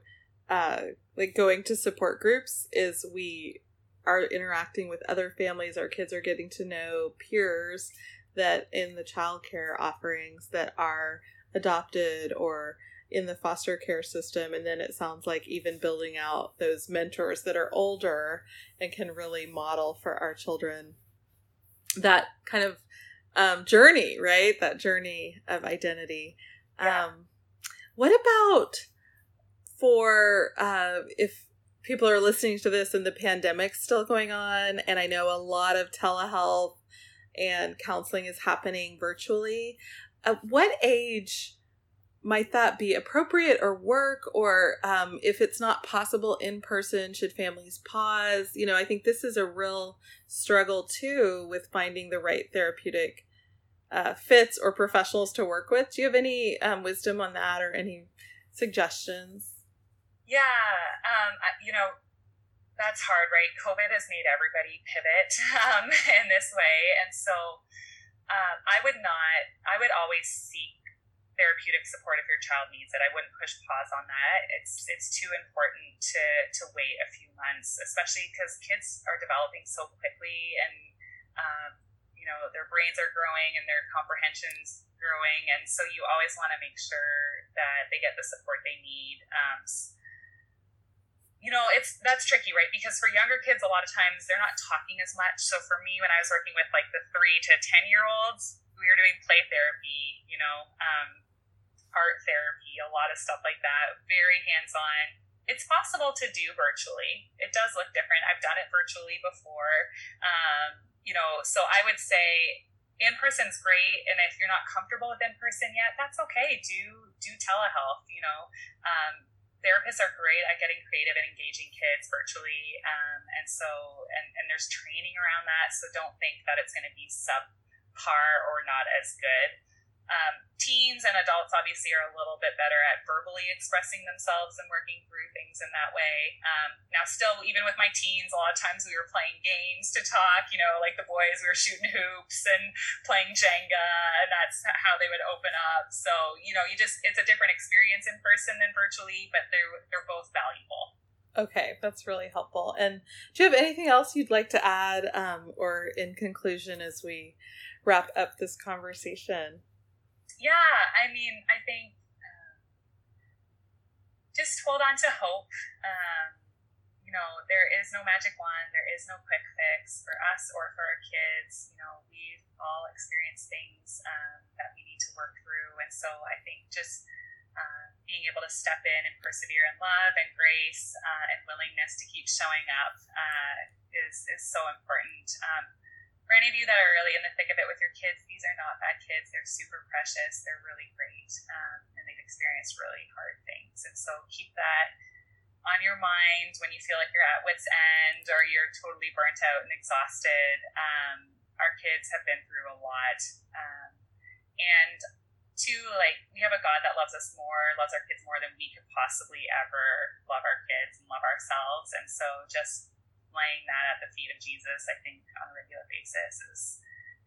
uh, 0.48 0.80
like 1.16 1.34
going 1.34 1.62
to 1.64 1.76
support 1.76 2.20
groups 2.20 2.68
is 2.72 3.06
we 3.12 3.60
are 4.04 4.22
interacting 4.24 4.88
with 4.88 5.02
other 5.08 5.30
families. 5.30 5.76
Our 5.76 5.88
kids 5.88 6.12
are 6.12 6.20
getting 6.20 6.50
to 6.50 6.64
know 6.64 7.12
peers 7.18 7.90
that 8.34 8.68
in 8.72 8.94
the 8.94 9.04
childcare 9.04 9.78
offerings 9.78 10.48
that 10.52 10.74
are 10.76 11.20
adopted 11.54 12.32
or 12.32 12.76
in 13.12 13.26
the 13.26 13.34
foster 13.34 13.76
care 13.76 14.02
system 14.02 14.54
and 14.54 14.66
then 14.66 14.80
it 14.80 14.94
sounds 14.94 15.26
like 15.26 15.46
even 15.46 15.78
building 15.78 16.14
out 16.16 16.58
those 16.58 16.88
mentors 16.88 17.42
that 17.42 17.56
are 17.56 17.70
older 17.72 18.42
and 18.80 18.92
can 18.92 19.12
really 19.12 19.46
model 19.46 19.98
for 20.02 20.14
our 20.14 20.34
children 20.34 20.94
that 21.96 22.26
kind 22.44 22.64
of 22.64 22.78
um, 23.36 23.64
journey 23.64 24.18
right 24.20 24.54
that 24.60 24.78
journey 24.78 25.36
of 25.48 25.64
identity 25.64 26.36
yeah. 26.80 27.04
um, 27.04 27.26
what 27.94 28.12
about 28.20 28.74
for 29.78 30.50
uh, 30.58 31.00
if 31.18 31.46
people 31.82 32.08
are 32.08 32.20
listening 32.20 32.58
to 32.58 32.70
this 32.70 32.94
and 32.94 33.04
the 33.04 33.12
pandemic's 33.12 33.82
still 33.82 34.04
going 34.04 34.30
on 34.30 34.78
and 34.86 34.98
i 34.98 35.06
know 35.06 35.34
a 35.34 35.38
lot 35.38 35.76
of 35.76 35.90
telehealth 35.90 36.74
and 37.36 37.78
counseling 37.78 38.26
is 38.26 38.40
happening 38.44 38.96
virtually. 38.98 39.78
At 40.24 40.44
what 40.44 40.76
age 40.82 41.56
might 42.22 42.52
that 42.52 42.78
be 42.78 42.94
appropriate 42.94 43.58
or 43.60 43.74
work? 43.74 44.22
Or 44.34 44.76
um, 44.84 45.18
if 45.22 45.40
it's 45.40 45.60
not 45.60 45.82
possible 45.82 46.36
in 46.36 46.60
person, 46.60 47.14
should 47.14 47.32
families 47.32 47.80
pause? 47.84 48.50
You 48.54 48.66
know, 48.66 48.76
I 48.76 48.84
think 48.84 49.04
this 49.04 49.24
is 49.24 49.36
a 49.36 49.46
real 49.46 49.98
struggle 50.26 50.84
too 50.84 51.46
with 51.48 51.68
finding 51.72 52.10
the 52.10 52.18
right 52.18 52.46
therapeutic 52.52 53.26
uh, 53.90 54.14
fits 54.14 54.58
or 54.58 54.72
professionals 54.72 55.32
to 55.34 55.44
work 55.44 55.70
with. 55.70 55.90
Do 55.92 56.02
you 56.02 56.08
have 56.08 56.14
any 56.14 56.60
um, 56.60 56.82
wisdom 56.82 57.20
on 57.20 57.34
that 57.34 57.60
or 57.60 57.72
any 57.72 58.06
suggestions? 58.52 59.52
Yeah, 60.26 60.40
um, 61.04 61.36
you 61.64 61.72
know, 61.72 62.00
that's 62.78 63.04
hard, 63.04 63.28
right? 63.28 63.52
COVID 63.60 63.92
has 63.92 64.08
made 64.08 64.24
everybody 64.24 64.80
pivot 64.88 65.30
um, 65.68 65.86
in 65.92 66.32
this 66.32 66.48
way, 66.56 66.76
and 67.04 67.12
so 67.12 67.62
um, 68.32 68.64
I 68.64 68.80
would 68.80 68.96
not. 69.04 69.42
I 69.68 69.76
would 69.76 69.92
always 69.92 70.24
seek 70.24 70.81
therapeutic 71.42 71.82
support 71.90 72.22
if 72.22 72.30
your 72.30 72.38
child 72.38 72.70
needs 72.70 72.94
it. 72.94 73.02
I 73.02 73.10
wouldn't 73.10 73.34
push 73.34 73.58
pause 73.66 73.90
on 73.90 74.06
that. 74.06 74.38
It's 74.54 74.86
it's 74.86 75.10
too 75.10 75.26
important 75.34 75.98
to 75.98 76.22
to 76.62 76.70
wait 76.78 76.94
a 77.02 77.10
few 77.10 77.26
months, 77.34 77.82
especially 77.82 78.30
because 78.30 78.62
kids 78.62 79.02
are 79.10 79.18
developing 79.18 79.66
so 79.66 79.90
quickly, 79.98 80.54
and 80.62 80.74
um, 81.34 81.70
you 82.14 82.30
know 82.30 82.46
their 82.54 82.70
brains 82.70 82.94
are 83.02 83.10
growing 83.10 83.58
and 83.58 83.66
their 83.66 83.82
comprehensions 83.90 84.86
growing, 85.02 85.50
and 85.58 85.66
so 85.66 85.82
you 85.90 86.06
always 86.06 86.38
want 86.38 86.54
to 86.54 86.58
make 86.62 86.78
sure 86.78 87.50
that 87.58 87.90
they 87.90 87.98
get 87.98 88.14
the 88.14 88.22
support 88.22 88.62
they 88.62 88.78
need. 88.78 89.26
Um, 89.34 89.66
you 91.42 91.50
know, 91.50 91.66
it's 91.74 91.98
that's 92.06 92.22
tricky, 92.22 92.54
right? 92.54 92.70
Because 92.70 93.02
for 93.02 93.10
younger 93.10 93.42
kids, 93.42 93.66
a 93.66 93.70
lot 93.70 93.82
of 93.82 93.90
times 93.90 94.30
they're 94.30 94.38
not 94.38 94.54
talking 94.62 95.02
as 95.02 95.10
much. 95.18 95.42
So 95.42 95.58
for 95.66 95.82
me, 95.82 95.98
when 95.98 96.14
I 96.14 96.22
was 96.22 96.30
working 96.30 96.54
with 96.54 96.70
like 96.70 96.86
the 96.94 97.02
three 97.10 97.42
to 97.50 97.58
ten 97.58 97.90
year 97.90 98.06
olds, 98.06 98.62
we 98.78 98.86
were 98.86 98.94
doing 98.94 99.18
play 99.26 99.42
therapy, 99.50 100.22
you 100.30 100.38
know, 100.38 100.70
um, 100.78 101.22
art 101.92 102.24
therapy, 102.24 102.80
a 102.80 102.90
lot 102.90 103.12
of 103.12 103.18
stuff 103.20 103.40
like 103.44 103.60
that, 103.60 104.00
very 104.08 104.40
hands 104.44 104.72
on. 104.76 105.20
It's 105.50 105.66
possible 105.66 106.14
to 106.14 106.26
do 106.30 106.54
virtually. 106.54 107.28
It 107.42 107.50
does 107.50 107.74
look 107.74 107.90
different. 107.90 108.22
I've 108.24 108.40
done 108.40 108.56
it 108.56 108.70
virtually 108.70 109.18
before. 109.18 109.90
Um, 110.22 110.86
you 111.02 111.12
know, 111.12 111.42
so 111.42 111.66
I 111.66 111.82
would 111.82 111.98
say 111.98 112.62
in 113.02 113.18
person's 113.18 113.58
great, 113.58 114.06
and 114.06 114.22
if 114.22 114.38
you're 114.38 114.50
not 114.50 114.62
comfortable 114.70 115.10
with 115.10 115.18
in 115.18 115.34
person 115.42 115.74
yet, 115.74 115.98
that's 115.98 116.22
okay. 116.30 116.62
Do 116.62 117.10
do 117.18 117.34
telehealth. 117.36 118.06
You 118.06 118.22
know. 118.22 118.40
Um, 118.86 119.26
therapists 119.62 120.02
are 120.02 120.12
great 120.18 120.42
at 120.50 120.58
getting 120.58 120.82
creative 120.90 121.14
and 121.14 121.26
engaging 121.26 121.70
kids 121.70 122.10
virtually. 122.10 122.82
Um, 122.82 123.22
and 123.38 123.46
so, 123.46 123.66
and, 124.10 124.26
and 124.36 124.44
there's 124.50 124.66
training 124.68 125.14
around 125.16 125.46
that. 125.46 125.70
So 125.70 125.86
don't 125.94 126.18
think 126.18 126.42
that 126.50 126.58
it's 126.58 126.74
going 126.74 126.86
to 126.86 126.94
be 126.98 127.06
subpar 127.06 128.26
or 128.50 128.66
not 128.66 128.90
as 128.90 129.14
good. 129.16 129.62
Um, 130.10 130.34
teens 130.62 131.02
and 131.02 131.18
adults 131.18 131.50
obviously 131.50 131.90
are 131.90 132.06
a 132.06 132.14
little 132.14 132.38
bit 132.38 132.54
better 132.54 132.78
at 132.86 133.02
verbally 133.02 133.50
expressing 133.50 134.06
themselves 134.06 134.62
and 134.62 134.70
working 134.70 135.02
through 135.10 135.26
things 135.34 135.58
in 135.58 135.66
that 135.74 135.90
way. 135.90 136.38
Um, 136.46 136.78
now, 136.94 137.02
still, 137.02 137.42
even 137.42 137.66
with 137.66 137.74
my 137.74 137.90
teens, 137.90 138.30
a 138.30 138.38
lot 138.38 138.54
of 138.54 138.58
times 138.62 138.86
we 138.86 138.94
were 138.94 139.10
playing 139.10 139.42
games 139.42 139.90
to 139.98 140.00
talk. 140.06 140.54
You 140.54 140.62
know, 140.62 140.78
like 140.78 140.94
the 140.94 141.08
boys, 141.08 141.42
we 141.42 141.50
were 141.50 141.58
shooting 141.58 141.90
hoops 141.90 142.46
and 142.46 142.70
playing 143.02 143.34
Jenga, 143.34 143.88
and 144.22 144.30
that's 144.30 144.62
how 144.62 144.94
they 145.02 145.10
would 145.10 145.24
open 145.26 145.50
up. 145.74 145.90
So, 145.90 146.38
you 146.38 146.54
know, 146.54 146.62
you 146.68 146.78
just 146.78 147.02
it's 147.02 147.18
a 147.18 147.26
different 147.26 147.50
experience 147.50 148.06
in 148.06 148.22
person 148.22 148.62
than 148.62 148.70
virtually, 148.70 149.32
but 149.34 149.50
they're 149.50 149.82
they're 149.90 150.06
both 150.06 150.30
valuable. 150.30 150.94
Okay, 151.34 151.80
that's 151.80 152.06
really 152.06 152.28
helpful. 152.28 152.76
And 152.78 153.00
do 153.32 153.42
you 153.42 153.50
have 153.50 153.58
anything 153.58 153.88
else 153.88 154.14
you'd 154.14 154.30
like 154.30 154.50
to 154.50 154.64
add, 154.64 155.08
um, 155.14 155.52
or 155.56 155.90
in 155.96 156.14
conclusion, 156.14 156.80
as 156.84 157.02
we 157.02 157.34
wrap 157.84 158.10
up 158.14 158.36
this 158.36 158.54
conversation? 158.54 159.64
Yeah, 160.38 160.92
I 160.96 161.12
mean, 161.12 161.44
I 161.48 161.60
think 161.64 161.98
uh, 162.22 162.56
just 164.36 164.60
hold 164.64 164.80
on 164.80 164.96
to 165.00 165.10
hope. 165.10 165.52
Um, 165.84 166.40
you 167.04 167.12
know, 167.12 167.44
there 167.44 167.68
is 167.68 167.92
no 167.92 168.00
magic 168.00 168.32
wand, 168.40 168.72
there 168.72 168.88
is 168.88 169.04
no 169.04 169.20
quick 169.28 169.44
fix 169.52 170.00
for 170.00 170.16
us 170.32 170.48
or 170.56 170.72
for 170.72 170.80
our 170.80 171.00
kids. 171.04 171.68
You 171.76 171.84
know, 171.84 172.00
we've 172.08 172.40
all 172.56 172.88
experienced 172.88 173.52
things 173.52 174.00
um, 174.08 174.48
that 174.56 174.72
we 174.72 174.86
need 174.88 174.96
to 175.04 175.10
work 175.12 175.36
through. 175.44 175.76
And 175.84 175.92
so 175.92 176.08
I 176.08 176.40
think 176.46 176.72
just 176.72 177.04
uh, 177.52 177.92
being 178.08 178.24
able 178.24 178.40
to 178.40 178.48
step 178.48 178.80
in 178.88 179.02
and 179.04 179.12
persevere 179.20 179.68
in 179.68 179.76
love 179.76 180.14
and 180.16 180.32
grace 180.32 180.96
uh, 181.04 181.36
and 181.36 181.44
willingness 181.44 182.00
to 182.00 182.08
keep 182.08 182.24
showing 182.24 182.64
up 182.72 182.96
uh, 183.12 183.58
is, 183.92 184.24
is 184.32 184.42
so 184.48 184.64
important. 184.72 185.28
Um, 185.44 185.81
for 186.32 186.40
any 186.40 186.48
of 186.48 186.56
you 186.56 186.64
that 186.64 186.80
are 186.80 186.96
really 186.96 187.12
in 187.12 187.20
the 187.20 187.36
thick 187.36 187.52
of 187.52 187.60
it 187.60 187.68
with 187.68 187.76
your 187.76 187.92
kids, 187.92 188.24
these 188.24 188.40
are 188.48 188.56
not 188.56 188.80
bad 188.80 188.96
kids. 189.04 189.28
They're 189.28 189.44
super 189.44 189.84
precious. 189.92 190.40
They're 190.40 190.64
really 190.64 190.88
great. 190.96 191.28
Um, 191.52 191.84
and 191.92 192.08
they've 192.08 192.24
experienced 192.24 192.80
really 192.80 193.04
hard 193.12 193.36
things. 193.44 193.84
And 193.84 193.92
so 193.92 194.24
keep 194.32 194.48
that 194.56 194.96
on 195.68 195.84
your 195.84 196.00
mind 196.00 196.56
when 196.64 196.72
you 196.72 196.80
feel 196.80 196.96
like 196.96 197.12
you're 197.12 197.28
at 197.36 197.44
wit's 197.44 197.68
end 197.68 198.24
or 198.32 198.48
you're 198.48 198.72
totally 198.80 199.12
burnt 199.12 199.44
out 199.44 199.68
and 199.68 199.76
exhausted. 199.76 200.56
Um, 200.72 201.36
our 201.60 201.76
kids 201.76 202.08
have 202.16 202.24
been 202.24 202.40
through 202.48 202.64
a 202.72 202.80
lot. 202.80 203.20
Um, 203.52 203.92
and 204.56 205.04
two, 205.60 205.84
like, 206.00 206.16
we 206.32 206.40
have 206.40 206.56
a 206.56 206.64
God 206.64 206.80
that 206.80 206.96
loves 206.96 207.12
us 207.12 207.36
more, 207.36 207.76
loves 207.76 207.92
our 207.92 208.08
kids 208.08 208.24
more 208.24 208.40
than 208.40 208.56
we 208.56 208.72
could 208.72 208.88
possibly 208.96 209.44
ever 209.52 210.16
love 210.32 210.48
our 210.48 210.64
kids 210.64 210.96
and 210.96 211.12
love 211.12 211.28
ourselves. 211.28 211.92
And 211.92 212.08
so 212.08 212.24
just 212.48 212.91
laying 213.32 213.64
that 213.68 213.84
at 213.96 213.98
the 214.00 214.10
feet 214.14 214.30
of 214.32 214.38
Jesus, 214.38 214.86
I 214.88 214.96
think 215.02 215.24
on 215.40 215.48
a 215.50 215.54
regular 215.56 215.84
basis 215.88 216.38
is 216.52 216.62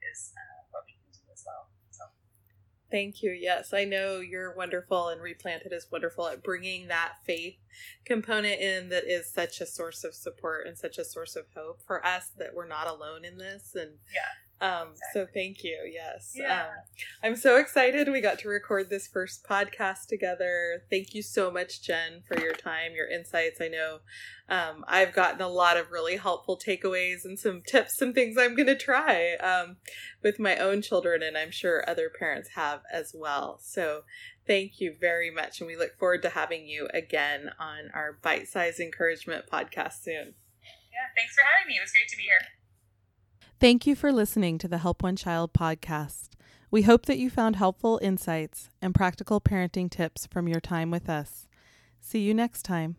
is 0.05 0.19
uh, 0.37 0.61
what 0.71 0.85
we 0.85 0.93
can 0.93 1.09
do 1.11 1.25
as 1.33 1.43
well. 1.45 1.69
So. 1.89 2.05
Thank 2.91 3.23
you. 3.23 3.31
Yes, 3.31 3.73
I 3.73 3.83
know 3.83 4.19
you're 4.19 4.55
wonderful, 4.55 5.09
and 5.09 5.21
Replanted 5.21 5.73
is 5.73 5.87
wonderful 5.91 6.27
at 6.27 6.43
bringing 6.43 6.87
that 6.87 7.13
faith 7.25 7.57
component 8.05 8.61
in 8.61 8.89
that 8.89 9.05
is 9.05 9.31
such 9.31 9.59
a 9.59 9.65
source 9.65 10.03
of 10.03 10.13
support 10.13 10.67
and 10.67 10.77
such 10.77 10.97
a 10.97 11.05
source 11.05 11.35
of 11.35 11.45
hope 11.55 11.81
for 11.85 12.05
us 12.05 12.29
that 12.37 12.53
we're 12.53 12.67
not 12.67 12.87
alone 12.87 13.25
in 13.25 13.37
this. 13.37 13.73
And 13.73 13.97
yeah. 14.13 14.44
Um, 14.61 14.89
so 15.13 15.27
thank 15.33 15.63
you. 15.63 15.77
Yes. 15.91 16.33
Yeah. 16.33 16.61
Um, 16.61 16.69
I'm 17.21 17.35
so 17.35 17.57
excited 17.57 18.07
we 18.07 18.21
got 18.21 18.39
to 18.39 18.47
record 18.47 18.89
this 18.89 19.07
first 19.07 19.45
podcast 19.47 20.07
together. 20.07 20.83
Thank 20.89 21.13
you 21.13 21.21
so 21.21 21.51
much, 21.51 21.81
Jenn, 21.81 22.23
for 22.25 22.39
your 22.39 22.53
time, 22.53 22.93
your 22.95 23.09
insights. 23.09 23.59
I 23.59 23.67
know 23.67 23.99
um, 24.47 24.85
I've 24.87 25.13
gotten 25.13 25.41
a 25.41 25.49
lot 25.49 25.75
of 25.75 25.91
really 25.91 26.15
helpful 26.15 26.57
takeaways 26.57 27.25
and 27.25 27.37
some 27.37 27.63
tips 27.67 28.01
and 28.01 28.15
things 28.15 28.37
I'm 28.37 28.55
going 28.55 28.67
to 28.67 28.77
try 28.77 29.35
um, 29.35 29.77
with 30.23 30.39
my 30.39 30.57
own 30.57 30.81
children, 30.81 31.21
and 31.21 31.37
I'm 31.37 31.51
sure 31.51 31.83
other 31.87 32.09
parents 32.17 32.51
have 32.55 32.81
as 32.91 33.11
well. 33.13 33.59
So 33.61 34.03
thank 34.47 34.79
you 34.79 34.95
very 34.99 35.31
much. 35.31 35.59
And 35.59 35.67
we 35.67 35.75
look 35.75 35.97
forward 35.99 36.21
to 36.21 36.29
having 36.29 36.65
you 36.65 36.87
again 36.93 37.49
on 37.59 37.91
our 37.93 38.17
Bite 38.21 38.47
Size 38.47 38.79
Encouragement 38.79 39.45
podcast 39.51 40.03
soon. 40.03 40.35
Yeah, 40.95 41.11
thanks 41.13 41.35
for 41.35 41.43
having 41.43 41.67
me. 41.67 41.75
It 41.75 41.83
was 41.83 41.91
great 41.91 42.07
to 42.07 42.15
be 42.15 42.23
here. 42.23 42.54
Thank 43.57 43.87
you 43.87 43.95
for 43.95 44.11
listening 44.11 44.57
to 44.57 44.67
the 44.67 44.79
Help 44.79 45.01
One 45.01 45.15
Child 45.15 45.53
podcast. 45.53 46.27
We 46.69 46.81
hope 46.81 47.05
that 47.05 47.17
you 47.17 47.29
found 47.29 47.55
helpful 47.55 47.99
insights 48.03 48.69
and 48.81 48.93
practical 48.93 49.39
parenting 49.39 49.89
tips 49.89 50.25
from 50.25 50.49
your 50.49 50.59
time 50.59 50.91
with 50.91 51.09
us. 51.09 51.47
See 52.01 52.19
you 52.19 52.33
next 52.33 52.63
time. 52.63 52.97